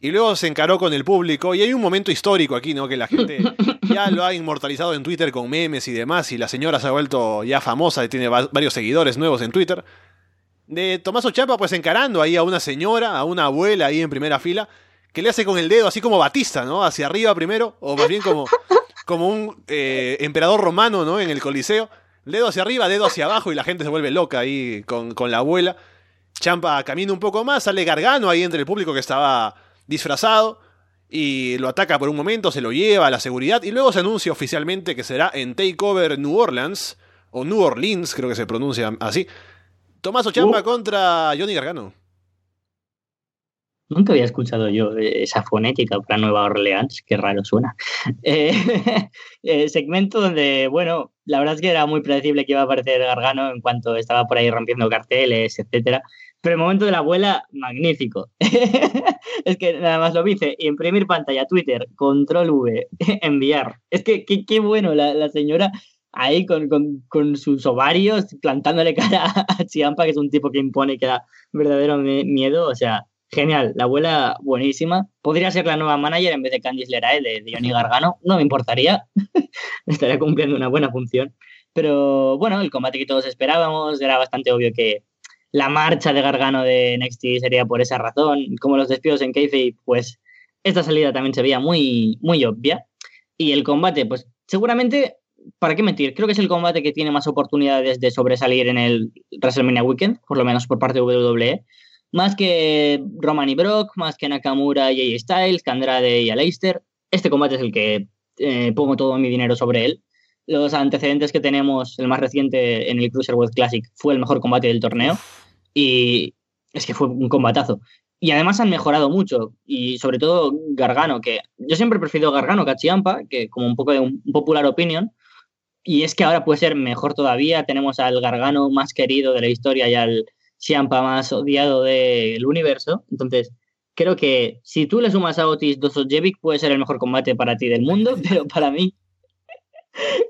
[0.00, 1.54] Y luego se encaró con el público.
[1.54, 2.88] Y hay un momento histórico aquí, ¿no?
[2.88, 3.38] Que la gente
[3.82, 6.30] ya lo ha inmortalizado en Twitter con memes y demás.
[6.32, 9.50] Y la señora se ha vuelto ya famosa y tiene va- varios seguidores nuevos en
[9.50, 9.82] Twitter.
[10.66, 14.38] De Tomaso Champa, pues encarando ahí a una señora, a una abuela ahí en primera
[14.38, 14.68] fila.
[15.12, 16.84] Que le hace con el dedo, así como Batista, ¿no?
[16.84, 17.76] Hacia arriba primero.
[17.80, 18.46] O más bien como,
[19.04, 21.20] como un eh, emperador romano, ¿no?
[21.20, 21.88] En el Coliseo.
[22.24, 23.52] Dedo hacia arriba, dedo hacia abajo.
[23.52, 25.76] Y la gente se vuelve loca ahí con, con la abuela.
[26.34, 29.54] Champa camina un poco más, sale Gargano ahí entre el público que estaba
[29.86, 30.60] disfrazado
[31.08, 34.00] y lo ataca por un momento, se lo lleva a la seguridad y luego se
[34.00, 36.96] anuncia oficialmente que será en Takeover New Orleans
[37.30, 39.26] o New Orleans, creo que se pronuncia así.
[40.00, 41.92] Tomaso Champa contra Johnny Gargano.
[43.94, 47.74] Nunca había escuchado yo esa fonética para Nueva Orleans, qué raro suena.
[48.24, 48.52] Eh,
[49.42, 53.00] eh, segmento donde, bueno, la verdad es que era muy predecible que iba a aparecer
[53.00, 56.02] Gargano en cuanto estaba por ahí rompiendo carteles, etcétera.
[56.40, 58.30] Pero el momento de la abuela, magnífico.
[59.44, 62.88] es que nada más lo dice, imprimir pantalla, Twitter, control V,
[63.22, 63.80] enviar.
[63.90, 65.70] Es que qué, bueno la, la señora
[66.12, 70.58] ahí con, con, con, sus ovarios plantándole cara a Chiampa, que es un tipo que
[70.58, 72.68] impone y que da verdadero miedo.
[72.68, 73.72] O sea, genial.
[73.76, 75.08] La abuela, buenísima.
[75.22, 78.18] Podría ser la nueva manager en vez de Candice LeRae de, de Johnny Gargano.
[78.22, 79.06] No me importaría.
[79.86, 81.34] Estaría cumpliendo una buena función.
[81.72, 85.04] Pero bueno, el combate que todos esperábamos era bastante obvio que
[85.52, 88.56] la marcha de Gargano de NXT sería por esa razón.
[88.60, 90.20] Como los despidos en Kayfabe, pues
[90.64, 92.86] esta salida también se veía muy, muy obvia.
[93.38, 95.16] Y el combate, pues seguramente
[95.58, 96.14] ¿para qué mentir?
[96.14, 100.20] Creo que es el combate que tiene más oportunidades de sobresalir en el WrestleMania Weekend,
[100.26, 101.64] por lo menos por parte de WWE.
[102.12, 106.82] Más que Roman y Brock, más que Nakamura y AJ Styles, que Andrade y Aleister.
[107.10, 108.06] Este combate es el que
[108.38, 110.02] eh, pongo todo mi dinero sobre él.
[110.46, 114.68] Los antecedentes que tenemos, el más reciente en el Cruiserweight Classic, fue el mejor combate
[114.68, 115.16] del torneo.
[115.72, 116.34] Y
[116.72, 117.80] es que fue un combatazo.
[118.20, 119.54] Y además han mejorado mucho.
[119.64, 123.66] Y sobre todo Gargano, que yo siempre he preferido Gargano que a Ciampa, que como
[123.66, 125.12] un poco de un popular opinion,
[125.84, 127.64] y es que ahora puede ser mejor todavía.
[127.64, 130.26] Tenemos al Gargano más querido de la historia y al
[130.62, 133.04] Ciampa más odiado del universo.
[133.10, 133.52] Entonces,
[133.94, 137.56] creo que si tú le sumas a Otis Dosojevic, puede ser el mejor combate para
[137.56, 138.94] ti del mundo, pero para mí,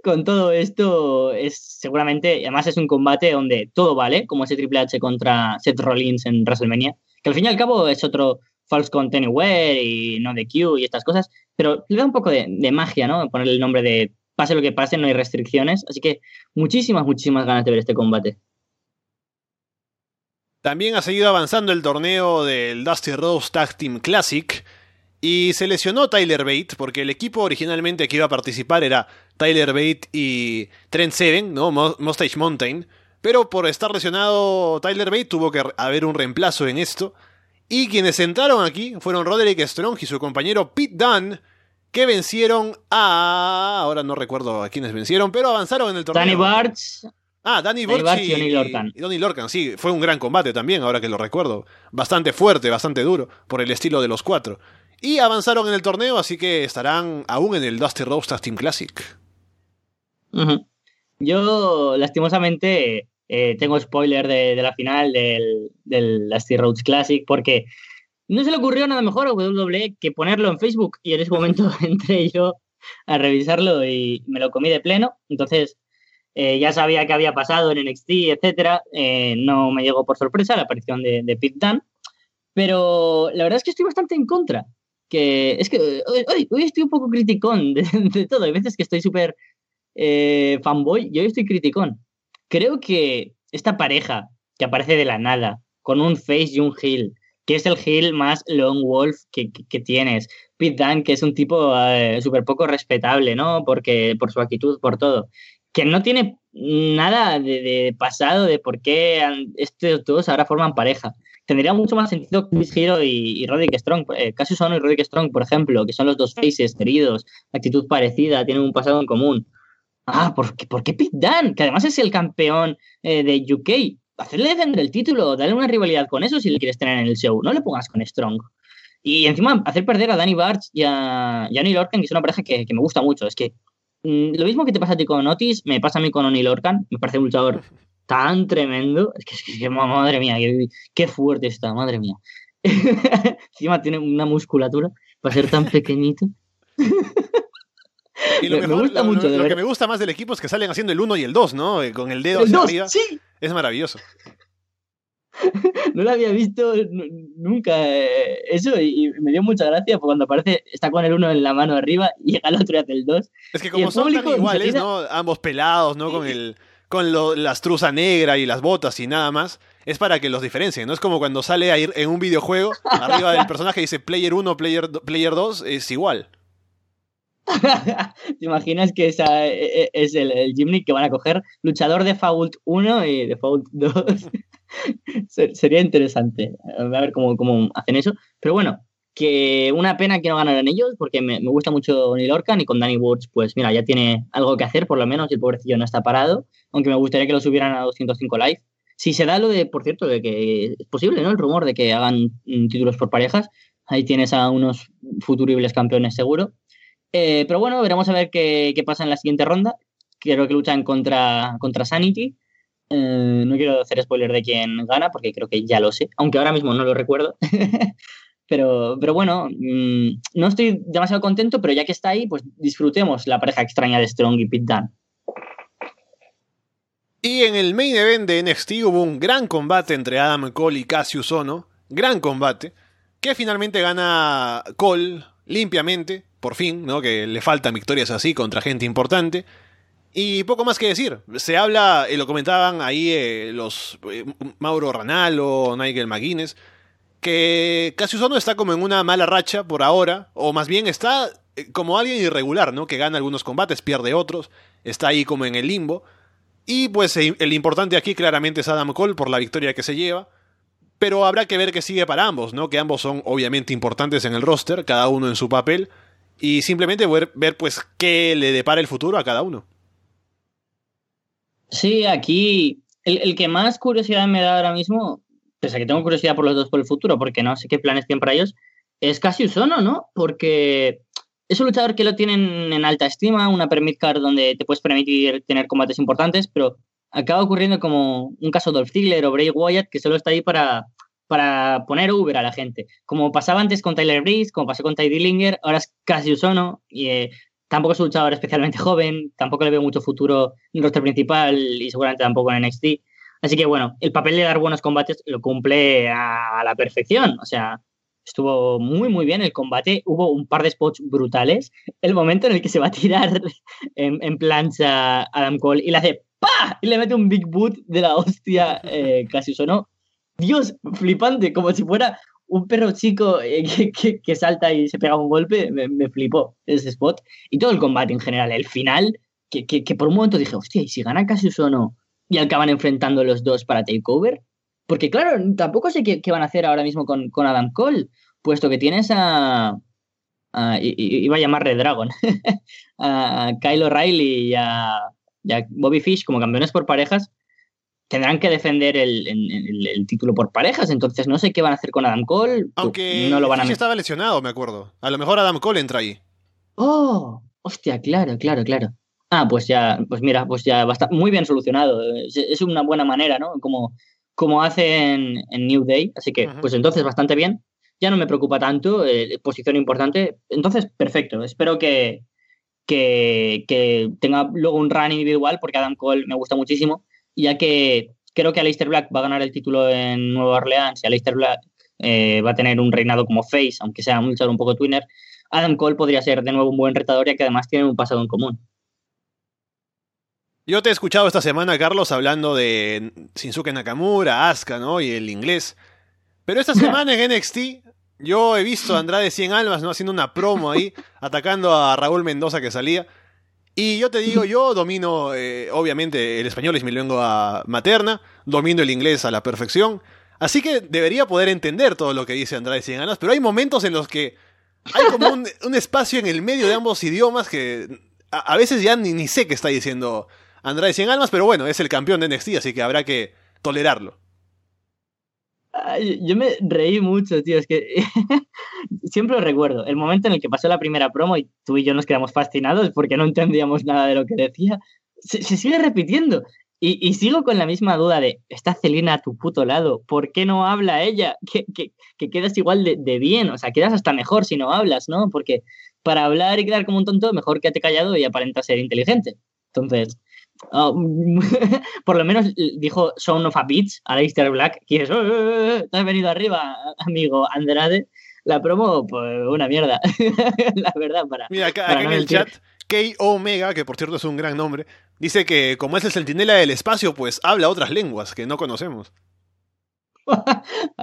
[0.02, 4.80] con todo esto, es seguramente, además es un combate donde todo vale, como ese Triple
[4.80, 8.90] H contra Seth Rollins en WrestleMania, que al fin y al cabo es otro false
[8.90, 12.46] count anywhere y no de Q y estas cosas, pero le da un poco de,
[12.48, 13.28] de magia, ¿no?
[13.28, 15.84] Poner el nombre de pase lo que pase, no hay restricciones.
[15.88, 16.20] Así que
[16.54, 18.38] muchísimas, muchísimas ganas de ver este combate.
[20.62, 24.64] También ha seguido avanzando el torneo del Dusty Rose Tag Team Classic.
[25.20, 29.06] Y se lesionó Tyler Bate, porque el equipo originalmente que iba a participar era
[29.36, 31.70] Tyler Bate y Trent Seven, ¿no?
[31.98, 32.86] Mustache Mountain.
[33.20, 37.14] Pero por estar lesionado Tyler Bate tuvo que haber un reemplazo en esto.
[37.68, 41.40] Y quienes entraron aquí fueron Roderick Strong y su compañero Pete Dunne,
[41.90, 43.78] que vencieron a.
[43.80, 46.24] Ahora no recuerdo a quiénes vencieron, pero avanzaron en el torneo.
[46.24, 47.06] Danny Bartz.
[47.44, 48.92] Ah, Danny, Bartz y, y Donny Lorcan.
[48.94, 51.66] Y Donny Lorcan, sí, fue un gran combate también, ahora que lo recuerdo.
[51.90, 54.60] Bastante fuerte, bastante duro, por el estilo de los cuatro.
[55.00, 58.56] Y avanzaron en el torneo, así que estarán aún en el Dusty Rhodes Tag Team
[58.56, 59.02] Classic.
[60.32, 60.66] Uh -huh.
[61.18, 67.64] Yo, lastimosamente, eh, tengo spoiler de, de la final del, del Dusty Rhodes Classic, porque
[68.28, 71.30] no se le ocurrió nada mejor a WWE que ponerlo en Facebook y en ese
[71.30, 72.54] momento entré yo
[73.06, 75.14] a revisarlo y me lo comí de pleno.
[75.28, 75.76] Entonces
[76.34, 78.82] eh, ya sabía que había pasado en NXT, etcétera.
[78.92, 81.58] Eh, no me llegó por sorpresa la aparición de, de Pete
[82.54, 84.66] pero la verdad es que estoy bastante en contra.
[85.08, 88.44] Que es que hoy, estoy un poco criticón de, todo.
[88.44, 89.36] Hay veces que estoy súper
[89.94, 92.00] eh, fanboy y hoy estoy criticón.
[92.48, 94.28] Creo que esta pareja
[94.58, 97.14] que aparece de la nada, con un face y un heel,
[97.46, 100.28] que es el heel más long wolf que, que, que tienes.
[100.56, 103.64] Pete Dunne, que es un tipo eh, súper poco respetable, ¿no?
[103.64, 105.28] Porque, por su actitud, por todo.
[105.72, 109.22] Que no tiene nada de, pasado de por qué
[109.56, 111.14] estos dos ahora forman pareja.
[111.46, 115.32] Tendría mucho más sentido Chris Hero y, y Roderick Strong, eh, Cassius y Roderick Strong,
[115.32, 119.46] por ejemplo, que son los dos faces queridos, actitud parecida, tienen un pasado en común.
[120.06, 121.54] Ah, ¿por qué, ¿por qué Pete Dunne?
[121.54, 126.06] Que además es el campeón eh, de UK hacerle defender el título, darle una rivalidad
[126.08, 127.42] con eso si le quieres tener en el show.
[127.42, 128.40] No le pongas con Strong.
[129.02, 132.42] Y encima hacer perder a Danny Bartz y a Johnny Lorcan, que es una pareja
[132.42, 133.26] que, que me gusta mucho.
[133.26, 133.52] Es que
[134.04, 136.42] lo mismo que te pasa a ti con Otis, me pasa a mí con Oni
[136.42, 136.86] Lorcan.
[136.90, 137.62] Me parece un luchador
[138.06, 139.12] tan tremendo.
[139.16, 142.14] Es que, es que madre mía, qué, qué, fuerte está, madre mía.
[143.52, 146.26] encima tiene una musculatura para ser tan pequeñito.
[148.40, 150.32] Y lo, Me- me mejor- gusta lo- mucho, lo que me gusta más del equipo
[150.32, 151.82] es que salen haciendo el 1 y el 2, ¿no?
[151.82, 152.88] Eh, Con el dedo El hacia dos, arriba.
[152.88, 153.98] sí, Es maravilloso.
[155.94, 157.04] no lo había visto nu-
[157.36, 161.12] nunca eh, eso y, y me dio mucha gracia porque cuando aparece, está con el
[161.14, 163.30] uno en la mano arriba y llega el otro y hace el 2.
[163.54, 164.98] Es que como son tan iguales, ¿no?
[165.10, 166.10] Ambos pelados, ¿no?
[166.10, 166.56] Con el
[166.88, 169.58] con lo- la truza negra y las botas y nada más.
[169.86, 170.92] Es para que los diferencien, ¿no?
[170.92, 174.56] Es como cuando sale a ir en un videojuego, arriba del personaje dice Player 1,
[174.56, 176.28] Player, player 2, es igual.
[177.46, 180.54] ¿Te imaginas que esa eh, eh, es el, el
[180.84, 181.42] que van a coger?
[181.62, 183.94] Luchador de Fault 1 y de Fault 2.
[185.28, 188.12] Ser- Sería interesante a ver cómo, cómo hacen eso.
[188.40, 188.80] Pero bueno,
[189.14, 192.64] que una pena que no ganaran ellos porque me, me gusta mucho Neil Orcan y
[192.64, 195.40] con Danny Woods, pues mira, ya tiene algo que hacer por lo menos y el
[195.40, 196.46] pobrecillo no está parado.
[196.72, 198.62] Aunque me gustaría que lo subieran a 205 live.
[198.96, 201.30] Si se da lo de, por cierto, de que es posible, ¿no?
[201.30, 203.48] El rumor de que hagan mm, títulos por parejas.
[203.86, 204.86] Ahí tienes a unos
[205.20, 206.52] futuribles campeones seguro.
[207.12, 209.76] Eh, pero bueno, veremos a ver qué, qué pasa en la siguiente ronda.
[210.20, 212.36] Creo que luchan contra, contra Sanity.
[212.92, 216.38] Eh, no quiero hacer spoiler de quién gana porque creo que ya lo sé, aunque
[216.38, 217.36] ahora mismo no lo recuerdo.
[218.48, 223.26] pero, pero bueno, mm, no estoy demasiado contento, pero ya que está ahí, pues disfrutemos
[223.26, 224.90] la pareja extraña de Strong y Pete Dunne.
[227.24, 230.84] Y en el main event de NXT hubo un gran combate entre Adam Cole y
[230.84, 231.68] Cassius Ono.
[231.88, 232.72] Gran combate.
[233.20, 236.24] Que finalmente gana Cole limpiamente.
[236.40, 237.00] Por fin, ¿no?
[237.00, 239.44] Que le faltan victorias así contra gente importante.
[240.12, 241.20] Y poco más que decir.
[241.36, 244.24] Se habla, y lo comentaban ahí eh, los eh,
[244.58, 246.56] Mauro Ranallo, Nigel McGuinness,
[247.20, 251.30] que Cassius Ono está como en una mala racha por ahora, o más bien está
[251.56, 252.86] eh, como alguien irregular, ¿no?
[252.86, 254.50] Que gana algunos combates, pierde otros,
[254.84, 256.02] está ahí como en el limbo.
[256.66, 259.96] Y pues eh, el importante aquí claramente es Adam Cole por la victoria que se
[259.96, 260.28] lleva.
[260.98, 262.70] Pero habrá que ver qué sigue para ambos, ¿no?
[262.70, 265.90] Que ambos son obviamente importantes en el roster, cada uno en su papel.
[266.40, 269.64] Y simplemente ver, ver pues qué le depara el futuro a cada uno.
[271.72, 275.22] Sí, aquí el, el que más curiosidad me da ahora mismo,
[275.58, 277.78] pese a que tengo curiosidad por los dos por el futuro, porque no sé qué
[277.78, 278.54] planes tienen para ellos,
[279.00, 280.10] es Cassius Ono, ¿no?
[280.14, 281.00] Porque
[281.48, 284.82] es un luchador que lo tienen en alta estima, una permit card donde te puedes
[284.82, 286.76] permitir tener combates importantes, pero
[287.10, 290.86] acaba ocurriendo como un caso Dolph Ziggler o Bray Wyatt que solo está ahí para,
[291.26, 292.86] para poner Uber a la gente.
[293.06, 296.82] Como pasaba antes con Tyler Breeze, como pasó con Ty Dillinger, ahora es Cassius Ono
[296.88, 297.30] y eh,
[297.72, 301.56] tampoco es un luchador especialmente joven, tampoco le veo mucho futuro en el roster principal
[301.56, 302.84] y seguramente tampoco en NXT.
[303.40, 307.38] Así que bueno, el papel de dar buenos combates lo cumple a, la perfección.
[307.40, 307.80] O sea,
[308.26, 310.02] estuvo muy muy bien el combate.
[310.04, 311.72] Hubo un par de spots brutales.
[312.02, 313.40] El momento en el que se va a tirar
[313.96, 316.78] en, plancha Adam Cole y le hace ¡pa!
[316.82, 319.88] Y le mete un big boot de la hostia eh, casi sonó.
[320.36, 322.20] Dios, flipante, como si fuera
[322.52, 323.64] un perro chico eh,
[323.98, 325.70] que, que- salta y se pega un golpe.
[325.72, 327.22] Me, flipó ese spot.
[327.50, 328.52] Y todo el combate en general.
[328.52, 329.18] El final,
[329.50, 331.96] que, que- por un momento dije, hostia, ¿y si gana Cassius o no?
[332.28, 334.42] Y acaban enfrentando los dos para Takeover.
[334.86, 338.08] Porque claro, tampoco sé qué, qué van a hacer ahora mismo con, con Adam Cole,
[338.42, 339.78] puesto que tienes a...
[340.80, 342.08] i- iba a llamar Red Dragon.
[342.98, 344.98] a Kyle O'Reilly y a,
[345.42, 347.30] y a Bobby Fish como campeones por parejas.
[348.12, 351.76] Tendrán que defender el, el- el- título por parejas, entonces no sé qué van a
[351.76, 352.66] hacer con Adam Cole.
[352.76, 354.92] Aunque no lo van a Fish estaba lesionado, me acuerdo.
[355.00, 356.18] A lo mejor Adam Cole entra ahí.
[356.74, 358.88] Oh, hostia, claro, claro, claro.
[359.30, 362.02] Ah, pues ya, pues mira, pues ya va a estar muy bien solucionado.
[362.14, 363.52] Es, es una buena manera, ¿no?
[363.60, 363.94] Como,
[364.34, 366.12] como hacen en New Day.
[366.14, 367.64] Así que, pues entonces bastante bien.
[367.98, 370.36] Ya no me preocupa tanto, eh, posición importante.
[370.50, 371.42] Entonces, perfecto.
[371.44, 372.24] Espero que,
[372.86, 377.04] que, que tenga luego un run individual, porque Adam Cole me gusta muchísimo.
[377.36, 381.06] Ya que creo que Aleister Black va a ganar el título en Nueva Orleans y
[381.06, 381.60] Aleister Black
[381.98, 385.06] eh, va a tener un reinado como face, aunque sea un luchador un poco twinner.
[385.50, 388.20] Adam Cole podría ser de nuevo un buen retador, ya que además tiene un pasado
[388.20, 388.58] en común.
[390.64, 395.00] Yo te he escuchado esta semana, Carlos, hablando de Shinsuke Nakamura, Asuka, ¿no?
[395.00, 395.76] Y el inglés.
[396.44, 397.58] Pero esta semana en NXT,
[398.18, 399.90] yo he visto a Andrade 100 Almas, ¿no?
[399.90, 403.06] Haciendo una promo ahí, atacando a Raúl Mendoza que salía.
[403.74, 408.82] Y yo te digo, yo domino, eh, obviamente, el español es mi lengua materna, domino
[408.82, 410.02] el inglés a la perfección.
[410.38, 413.84] Así que debería poder entender todo lo que dice Andrade 100 Almas, pero hay momentos
[413.84, 414.36] en los que
[414.92, 415.28] hay como
[415.64, 418.00] un, espacio en el medio de ambos idiomas que
[418.30, 420.26] a, veces ya ni, ni sé qué está diciendo
[420.62, 424.18] Andrade 100 Almas, pero bueno, es el campeón de NXT, así que habrá que tolerarlo.
[426.20, 427.58] Yo me reí mucho, tío.
[427.58, 427.96] Es que
[429.04, 429.86] siempre lo recuerdo.
[429.86, 432.32] El momento en el que pasó la primera promo y tú y yo nos quedamos
[432.32, 434.78] fascinados porque no entendíamos nada de lo que decía.
[435.18, 436.42] Se, se sigue repitiendo.
[436.84, 440.44] Y, sigo con la misma duda de, está Celina a tu puto lado, ¿por qué
[440.44, 441.36] no habla ella?
[441.52, 441.64] Que,
[442.18, 445.30] que, quedas igual de, de, bien, o sea, quedas hasta mejor si no hablas, ¿no?
[445.30, 445.62] Porque
[446.02, 449.36] para hablar y quedar como un tonto, mejor quédate callado y aparenta ser inteligente.
[449.68, 450.18] Entonces,
[450.70, 450.94] oh,
[452.04, 455.78] por lo menos dijo Son of a Beach a Leicester Black, que es, oh, oh,
[455.78, 458.08] oh, te has venido arriba, amigo Andrade.
[458.44, 460.00] La promo, pues una mierda,
[460.74, 461.46] la verdad, para...
[461.48, 462.48] Mira, acá, en el chat,
[462.88, 464.84] K Omega, que por cierto es un gran nombre,
[465.20, 469.12] dice que como es el centinela del espacio, pues habla otras lenguas que no conocemos.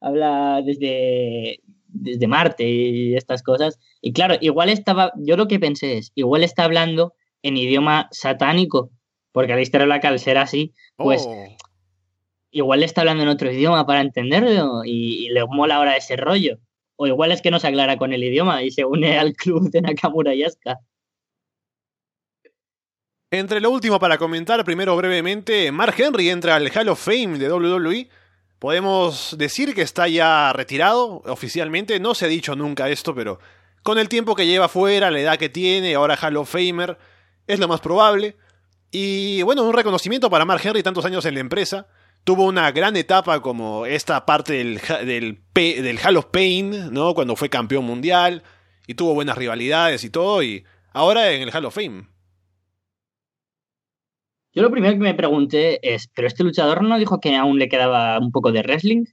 [0.00, 3.78] habla desde desde Marte y estas cosas.
[4.00, 8.90] Y claro, igual estaba, yo lo que pensé es, igual está hablando en idioma satánico,
[9.32, 11.46] porque Alistair Black al ser así, pues oh.
[12.50, 16.58] igual está hablando en otro idioma para entenderlo y, le mola ahora ese rollo.
[16.96, 19.70] O igual es que no se aclara con el idioma y se une al club
[19.70, 20.78] de Nakamura y Asuka.
[23.30, 27.52] Entre lo último para comentar, primero brevemente, Mark Henry entra al Hall of Fame de
[27.52, 28.08] WWE
[28.58, 33.38] Podemos decir que está ya retirado oficialmente, no se ha dicho nunca esto, pero
[33.84, 36.98] con el tiempo que lleva fuera, la edad que tiene, ahora Hall of Famer,
[37.48, 38.36] es lo más probable.
[38.90, 41.88] Y bueno, un reconocimiento para Mark Henry, tantos años en la empresa.
[42.24, 44.80] Tuvo una gran etapa como esta parte del,
[45.54, 47.14] del, Hall of Pain, ¿no?
[47.14, 48.42] Cuando fue campeón mundial
[48.86, 52.06] y tuvo buenas rivalidades y todo, y ahora en el Hall of Fame.
[54.54, 57.68] Yo lo primero que me pregunté es, ¿pero este luchador no dijo que aún le
[57.68, 59.04] quedaba un poco de wrestling?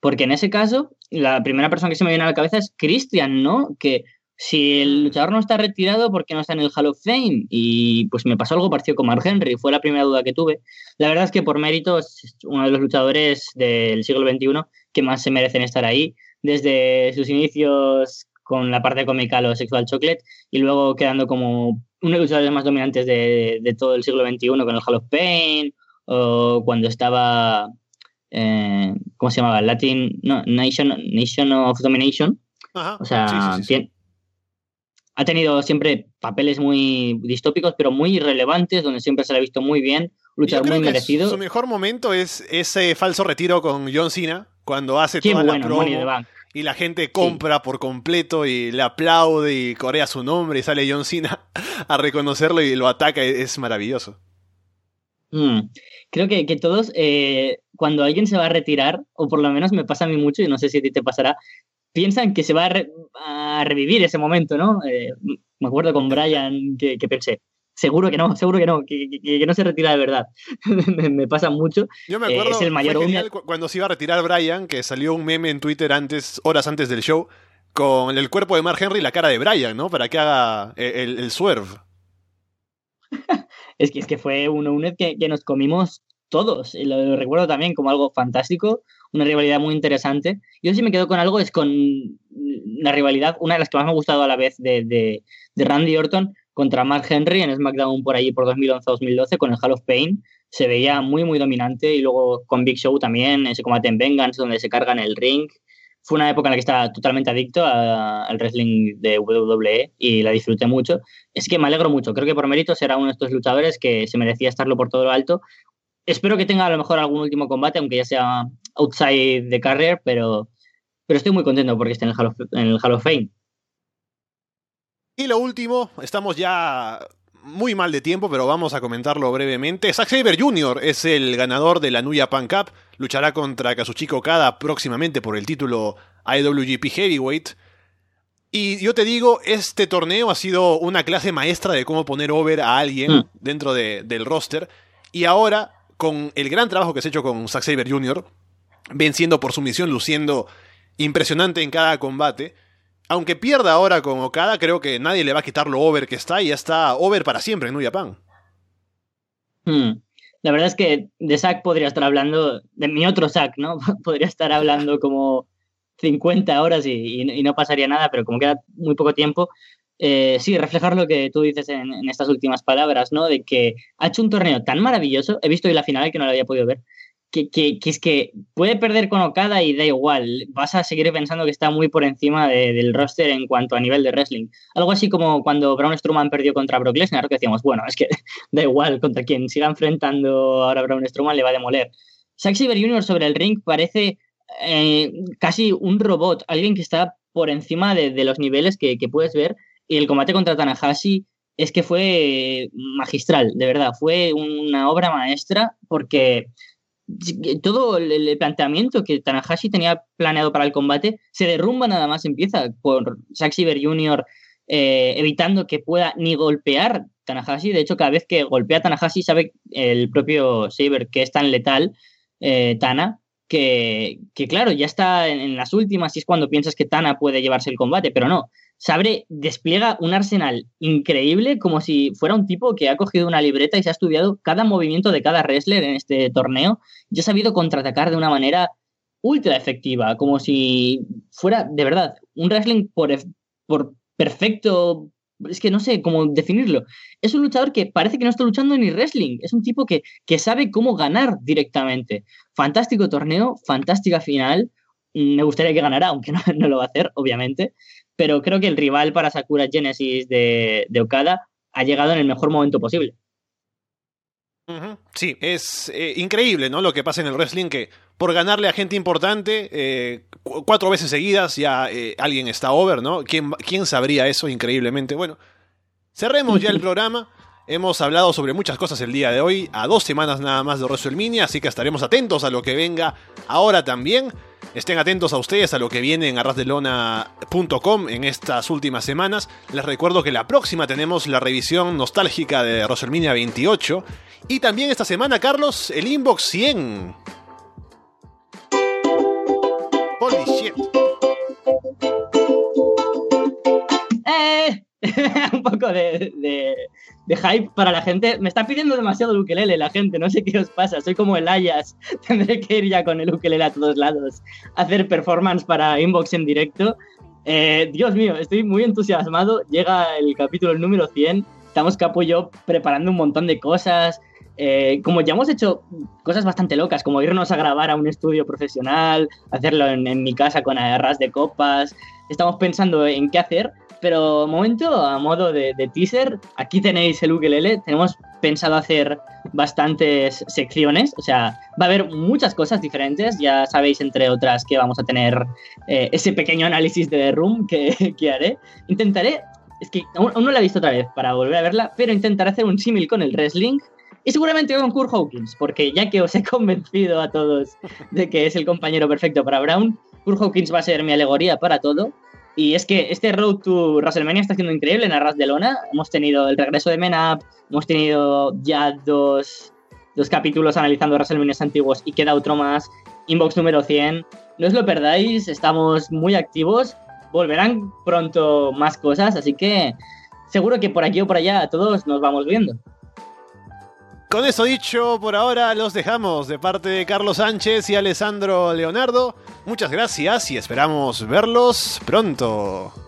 [0.00, 2.72] Porque en ese caso, la primera persona que se me viene a la cabeza es
[2.76, 3.76] Christian, ¿no?
[3.78, 4.04] Que
[4.36, 7.46] si el luchador no está retirado, ¿por qué no está en el Hall of Fame?
[7.48, 10.60] Y pues me pasó algo parecido con Mark Henry, fue la primera duda que tuve.
[10.98, 14.62] La verdad es que por mérito es uno de los luchadores del siglo XXI
[14.92, 16.14] que más se merecen estar ahí.
[16.42, 21.82] Desde sus inicios con la parte cómica o Sexual Chocolate y luego quedando como uno
[22.12, 25.74] de los luchadores más dominantes de, todo el siglo XXI con el Hall of Pain
[26.04, 27.70] o cuando estaba,
[28.30, 29.62] eh, ¿cómo se llamaba?
[29.62, 32.38] Latin, no, Nation, Nation of Domination.
[32.74, 33.58] o sea,
[35.16, 39.60] ha tenido siempre papeles muy distópicos, pero muy relevantes, donde siempre se le ha visto
[39.60, 41.30] muy bien, luchador muy merecido.
[41.30, 45.84] Su mejor momento es ese falso retiro con John Cena, cuando hace toda la promo
[46.54, 50.90] y la gente compra por completo y le aplaude y corea su nombre y sale
[50.90, 51.40] John Cena
[51.88, 54.20] a reconocerlo y lo ataca, es maravilloso.
[55.32, 55.62] Mm.
[56.10, 59.84] Creo que, todos, eh, cuando alguien se va a retirar, o por lo menos me
[59.84, 61.36] pasa a mí mucho, y no sé si a ti te pasará,
[61.94, 62.68] piensan que se va
[63.14, 64.80] a, revivir ese momento, ¿no?
[64.84, 65.14] Eh,
[65.60, 67.40] me acuerdo con Brian que, que pensé,
[67.74, 70.26] Seguro que no, seguro que no, que, no se retira de verdad.
[71.10, 71.88] me, pasa mucho.
[72.08, 72.96] Yo me acuerdo, es el mayor
[73.44, 76.88] cuando se iba a retirar Brian, que salió un meme en Twitter antes, horas antes
[76.88, 77.26] del show,
[77.72, 79.90] con el cuerpo de Mark Henry y la cara de Brian, ¿no?
[79.90, 81.66] Para que haga el, el, swerve.
[83.78, 86.04] es, que, es que fue uno, un que, que nos comimos
[86.34, 86.74] todos.
[86.74, 88.82] Lo, recuerdo también como algo fantástico,
[89.12, 90.40] una rivalidad muy interesante.
[90.64, 93.86] Yo sí me quedo con algo, es con una rivalidad, una de las que más
[93.86, 95.22] me ha gustado a la vez de,
[95.54, 99.82] Randy Orton contra Mark Henry en SmackDown por allí por 2011-2012 con el Hall of
[99.86, 100.24] Pain.
[100.50, 104.42] Se veía muy, muy dominante y luego con Big Show también, ese combate en Vengeance
[104.42, 105.48] donde se carga en el ring.
[106.02, 110.32] Fue una época en la que estaba totalmente adicto al wrestling de WWE y la
[110.32, 111.00] disfruté mucho.
[111.32, 112.12] Es que me alegro mucho.
[112.12, 115.04] Creo que por mérito será uno de estos luchadores que se merecía estarlo por todo
[115.04, 115.40] lo alto.
[116.06, 118.44] Espero que tenga a lo mejor algún último combate, aunque ya sea
[118.74, 120.48] outside the career, pero,
[121.06, 123.30] pero estoy muy contento porque esté en el en el Hall of Fame.
[125.16, 126.98] Y lo último, estamos ya
[127.44, 129.92] muy mal de tiempo, pero vamos a comentarlo brevemente.
[129.92, 130.80] Zack Saber Jr.
[130.82, 132.72] es el ganador de la Nuya Pan Cup.
[132.96, 137.50] Luchará contra Kazuchika Okada próximamente por el título IWGP Heavyweight.
[138.50, 142.60] Y yo te digo, este torneo ha sido una clase maestra de cómo poner over
[142.60, 143.28] a alguien mm.
[143.34, 144.68] dentro del roster.
[145.12, 148.24] Y ahora, con el gran trabajo que se ha hecho con Zack Saber Jr.,
[148.90, 150.46] venciendo por sumisión, luciendo
[150.96, 152.54] impresionante en cada combate,
[153.08, 156.14] aunque pierda ahora con Okada, creo que nadie le va a quitar lo over que
[156.14, 158.18] está y ya está over para siempre en New Japan.
[159.64, 160.00] Hmm.
[160.42, 163.78] La verdad es que de Zack podría estar hablando, de mi otro Zack, ¿no?
[164.04, 165.48] podría estar hablando como
[165.98, 169.48] 50 horas y, no pasaría nada, pero como queda muy poco tiempo,
[169.98, 173.26] eh, sí, reflejar lo que tú dices en, estas últimas palabras, ¿no?
[173.26, 176.24] De que ha hecho un torneo tan maravilloso, he visto hoy la final que no
[176.24, 176.80] lo había podido ver,
[177.30, 180.46] que, es que puede perder con Okada y da igual.
[180.50, 184.02] Vas a seguir pensando que está muy por encima del roster en cuanto a nivel
[184.02, 184.48] de wrestling.
[184.74, 188.08] Algo así como cuando Braun Strowman perdió contra Brock Lesnar, que decíamos, bueno, es que
[188.52, 191.90] da igual, contra quien siga enfrentando ahora Braun Strowman le va a demoler.
[192.40, 193.02] Zack Saber Jr.
[193.02, 194.18] sobre el ring parece
[194.60, 199.34] eh, casi un robot, alguien que está por encima de, los niveles que, que, puedes
[199.34, 199.56] ver.
[199.88, 205.76] Y el combate contra Tanahashi es que fue magistral, de verdad, fue una obra maestra
[205.88, 206.46] porque
[207.62, 212.70] todo el planteamiento que Tanahashi tenía planeado para el combate se derrumba nada más empieza
[212.80, 214.24] por Zack Saber Jr.
[214.66, 217.72] Eh, evitando que pueda ni golpear Tanahashi.
[217.72, 221.50] De hecho, cada vez que golpea a Tanahashi sabe el propio Saber que es tan
[221.50, 221.94] letal,
[222.40, 227.18] eh, Tana, que, claro, ya está en, las últimas y es cuando piensas que Tana
[227.18, 228.50] puede llevarse el combate, pero no.
[228.86, 233.78] Sabre despliega un arsenal increíble como si fuera un tipo que ha cogido una libreta
[233.78, 236.80] y se ha estudiado cada movimiento de cada wrestler en este torneo
[237.10, 238.72] y ha sabido contraatacar de una manera
[239.22, 241.00] ultra efectiva, como si
[241.30, 243.08] fuera de verdad un wrestling por,
[243.64, 245.08] por perfecto,
[245.48, 246.84] es que no sé cómo definirlo.
[247.22, 249.38] Es un luchador que parece que no está luchando ni wrestling.
[249.40, 252.24] Es un tipo que, que sabe cómo ganar directamente.
[252.52, 254.70] Fantástico torneo, fantástica final.
[255.14, 257.74] Me gustaría que ganara, aunque no, lo va a hacer, obviamente.
[258.16, 262.26] Pero creo que el rival para Sakura Genesis de, de Okada ha llegado en el
[262.26, 263.14] mejor momento posible.
[265.14, 266.80] Sí, es eh, increíble, ¿no?
[266.80, 271.10] Lo que pasa en el wrestling, que por ganarle a gente importante, eh, cuatro veces
[271.10, 273.24] seguidas ya eh, alguien está over, ¿no?
[273.24, 275.14] ¿Quién, ¿Quién sabría eso increíblemente?
[275.14, 275.36] Bueno,
[276.14, 277.28] cerremos ya el programa.
[277.66, 280.86] Hemos hablado sobre muchas cosas el día de hoy, a dos semanas nada más de
[280.86, 283.14] WrestleMania, así que estaremos atentos a lo que venga
[283.48, 284.32] ahora también.
[284.74, 289.48] Estén atentos a ustedes a lo que viene en arrasdelona.com en estas últimas semanas.
[289.72, 294.04] Les recuerdo que la próxima tenemos la revisión nostálgica de WrestleMania 28
[294.48, 297.14] y también esta semana, Carlos, el Inbox 100.
[300.20, 300.74] Holy shit.
[304.26, 304.84] Eh,
[305.52, 306.74] un poco de,
[307.28, 308.38] hype para la gente.
[308.38, 311.00] Me está pidiendo demasiado el ukelele la gente, no sé qué os pasa.
[311.00, 311.96] Soy como el Ayas,
[312.28, 314.42] tendré que ir ya con el ukelele a todos lados,
[314.76, 316.96] hacer performance para Inbox en directo.
[317.46, 319.62] Eh, Dios mío, estoy muy entusiasmado.
[319.70, 321.44] Llega el capítulo número 100.
[321.66, 324.20] Estamos Capo y yo preparando un montón de cosas.
[324.56, 325.82] Eh, como ya hemos hecho
[326.22, 330.62] cosas bastante locas, como irnos a grabar a un estudio profesional, hacerlo en, mi casa
[330.62, 331.94] con arras de copas,
[332.30, 333.72] estamos pensando en qué hacer,
[334.04, 339.18] pero momento, a modo de, teaser, aquí tenéis el ukelele, tenemos pensado hacer
[339.54, 344.76] bastantes secciones, o sea, va a haber muchas cosas diferentes, ya sabéis entre otras que
[344.76, 345.46] vamos a tener
[345.88, 348.58] eh, ese pequeño análisis de The Room que, haré.
[348.88, 349.40] Intentaré
[349.80, 352.50] es que aún, no la he visto otra vez para volver a verla, pero intentaré
[352.50, 353.78] hacer un símil con el wrestling
[354.22, 357.78] y seguramente con Kurt Hawkins, porque ya que os he convencido a todos
[358.10, 361.56] de que es el compañero perfecto para Brown, Kurt Hawkins va a ser mi alegoría
[361.56, 362.12] para todo.
[362.56, 365.76] Y es que este Road to WrestleMania está siendo increíble en Arras de Lona.
[365.92, 369.72] Hemos tenido el regreso de Menap, hemos tenido ya dos,
[370.14, 372.88] dos capítulos analizando WrestleMania antiguos y queda otro más.
[373.26, 374.24] Inbox número 100.
[374.58, 376.96] No os lo perdáis, estamos muy activos.
[377.32, 379.92] Volverán pronto más cosas, así que
[380.48, 382.74] seguro que por aquí o por allá todos nos vamos viendo.
[384.28, 389.36] Con eso dicho, por ahora los dejamos de parte de Carlos Sánchez y Alessandro Leonardo.
[389.64, 393.03] Muchas gracias y esperamos verlos pronto.